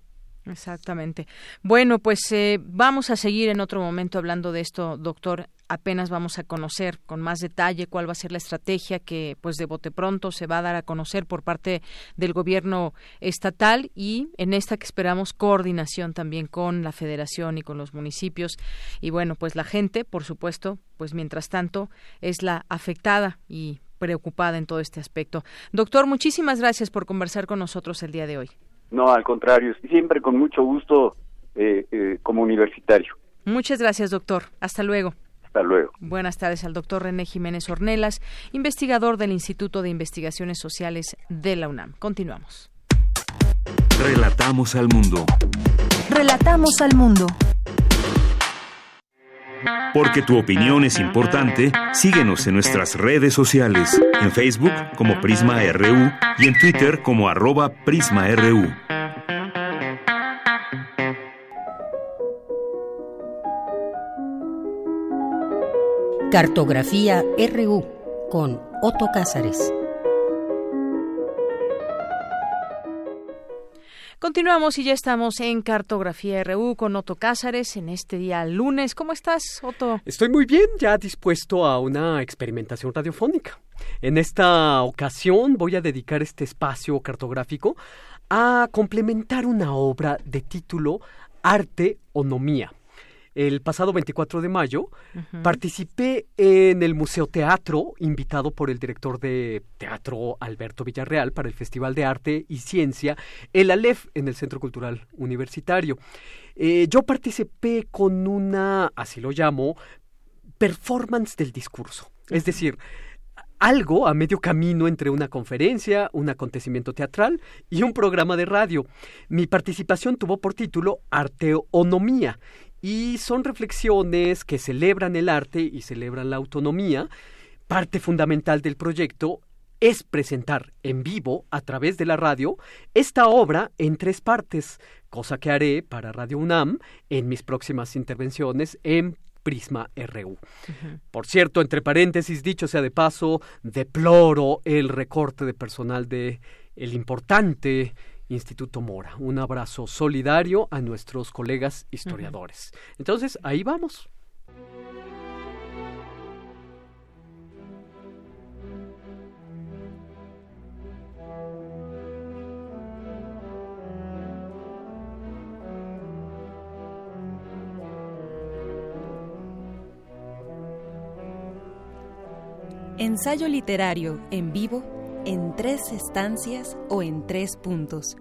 [0.45, 1.27] Exactamente.
[1.61, 6.39] Bueno, pues eh, vamos a seguir en otro momento hablando de esto, doctor apenas vamos
[6.39, 9.91] a conocer con más detalle cuál va a ser la estrategia que pues de bote
[9.91, 11.81] pronto se va a dar a conocer por parte
[12.15, 17.77] del gobierno estatal y en esta que esperamos coordinación también con la federación y con
[17.77, 18.57] los municipios
[19.01, 21.89] y bueno pues la gente por supuesto pues mientras tanto
[22.21, 25.43] es la afectada y preocupada en todo este aspecto.
[25.71, 28.49] Doctor, muchísimas gracias por conversar con nosotros el día de hoy.
[28.91, 31.15] No, al contrario, siempre con mucho gusto
[31.55, 33.15] eh, eh, como universitario.
[33.45, 34.43] Muchas gracias, doctor.
[34.59, 35.13] Hasta luego
[35.63, 35.91] luego.
[35.99, 38.21] Buenas tardes al doctor René Jiménez Ornelas,
[38.51, 41.93] investigador del Instituto de Investigaciones Sociales de la UNAM.
[41.99, 42.69] Continuamos.
[43.99, 45.25] Relatamos al mundo.
[46.09, 47.27] Relatamos al mundo.
[49.93, 56.11] Porque tu opinión es importante, síguenos en nuestras redes sociales, en Facebook como Prisma RU
[56.37, 58.67] y en Twitter como arroba PrismaRU.
[66.37, 67.83] Cartografía RU
[68.29, 69.73] con Otto Cázares.
[74.19, 78.93] Continuamos y ya estamos en Cartografía RU con Otto Cázares en este día lunes.
[78.93, 79.99] ¿Cómo estás, Otto?
[80.05, 83.59] Estoy muy bien, ya dispuesto a una experimentación radiofónica.
[84.03, 87.75] En esta ocasión voy a dedicar este espacio cartográfico
[88.29, 91.01] a complementar una obra de título
[91.41, 92.71] Arte Onomía
[93.37, 94.89] el pasado 24 de mayo,
[95.43, 101.53] participé en el Museo Teatro, invitado por el director de teatro Alberto Villarreal para el
[101.53, 103.15] Festival de Arte y Ciencia,
[103.53, 105.99] el Aleph, en el Centro Cultural Universitario.
[106.55, 109.77] Eh, yo participé con una, así lo llamo,
[110.57, 112.09] performance del discurso.
[112.31, 112.79] Es decir,
[113.59, 117.39] algo a medio camino entre una conferencia, un acontecimiento teatral
[117.69, 118.87] y un programa de radio.
[119.29, 122.39] Mi participación tuvo por título Arteonomía
[122.81, 127.09] y son reflexiones que celebran el arte y celebran la autonomía.
[127.67, 129.41] Parte fundamental del proyecto
[129.79, 132.57] es presentar en vivo, a través de la radio,
[132.93, 134.79] esta obra en tres partes,
[135.09, 136.79] cosa que haré para Radio UNAM
[137.09, 140.37] en mis próximas intervenciones en Prisma RU.
[141.11, 146.41] Por cierto, entre paréntesis, dicho sea de paso, deploro el recorte de personal de
[146.75, 147.93] el importante
[148.29, 149.15] Instituto Mora.
[149.19, 152.71] Un abrazo solidario a nuestros colegas historiadores.
[152.97, 154.09] Entonces, ahí vamos.
[172.99, 174.96] Ensayo literario en vivo
[175.27, 178.15] en tres estancias o en tres puntos.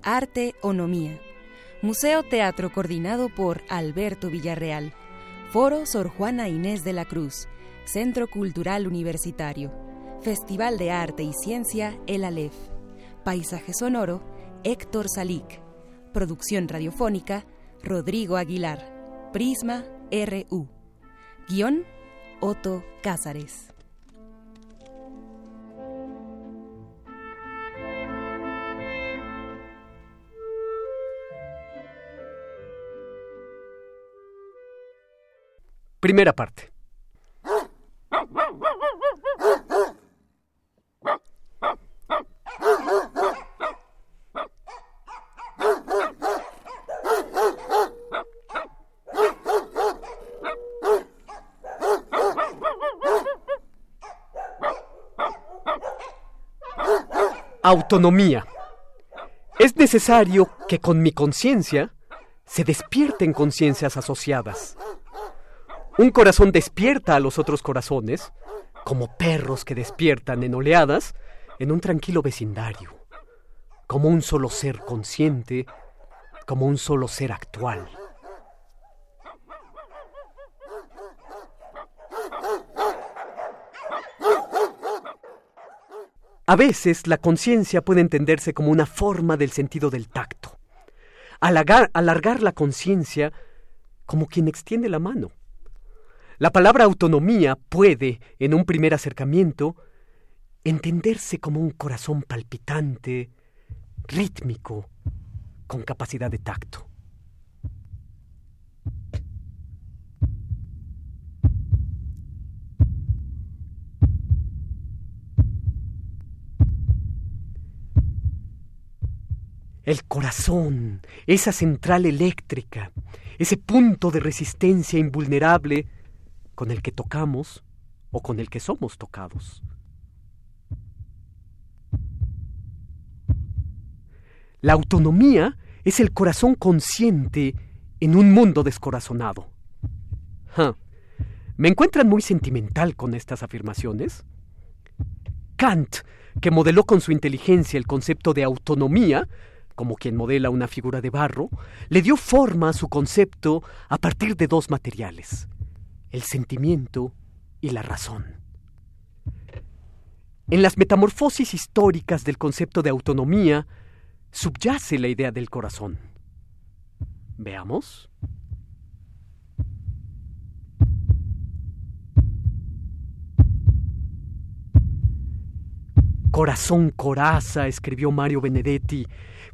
[0.00, 1.20] Arte Onomía.
[1.82, 4.94] Museo Teatro coordinado por Alberto Villarreal.
[5.50, 7.48] Foro Sor Juana Inés de la Cruz.
[7.84, 9.72] Centro Cultural Universitario.
[10.20, 12.54] Festival de Arte y Ciencia El Aleph.
[13.24, 14.22] Paisaje sonoro
[14.62, 15.60] Héctor Salic.
[16.12, 17.44] Producción radiofónica
[17.82, 19.30] Rodrigo Aguilar.
[19.32, 20.68] Prisma RU.
[21.48, 21.84] Guión
[22.40, 23.71] Otto Cázares.
[36.02, 36.72] Primera parte.
[57.62, 58.44] Autonomía.
[59.56, 61.94] Es necesario que con mi conciencia
[62.44, 64.76] se despierten conciencias asociadas
[65.98, 68.32] un corazón despierta a los otros corazones,
[68.84, 71.14] como perros que despiertan en oleadas,
[71.58, 72.96] en un tranquilo vecindario,
[73.86, 75.66] como un solo ser consciente,
[76.46, 77.88] como un solo ser actual.
[86.46, 90.58] A veces la conciencia puede entenderse como una forma del sentido del tacto.
[91.40, 93.32] Alargar, alargar la conciencia
[94.06, 95.32] como quien extiende la mano
[96.42, 99.76] la palabra autonomía puede, en un primer acercamiento,
[100.64, 103.30] entenderse como un corazón palpitante,
[104.08, 104.90] rítmico,
[105.68, 106.88] con capacidad de tacto.
[119.84, 122.90] El corazón, esa central eléctrica,
[123.38, 125.86] ese punto de resistencia invulnerable,
[126.62, 127.64] con el que tocamos
[128.12, 129.64] o con el que somos tocados.
[134.60, 137.56] La autonomía es el corazón consciente
[137.98, 139.48] en un mundo descorazonado.
[141.56, 144.24] ¿Me encuentran muy sentimental con estas afirmaciones?
[145.56, 145.96] Kant,
[146.40, 149.26] que modeló con su inteligencia el concepto de autonomía,
[149.74, 151.50] como quien modela una figura de barro,
[151.88, 155.48] le dio forma a su concepto a partir de dos materiales,
[156.12, 157.12] el sentimiento
[157.60, 158.36] y la razón.
[160.50, 163.66] En las metamorfosis históricas del concepto de autonomía
[164.30, 165.98] subyace la idea del corazón.
[167.38, 168.10] Veamos.
[176.30, 179.06] Corazón coraza, escribió Mario Benedetti.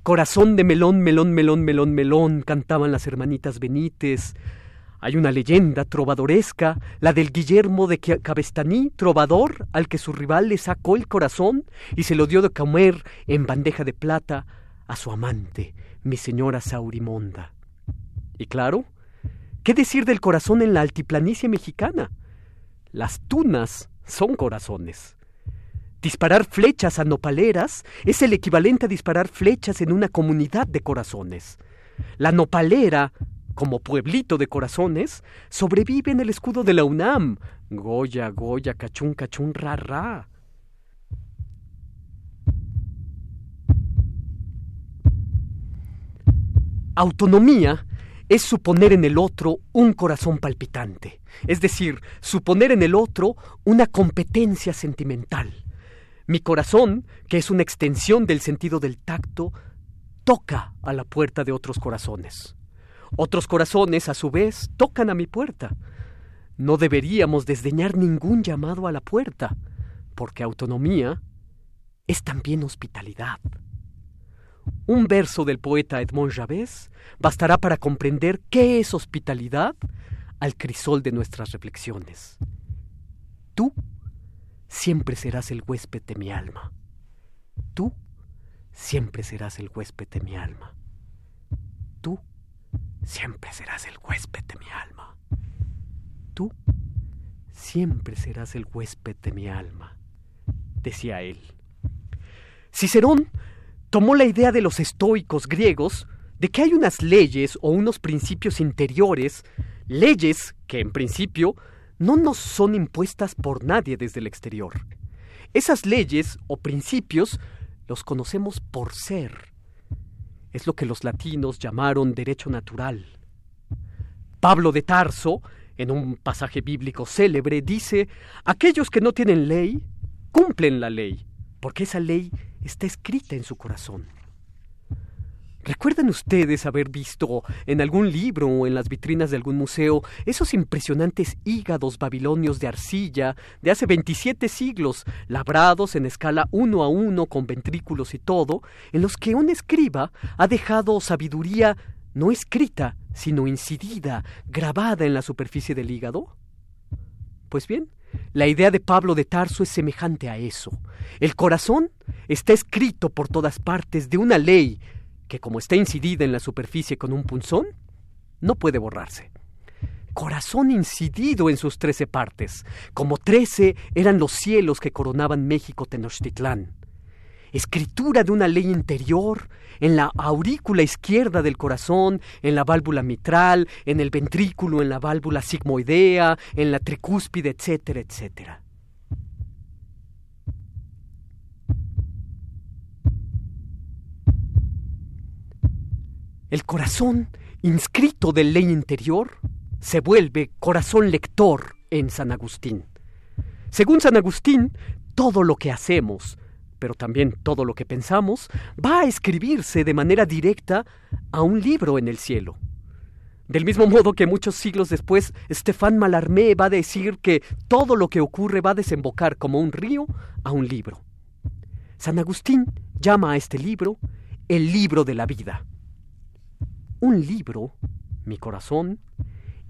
[0.02, 4.34] Corazón de melón, melón, melón, melón, melón, cantaban las hermanitas Benítez.
[5.00, 10.58] Hay una leyenda trovadoresca, la del Guillermo de Cabestaní, trovador al que su rival le
[10.58, 11.64] sacó el corazón
[11.96, 14.46] y se lo dio de comer en bandeja de plata
[14.88, 17.52] a su amante, mi señora Saurimonda.
[18.38, 18.86] Y claro,
[19.62, 22.10] ¿qué decir del corazón en la altiplanicie mexicana?
[22.90, 25.16] Las tunas son corazones.
[26.02, 31.58] Disparar flechas a nopaleras es el equivalente a disparar flechas en una comunidad de corazones.
[32.16, 33.12] La nopalera
[33.58, 37.38] como pueblito de corazones, sobrevive en el escudo de la UNAM.
[37.70, 40.28] Goya, Goya, cachún, cachún, ra, ra.
[46.94, 47.84] Autonomía
[48.28, 53.86] es suponer en el otro un corazón palpitante, es decir, suponer en el otro una
[53.86, 55.64] competencia sentimental.
[56.28, 59.52] Mi corazón, que es una extensión del sentido del tacto,
[60.22, 62.54] toca a la puerta de otros corazones.
[63.16, 65.76] Otros corazones, a su vez, tocan a mi puerta.
[66.56, 69.56] No deberíamos desdeñar ningún llamado a la puerta,
[70.14, 71.22] porque autonomía
[72.06, 73.38] es también hospitalidad.
[74.86, 79.76] Un verso del poeta Edmond Javés bastará para comprender qué es hospitalidad
[80.40, 82.38] al crisol de nuestras reflexiones.
[83.54, 83.72] Tú
[84.68, 86.72] siempre serás el huésped de mi alma.
[87.74, 87.92] Tú
[88.72, 90.74] siempre serás el huésped de mi alma.
[93.08, 95.16] Siempre serás el huésped de mi alma.
[96.34, 96.52] Tú
[97.50, 99.96] siempre serás el huésped de mi alma,
[100.82, 101.40] decía él.
[102.70, 103.30] Cicerón
[103.88, 106.06] tomó la idea de los estoicos griegos
[106.38, 109.42] de que hay unas leyes o unos principios interiores,
[109.86, 111.56] leyes que en principio
[111.98, 114.84] no nos son impuestas por nadie desde el exterior.
[115.54, 117.40] Esas leyes o principios
[117.88, 119.57] los conocemos por ser.
[120.52, 123.06] Es lo que los latinos llamaron derecho natural.
[124.40, 125.42] Pablo de Tarso,
[125.76, 128.08] en un pasaje bíblico célebre, dice,
[128.44, 129.82] aquellos que no tienen ley,
[130.32, 131.26] cumplen la ley,
[131.60, 132.30] porque esa ley
[132.62, 134.06] está escrita en su corazón.
[135.64, 140.54] ¿Recuerdan ustedes haber visto en algún libro o en las vitrinas de algún museo esos
[140.54, 147.26] impresionantes hígados babilonios de arcilla de hace 27 siglos, labrados en escala uno a uno
[147.26, 148.62] con ventrículos y todo,
[148.92, 151.76] en los que un escriba ha dejado sabiduría
[152.14, 156.36] no escrita, sino incidida, grabada en la superficie del hígado?
[157.48, 157.90] Pues bien,
[158.32, 160.70] la idea de Pablo de Tarso es semejante a eso.
[161.20, 161.90] El corazón
[162.28, 164.80] está escrito por todas partes de una ley
[165.28, 167.66] que como está incidida en la superficie con un punzón,
[168.40, 169.30] no puede borrarse.
[170.14, 172.64] Corazón incidido en sus trece partes,
[172.94, 176.72] como trece eran los cielos que coronaban México Tenochtitlán.
[177.52, 179.48] Escritura de una ley interior
[179.80, 184.98] en la aurícula izquierda del corazón, en la válvula mitral, en el ventrículo, en la
[184.98, 188.62] válvula sigmoidea, en la tricúspide, etcétera, etcétera.
[196.50, 197.28] El corazón,
[197.60, 199.38] inscrito de ley interior,
[199.80, 202.86] se vuelve corazón lector en San Agustín.
[203.68, 204.72] Según San Agustín,
[205.14, 206.38] todo lo que hacemos,
[206.78, 208.48] pero también todo lo que pensamos,
[208.82, 210.86] va a escribirse de manera directa
[211.32, 212.56] a un libro en el cielo.
[213.46, 218.08] Del mismo modo que muchos siglos después, Stefan Mallarmé va a decir que todo lo
[218.08, 220.06] que ocurre va a desembocar como un río
[220.44, 221.02] a un libro.
[221.98, 222.64] San Agustín
[222.98, 223.98] llama a este libro
[224.48, 225.66] el libro de la vida.
[227.00, 227.76] Un libro,
[228.24, 228.98] mi corazón,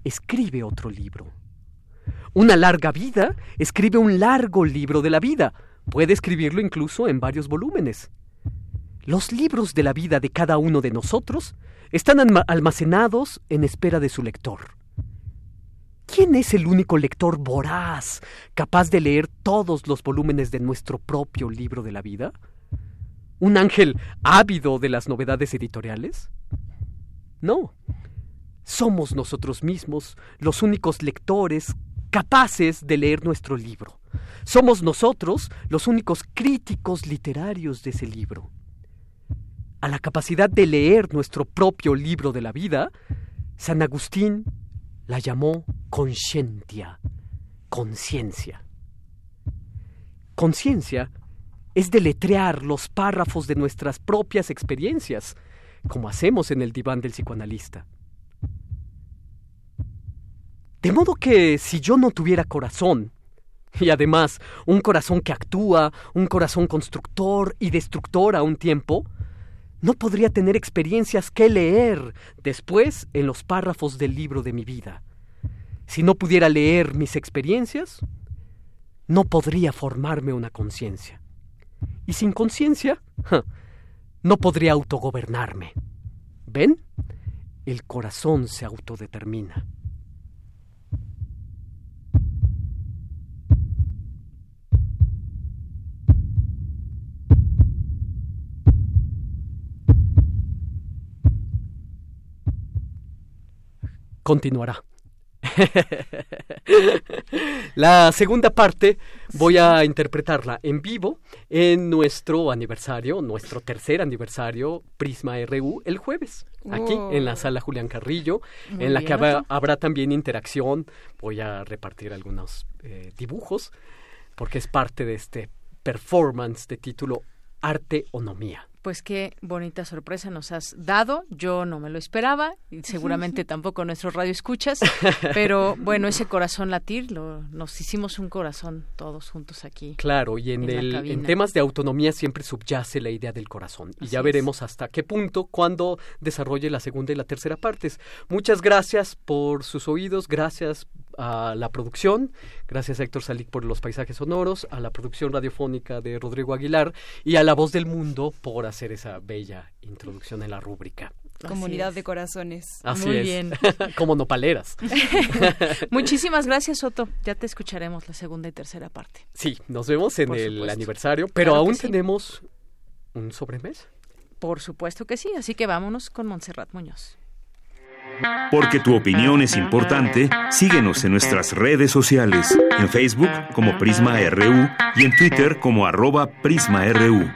[0.03, 1.27] escribe otro libro.
[2.33, 5.53] Una larga vida escribe un largo libro de la vida.
[5.91, 8.11] Puede escribirlo incluso en varios volúmenes.
[9.05, 11.55] Los libros de la vida de cada uno de nosotros
[11.91, 14.77] están almacenados en espera de su lector.
[16.07, 18.23] ¿Quién es el único lector voraz
[18.55, 22.33] capaz de leer todos los volúmenes de nuestro propio libro de la vida?
[23.39, 26.31] ¿Un ángel ávido de las novedades editoriales?
[27.41, 27.75] No.
[28.65, 31.75] Somos nosotros mismos los únicos lectores
[32.11, 34.01] capaces de leer nuestro libro.
[34.45, 38.51] Somos nosotros los únicos críticos literarios de ese libro.
[39.81, 42.91] A la capacidad de leer nuestro propio libro de la vida,
[43.57, 44.45] San Agustín
[45.07, 46.99] la llamó conscientia,
[47.69, 48.65] conciencia.
[50.35, 51.11] Conciencia
[51.75, 55.37] es deletrear los párrafos de nuestras propias experiencias,
[55.87, 57.87] como hacemos en el diván del psicoanalista.
[60.83, 63.13] De modo que si yo no tuviera corazón,
[63.81, 69.05] y además un corazón que actúa, un corazón constructor y destructor a un tiempo,
[69.81, 75.03] no podría tener experiencias que leer después en los párrafos del libro de mi vida.
[75.87, 78.01] Si no pudiera leer mis experiencias,
[79.07, 81.21] no podría formarme una conciencia.
[82.07, 83.03] Y sin conciencia,
[84.23, 85.73] no podría autogobernarme.
[86.47, 86.83] ¿Ven?
[87.67, 89.67] El corazón se autodetermina.
[104.29, 104.85] continuará.
[107.75, 108.99] la segunda parte
[109.35, 116.47] voy a interpretarla en vivo en nuestro aniversario, nuestro tercer aniversario Prisma RU el jueves,
[116.71, 117.11] aquí Oh.
[117.13, 118.41] en la sala Julián Carrillo,
[118.71, 120.87] Muy en la bien, que habrá, también interacción.
[121.21, 123.73] Voy a repartir algunos eh, dibujos
[124.35, 125.49] porque es parte de este
[125.83, 127.23] performance de título
[127.61, 128.69] Arte Onomía.
[128.89, 131.25] Pues qué bonita sorpresa nos has dado.
[131.29, 134.81] Yo no me lo esperaba y seguramente tampoco nuestros radioescuchas.
[135.35, 139.95] Pero bueno, ese corazón latir, lo, nos hicimos un corazón todos juntos aquí.
[139.99, 143.91] Claro, y en, en el, en temas de autonomía siempre subyace la idea del corazón.
[144.01, 144.25] Y Así ya es.
[144.25, 148.01] veremos hasta qué punto cuando desarrolle la segunda y la tercera partes.
[148.31, 150.87] Muchas gracias por sus oídos, gracias
[151.19, 152.33] a la producción,
[152.69, 156.95] gracias a Héctor Salic por los paisajes sonoros, a la producción radiofónica de Rodrigo Aguilar
[157.25, 161.13] y a La Voz del Mundo por hacer esa bella introducción en la rúbrica.
[161.47, 162.81] Comunidad de corazones.
[162.83, 163.23] Así Muy es.
[163.23, 163.53] bien.
[163.97, 164.77] Como nopaleras.
[165.91, 167.09] Muchísimas gracias, Soto.
[167.25, 169.27] Ya te escucharemos la segunda y tercera parte.
[169.35, 170.73] Sí, nos vemos en Por el supuesto.
[170.73, 171.83] aniversario, pero Claro aún sí.
[171.83, 172.43] tenemos
[173.15, 173.85] un sobremesa.
[174.41, 177.17] Por supuesto que sí, así que vámonos con Montserrat Muñoz.
[178.51, 184.69] Porque tu opinión es importante, síguenos en nuestras redes sociales, en Facebook como Prisma RU
[184.97, 187.31] y en Twitter como arroba PrismaRU.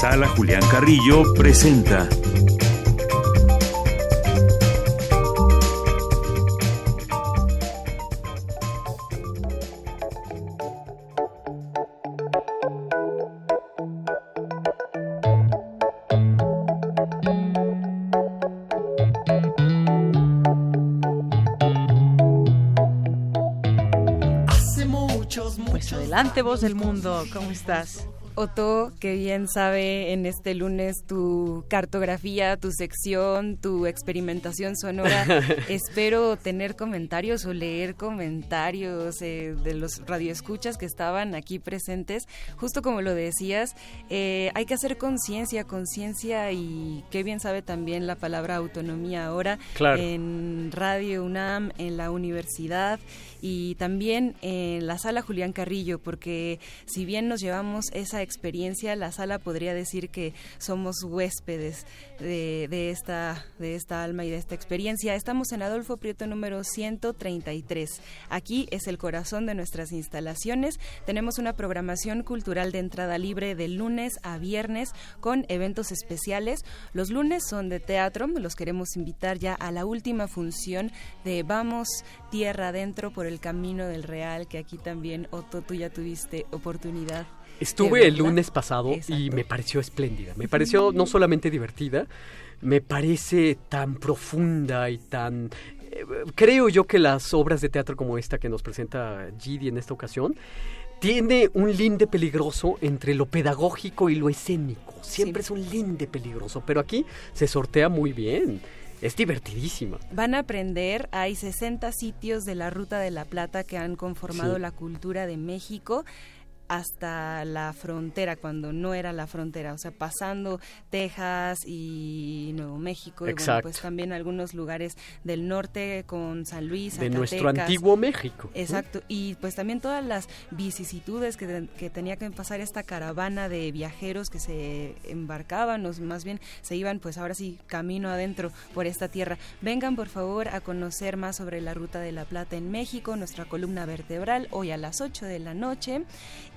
[0.00, 2.08] Sala Julián Carrillo presenta
[25.70, 28.06] Pues adelante, voz del mundo, ¿cómo estás?
[28.40, 35.26] Otto, que bien sabe en este lunes tu cartografía, tu sección, tu experimentación sonora.
[35.68, 42.24] Espero tener comentarios o leer comentarios eh, de los radioescuchas que estaban aquí presentes.
[42.56, 43.76] Justo como lo decías,
[44.08, 49.58] eh, hay que hacer conciencia, conciencia y qué bien sabe también la palabra autonomía ahora
[49.74, 50.00] Claro.
[50.00, 53.00] en Radio UNAM, en la universidad
[53.40, 59.12] y también en la sala Julián Carrillo, porque si bien nos llevamos esa experiencia, la
[59.12, 61.86] sala podría decir que somos huéspedes
[62.18, 65.14] de, de esta, de esta alma y de esta experiencia.
[65.14, 67.88] Estamos en Adolfo Prieto número 133.
[68.28, 70.78] Aquí es el corazón de nuestras instalaciones.
[71.06, 74.90] Tenemos una programación cultural de entrada libre de lunes a viernes
[75.20, 76.60] con eventos especiales.
[76.92, 80.92] Los lunes son de teatro, los queremos invitar ya a la última función
[81.24, 81.88] de Vamos
[82.30, 87.26] Tierra Adentro por el Camino del Real, que aquí también, Otto, tú ya tuviste oportunidad.
[87.58, 90.32] Estuve el lunes pasado y me pareció espléndida.
[90.36, 92.06] Me pareció no solamente divertida,
[92.60, 95.50] me parece tan profunda y tan...
[95.90, 96.04] eh,
[96.34, 99.92] creo yo que las obras de teatro como esta que nos presenta Gidi en esta
[99.92, 100.36] ocasión
[101.00, 104.94] tiene un linde peligroso entre lo pedagógico y lo escénico.
[105.00, 108.60] Siempre es un linde peligroso, pero aquí se sortea muy bien.
[109.00, 109.98] Es divertidísima.
[110.12, 114.56] Van a aprender, hay 60 sitios de la Ruta de la Plata que han conformado
[114.56, 114.60] Sí.
[114.60, 116.04] la cultura de México
[116.70, 123.28] hasta la frontera, cuando no era la frontera, o sea, pasando Texas y Nuevo México,
[123.28, 127.64] y bueno, pues también algunos lugares del norte con San Luis, De nuestro Zacatecas.
[127.66, 128.50] antiguo México.
[128.54, 133.72] Exacto, y pues también todas las vicisitudes que, que tenía que pasar esta caravana de
[133.72, 138.86] viajeros que se embarcaban, o más bien se iban pues ahora sí camino adentro por
[138.86, 139.38] esta tierra.
[139.60, 143.44] Vengan por favor a conocer más sobre la Ruta de la Plata en México, nuestra
[143.44, 146.04] columna vertebral, hoy a las 8 de la noche.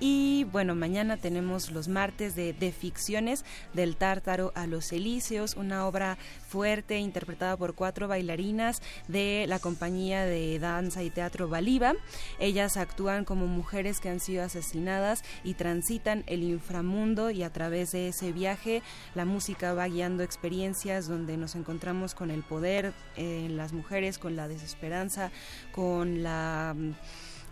[0.06, 6.18] Y bueno, mañana tenemos los martes de, ficciones del Tártaro a los Elíseos, una obra
[6.46, 11.94] fuerte interpretada por cuatro bailarinas de la compañía de danza y teatro Baliba.
[12.38, 17.92] Ellas actúan como mujeres que han sido asesinadas y transitan el inframundo y a través
[17.92, 18.82] de ese viaje
[19.14, 24.18] la música va guiando experiencias donde nos encontramos con el poder eh, en las mujeres,
[24.18, 25.30] con la desesperanza,
[25.72, 26.76] con la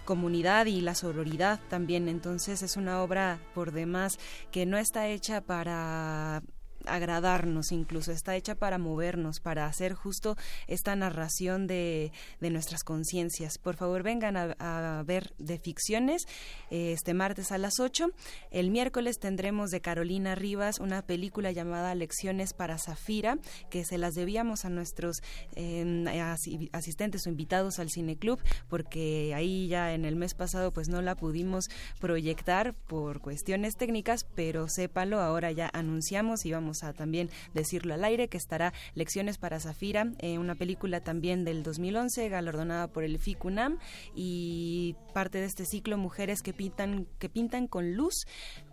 [0.05, 2.09] comunidad y la sororidad también.
[2.09, 4.19] Entonces es una obra por demás
[4.51, 6.43] que no está hecha para
[6.87, 10.37] agradarnos incluso, está hecha para movernos, para hacer justo
[10.67, 13.59] esta narración de, de nuestras conciencias.
[13.59, 16.23] Por favor, vengan a, ver de ficciones
[16.71, 18.09] este martes a las 8.
[18.51, 23.39] El miércoles tendremos de Carolina Rivas una película llamada Lecciones para Zafira,
[23.71, 25.19] que se las debíamos a nuestros
[25.57, 31.03] asi- asistentes o invitados al cineclub, porque ahí ya en el mes pasado pues no
[31.03, 31.67] la pudimos
[32.01, 37.93] proyectar por cuestiones técnicas, pero sépalo, ahora ya anunciamos y vamos vamos a también decirlo
[37.93, 43.05] al aire, que estará Lecciones para Zafira, eh, una película también del 2011, galardonada por
[43.05, 43.79] el FICUNAM,
[44.15, 48.25] y parte de este ciclo Mujeres que pintan, que pintan con luz,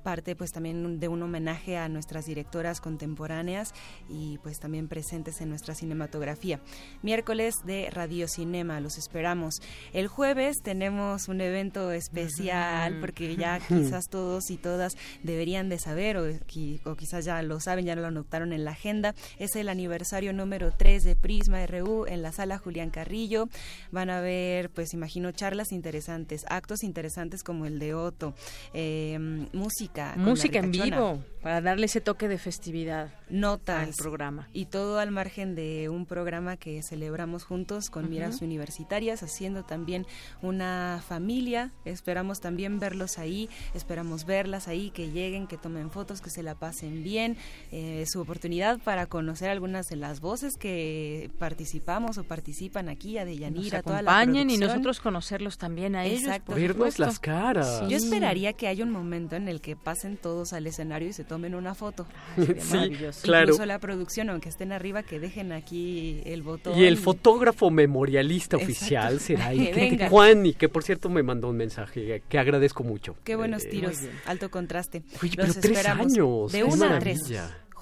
[0.10, 3.76] parte pues también de un homenaje a nuestras directoras contemporáneas
[4.10, 6.60] y pues también presentes en nuestra cinematografía.
[7.04, 9.62] Miércoles de Radio Cinema, los esperamos.
[9.94, 16.18] El jueves tenemos un evento especial porque ya quizás todos y todas deberían de saber
[16.18, 19.14] o, o quizás ya lo saben, ya lo anotaron en la agenda.
[19.38, 23.48] Es el aniversario número 3 de Prisma RU en la sala Julián Carrillo.
[23.92, 28.34] Van a ver, pues imagino, charlas interesantes, actos interesantes como el de Otto,
[28.74, 29.20] eh,
[29.54, 30.60] música música.
[30.60, 33.14] en vivo, para darle ese toque de festividad.
[33.30, 33.88] Notas.
[33.88, 34.50] Al programa.
[34.54, 40.06] Y todo al margen de un programa que celebramos juntos con miras universitarias, haciendo también
[40.42, 41.72] una familia.
[41.86, 46.56] Esperamos también verlos ahí, esperamos verlas ahí, que lleguen, que tomen fotos, que se la
[46.56, 47.38] pasen bien.
[47.72, 53.26] Eh, su oportunidad para conocer algunas de las voces que participamos o participan aquí, a
[53.26, 56.24] Deyanira, toda la acompañen y nosotros conocerlos también a ellos.
[56.24, 56.56] Exacto.
[56.56, 57.84] Vernos las caras.
[57.88, 61.29] Yo esperaría que haya un momento en el que pasen todos al escenario y se
[61.30, 62.08] tomen una foto.
[62.58, 62.92] sí,
[63.22, 63.44] claro.
[63.46, 66.78] Incluso la producción, aunque estén arriba, que dejen aquí el botón.
[66.78, 71.56] Y el fotógrafo memorialista oficial será ahí, Juan, y que por cierto me mandó un
[71.56, 73.16] mensaje que agradezco mucho.
[73.24, 75.04] Qué buenos eh, tiros, alto contraste.
[75.22, 76.52] Oye, pero tres años.
[76.52, 77.32] De una a tres.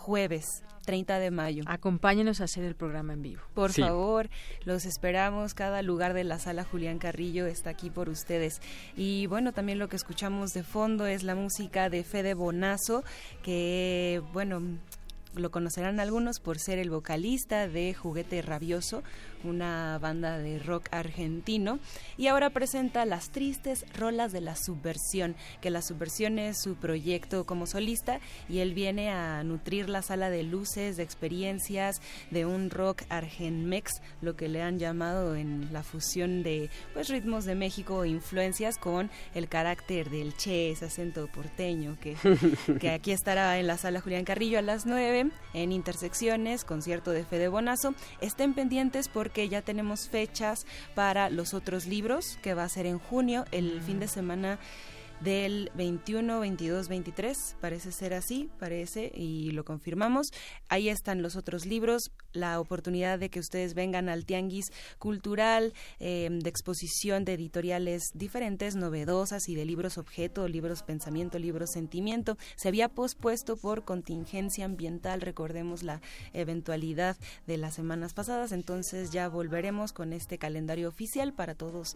[0.07, 0.63] Jueves.
[0.85, 1.65] 30 de mayo.
[1.67, 3.41] Acompáñenos a hacer el programa en vivo.
[3.53, 4.29] Por favor,
[4.63, 5.53] los esperamos.
[5.53, 8.61] Cada lugar de la sala Julián Carrillo está aquí por ustedes.
[8.95, 13.03] Y bueno, también lo que escuchamos de fondo es la música de Fede Bonazo,
[13.43, 14.61] que bueno,
[15.35, 19.03] lo conocerán algunos por ser el vocalista de Juguete Rabioso,
[19.43, 21.79] una banda de rock argentino,
[22.17, 27.45] y ahora presenta Las Tristes Rolas de la Subversión, que la Subversión es su proyecto
[27.45, 28.19] como solista
[28.49, 32.01] y él viene a nutrir la sala de luces, de experiencias,
[32.31, 37.45] de un rock argenmex, lo que le han llamado en la fusión de pues ritmos
[37.45, 42.15] de México e influencias con el carácter del che, ese acento porteño, que,
[42.79, 47.23] que aquí estará en la sala Julián Carrillo a las 9 en Intersecciones, concierto de
[47.23, 47.93] Fede Bonazo.
[48.21, 52.85] Estén pendientes por porque ya tenemos fechas para los otros libros, que va a ser
[52.85, 54.57] en junio, el fin de semana
[55.21, 60.27] del 21, 22, 23, parece ser así, parece, y lo confirmamos.
[60.69, 66.39] Ahí están los otros libros, la oportunidad de que ustedes vengan al Tianguis Cultural, em,
[66.39, 72.37] de exposición de editoriales diferentes, novedosas y de libros objeto, libros pensamiento, libros sentimiento.
[72.55, 76.01] Se había pospuesto por contingencia ambiental, recordemos la
[76.33, 77.17] eventualidad
[77.47, 81.95] de las semanas pasadas, entonces ya volveremos con este calendario oficial para todos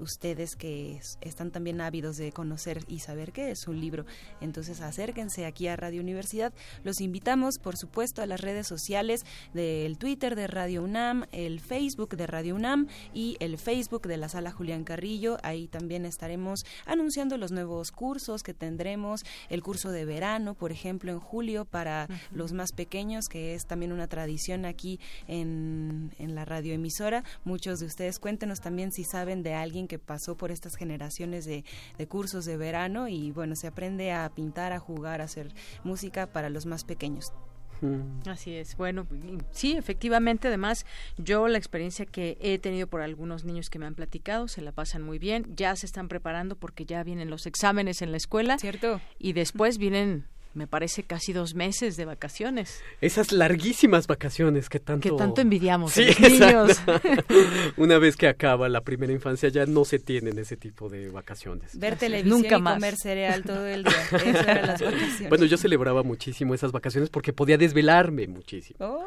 [0.00, 4.04] ustedes que están también ávidos de conocer y saber qué es un libro.
[4.40, 6.52] Entonces acérquense aquí a Radio Universidad.
[6.84, 9.24] Los invitamos, por supuesto, a las redes sociales
[9.54, 14.28] del Twitter de Radio UNAM, el Facebook de Radio UNAM y el Facebook de la
[14.28, 15.38] Sala Julián Carrillo.
[15.42, 21.12] Ahí también estaremos anunciando los nuevos cursos que tendremos, el curso de verano, por ejemplo,
[21.12, 26.44] en julio para los más pequeños, que es también una tradición aquí en, en la
[26.44, 27.24] radioemisora.
[27.44, 31.64] Muchos de ustedes cuéntenos también si saben de alguien que pasó por estas generaciones de,
[32.06, 35.52] cursos de verano y bueno, se aprende a pintar, a jugar, a hacer
[35.82, 37.32] música para los más pequeños.
[37.80, 38.28] Mm.
[38.28, 38.76] Así es.
[38.76, 39.08] Bueno,
[39.50, 40.46] sí, efectivamente.
[40.46, 40.86] Además,
[41.18, 44.70] yo la experiencia que he tenido por algunos niños que me han platicado, se la
[44.70, 45.56] pasan muy bien.
[45.56, 48.58] Ya se están preparando porque ya vienen los exámenes en la escuela.
[48.58, 49.00] Cierto.
[49.18, 52.82] Y después vienen me parece casi dos meses de vacaciones.
[53.00, 55.08] Esas larguísimas vacaciones que tanto...
[55.08, 56.82] Que tanto envidiamos los niños.
[57.76, 61.78] Una vez que acaba la primera infancia ya no se tienen ese tipo de vacaciones.
[61.78, 64.02] Ver televisión Nunca y comer cereal todo el día.
[64.12, 65.28] Eso eran las vacaciones.
[65.28, 68.78] Bueno, yo celebraba muchísimo esas vacaciones porque podía desvelarme muchísimo.
[68.80, 69.04] Oh.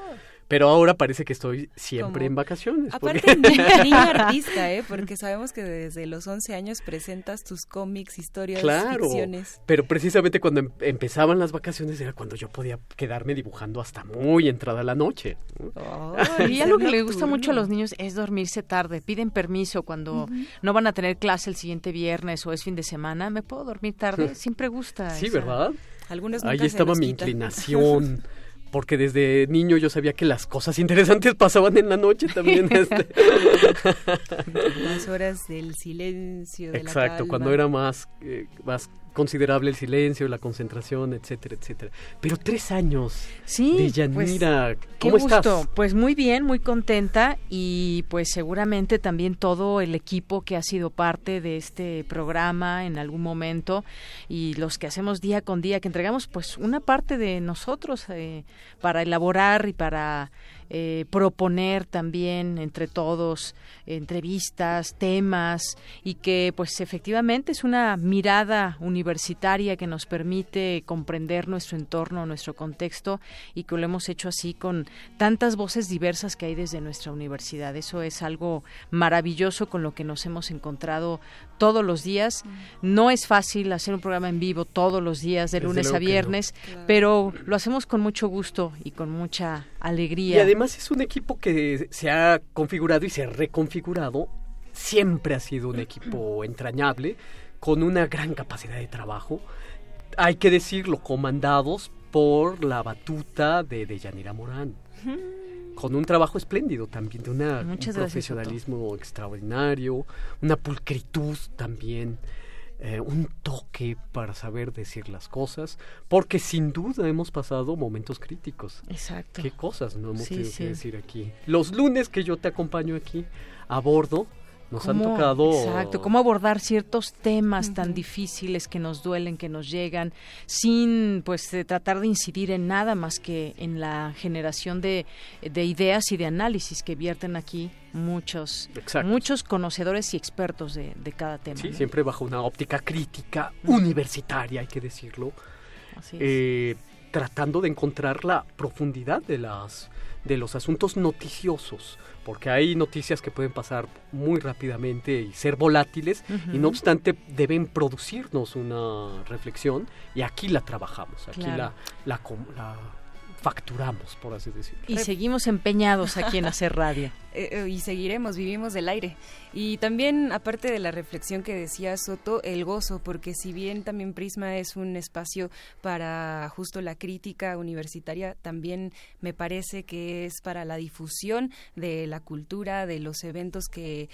[0.48, 2.94] Pero ahora parece que estoy siempre en vacaciones.
[2.94, 3.36] Aparte,
[3.84, 4.84] niño artista, ¿eh?
[4.88, 9.62] Porque sabemos que desde los 11 años presentas tus cómics, historias, claro, ficciones.
[9.66, 14.48] Pero precisamente cuando em, empezaban las vacaciones era cuando yo podía quedarme dibujando hasta muy
[14.48, 15.38] entrada la noche.
[16.50, 19.02] y algo que le gusta mucho a los niños es dormirse tarde.
[19.02, 20.28] Piden permiso cuando
[20.62, 23.30] no van a tener clase el siguiente viernes o es fin de semana.
[23.30, 24.36] ¿Me puedo dormir tarde?
[24.36, 25.10] Siempre gusta.
[25.12, 25.72] Sí, ¿verdad?
[26.10, 28.24] Algunos Ahí estaba mi inclinación.
[28.74, 32.68] porque desde niño yo sabía que las cosas interesantes pasaban en la noche también.
[32.72, 33.08] Este.
[34.84, 36.74] Las horas del silencio.
[36.74, 41.92] Exacto, cuando era más, eh, más considerable el silencio, la concentración, etcétera, etcétera.
[42.20, 43.28] Pero tres años.
[43.46, 43.78] Sí.
[43.78, 45.38] De Yanira, pues, ¿cómo qué gusto.
[45.38, 45.68] estás?
[45.74, 50.90] Pues muy bien, muy contenta y pues seguramente también todo el equipo que ha sido
[50.90, 53.86] parte de este programa en algún momento
[54.28, 58.44] y los que hacemos día con día, que entregamos pues una parte de nosotros eh,
[58.82, 60.32] para elaborar y para
[60.70, 69.76] eh, proponer también entre todos entrevistas, temas y que pues efectivamente es una mirada universitaria
[69.76, 73.20] que nos permite comprender nuestro entorno, nuestro contexto
[73.54, 74.88] y que lo hemos hecho así con
[75.18, 77.76] tantas voces diversas que hay desde nuestra universidad.
[77.76, 81.20] Eso es algo maravilloso con lo que nos hemos encontrado
[81.58, 82.44] todos los días.
[82.82, 85.94] No es fácil hacer un programa en vivo todos los días, de Desde lunes a
[85.94, 86.00] no.
[86.00, 86.54] viernes,
[86.88, 90.38] pero lo hacemos con mucho gusto y con mucha alegría.
[90.38, 94.28] Y además es un equipo que se ha configurado y se ha reconfigurado.
[94.72, 97.16] Siempre ha sido un equipo entrañable,
[97.60, 99.40] con una gran capacidad de trabajo.
[100.18, 104.74] Hay que decirlo, comandados por la batuta de Deyanira Morán.
[105.76, 110.06] Con un trabajo espléndido también, de una, un profesionalismo extraordinario,
[110.42, 112.18] una pulcritud también.
[112.86, 115.80] Eh, un toque para saber decir las cosas,
[116.10, 118.84] porque sin duda hemos pasado momentos críticos.
[118.90, 119.42] Exacto.
[119.42, 120.58] ¿Qué cosas no hemos Sí, tenido sí.
[120.58, 121.32] que decir aquí?
[121.48, 123.26] Los lunes que yo te acompaño aquí
[123.70, 124.28] a bordo,
[124.74, 125.54] nos han ¿Cómo- tocado...
[125.54, 130.12] Exacto, cómo abordar ciertos temas tan difíciles que nos duelen, que nos llegan,
[130.46, 135.06] sin pues eh, tratar de incidir en nada más que en la generación de,
[135.42, 139.08] de ideas y de análisis que vierten aquí muchos, Exacto.
[139.08, 141.62] muchos conocedores y expertos de, de cada tema.
[141.62, 141.78] Sí, ¿no?
[141.78, 145.32] siempre bajo una óptica crítica universitaria, hay que decirlo.
[145.96, 146.22] Así es.
[146.26, 146.76] eh,
[147.12, 149.90] tratando de encontrar la profundidad de las
[150.26, 156.24] de los asuntos noticiosos, porque hay noticias que pueden pasar muy rápidamente y ser volátiles,
[156.52, 161.58] y no obstante deben producirnos una reflexión, y aquí la trabajamos, aquí Claro.
[161.58, 161.74] la,
[162.06, 162.76] la, com- la
[163.44, 164.80] facturamos, por así decirlo.
[164.88, 167.12] Y seguimos empeñados aquí en hacer radio.
[167.36, 169.18] Eh, eh, y seguiremos, vivimos del aire.
[169.54, 174.14] Y también, aparte de la reflexión que decía Soto, el gozo, porque si bien también
[174.14, 175.50] Prisma es un espacio
[175.82, 182.20] para justo la crítica universitaria, también me parece que es para la difusión de la
[182.20, 184.10] cultura, de los eventos que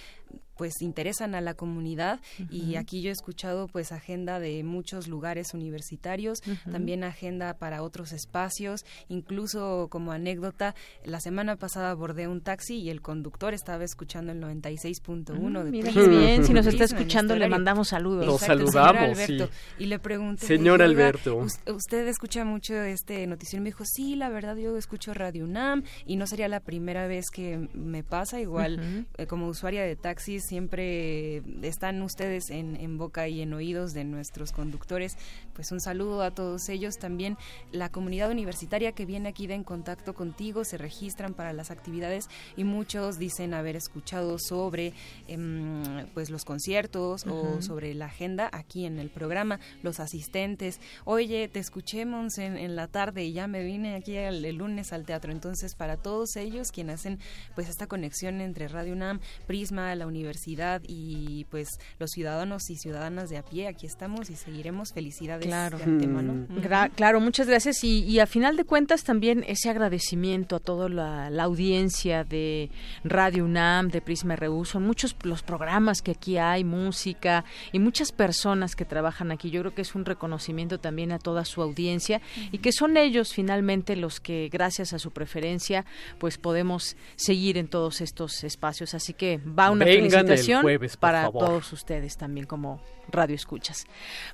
[0.57, 2.19] pues interesan a la comunidad
[2.49, 8.11] y aquí yo he escuchado pues agenda de muchos lugares universitarios, también agenda para otros
[8.11, 10.75] espacios, incluso como anécdota,
[11.05, 15.71] la semana pasada abordé un taxi y el conductor estaba escuchando el 96.1 de Mm,
[15.71, 16.01] mira Prisma.
[16.03, 18.25] qué bien, si nos está escuchando, le mandamos saludos.
[18.25, 19.45] Lo saludamos, Alberto.
[19.47, 19.83] sí.
[19.83, 21.37] Y le pregunté, Señor le dije, "Oiga, Alberto.
[21.37, 23.63] us- ¿usted escucha mucho este noticiero?
[23.63, 27.29] Me dijo, sí, la verdad yo escucho Radio UNAM y no sería la primera vez
[27.31, 28.39] que me pasa.
[28.41, 34.03] Igual, eh, como usuaria de siempre están ustedes en, en boca y en oídos de
[34.03, 35.17] nuestros conductores.
[35.59, 36.99] Pues un saludo a todos ellos.
[36.99, 37.37] También
[37.73, 42.29] la comunidad universitaria que viene aquí de en contacto contigo, se registran para las actividades
[42.55, 44.93] y muchos dicen haber escuchado sobre
[45.27, 50.79] em, pues los conciertos o sobre la agenda aquí en el programa, los asistentes.
[51.03, 54.93] Oye, te escuchemos en, en la tarde y ya me vine aquí el, el lunes
[54.93, 55.33] al teatro.
[55.33, 57.19] Entonces, para todos ellos quienes hacen
[57.53, 63.29] pues esta conexión entre Radio UNAM, Prisma, la universidad y pues los ciudadanos y ciudadanas
[63.29, 64.93] de a pie, aquí estamos y seguiremos.
[64.93, 65.77] Felicidades Claro.
[65.77, 66.33] de antemano.
[66.33, 66.57] Mm.
[66.61, 67.83] Gra- claro, muchas gracias.
[67.83, 72.69] Y, y a final de cuentas también ese agradecimiento a toda la, la audiencia de
[73.03, 74.65] Radio UNAM, de Prisma RU.
[74.65, 79.49] Son muchos los programas que aquí hay, música y muchas personas que trabajan aquí.
[79.49, 82.21] Yo creo que es un reconocimiento también a toda su audiencia
[82.51, 85.85] y que son ellos finalmente los que, gracias a su preferencia,
[86.17, 88.93] pues podemos seguir en todos estos espacios.
[88.93, 91.45] Así que va una Vengan el felicitación jueves, para favor.
[91.45, 93.85] todos ustedes también como radio escuchas.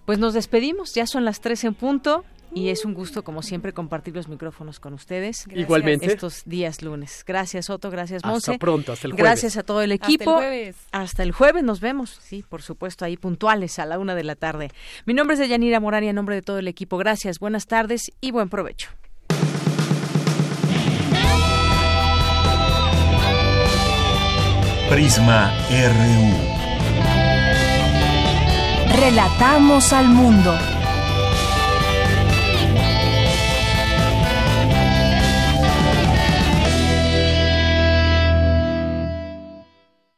[0.06, 2.24] Pues nos despedimos, ya son las tres en punto.
[2.54, 5.44] Y es un gusto, como siempre, compartir los micrófonos con ustedes.
[5.46, 5.60] Gracias.
[5.66, 6.06] Igualmente.
[6.06, 7.26] Estos días lunes.
[7.28, 7.92] Gracias, Otto.
[7.92, 8.58] Gracias, Hasta Monse.
[8.60, 9.24] pronto, hasta el jueves.
[9.26, 10.34] Gracias a todo el Hasta el equipo.
[10.36, 10.76] jueves.
[10.94, 12.18] Hasta el jueves nos vemos.
[12.24, 14.72] Sí, por supuesto, ahí puntuales a la una de la tarde.
[15.06, 16.98] Mi nombre es Deyanira Morán y en nombre de todo el equipo.
[16.98, 18.88] Gracias, buenas tardes y buen provecho.
[24.90, 26.55] Prisma RU.
[28.96, 30.75] Relatamos al mundo.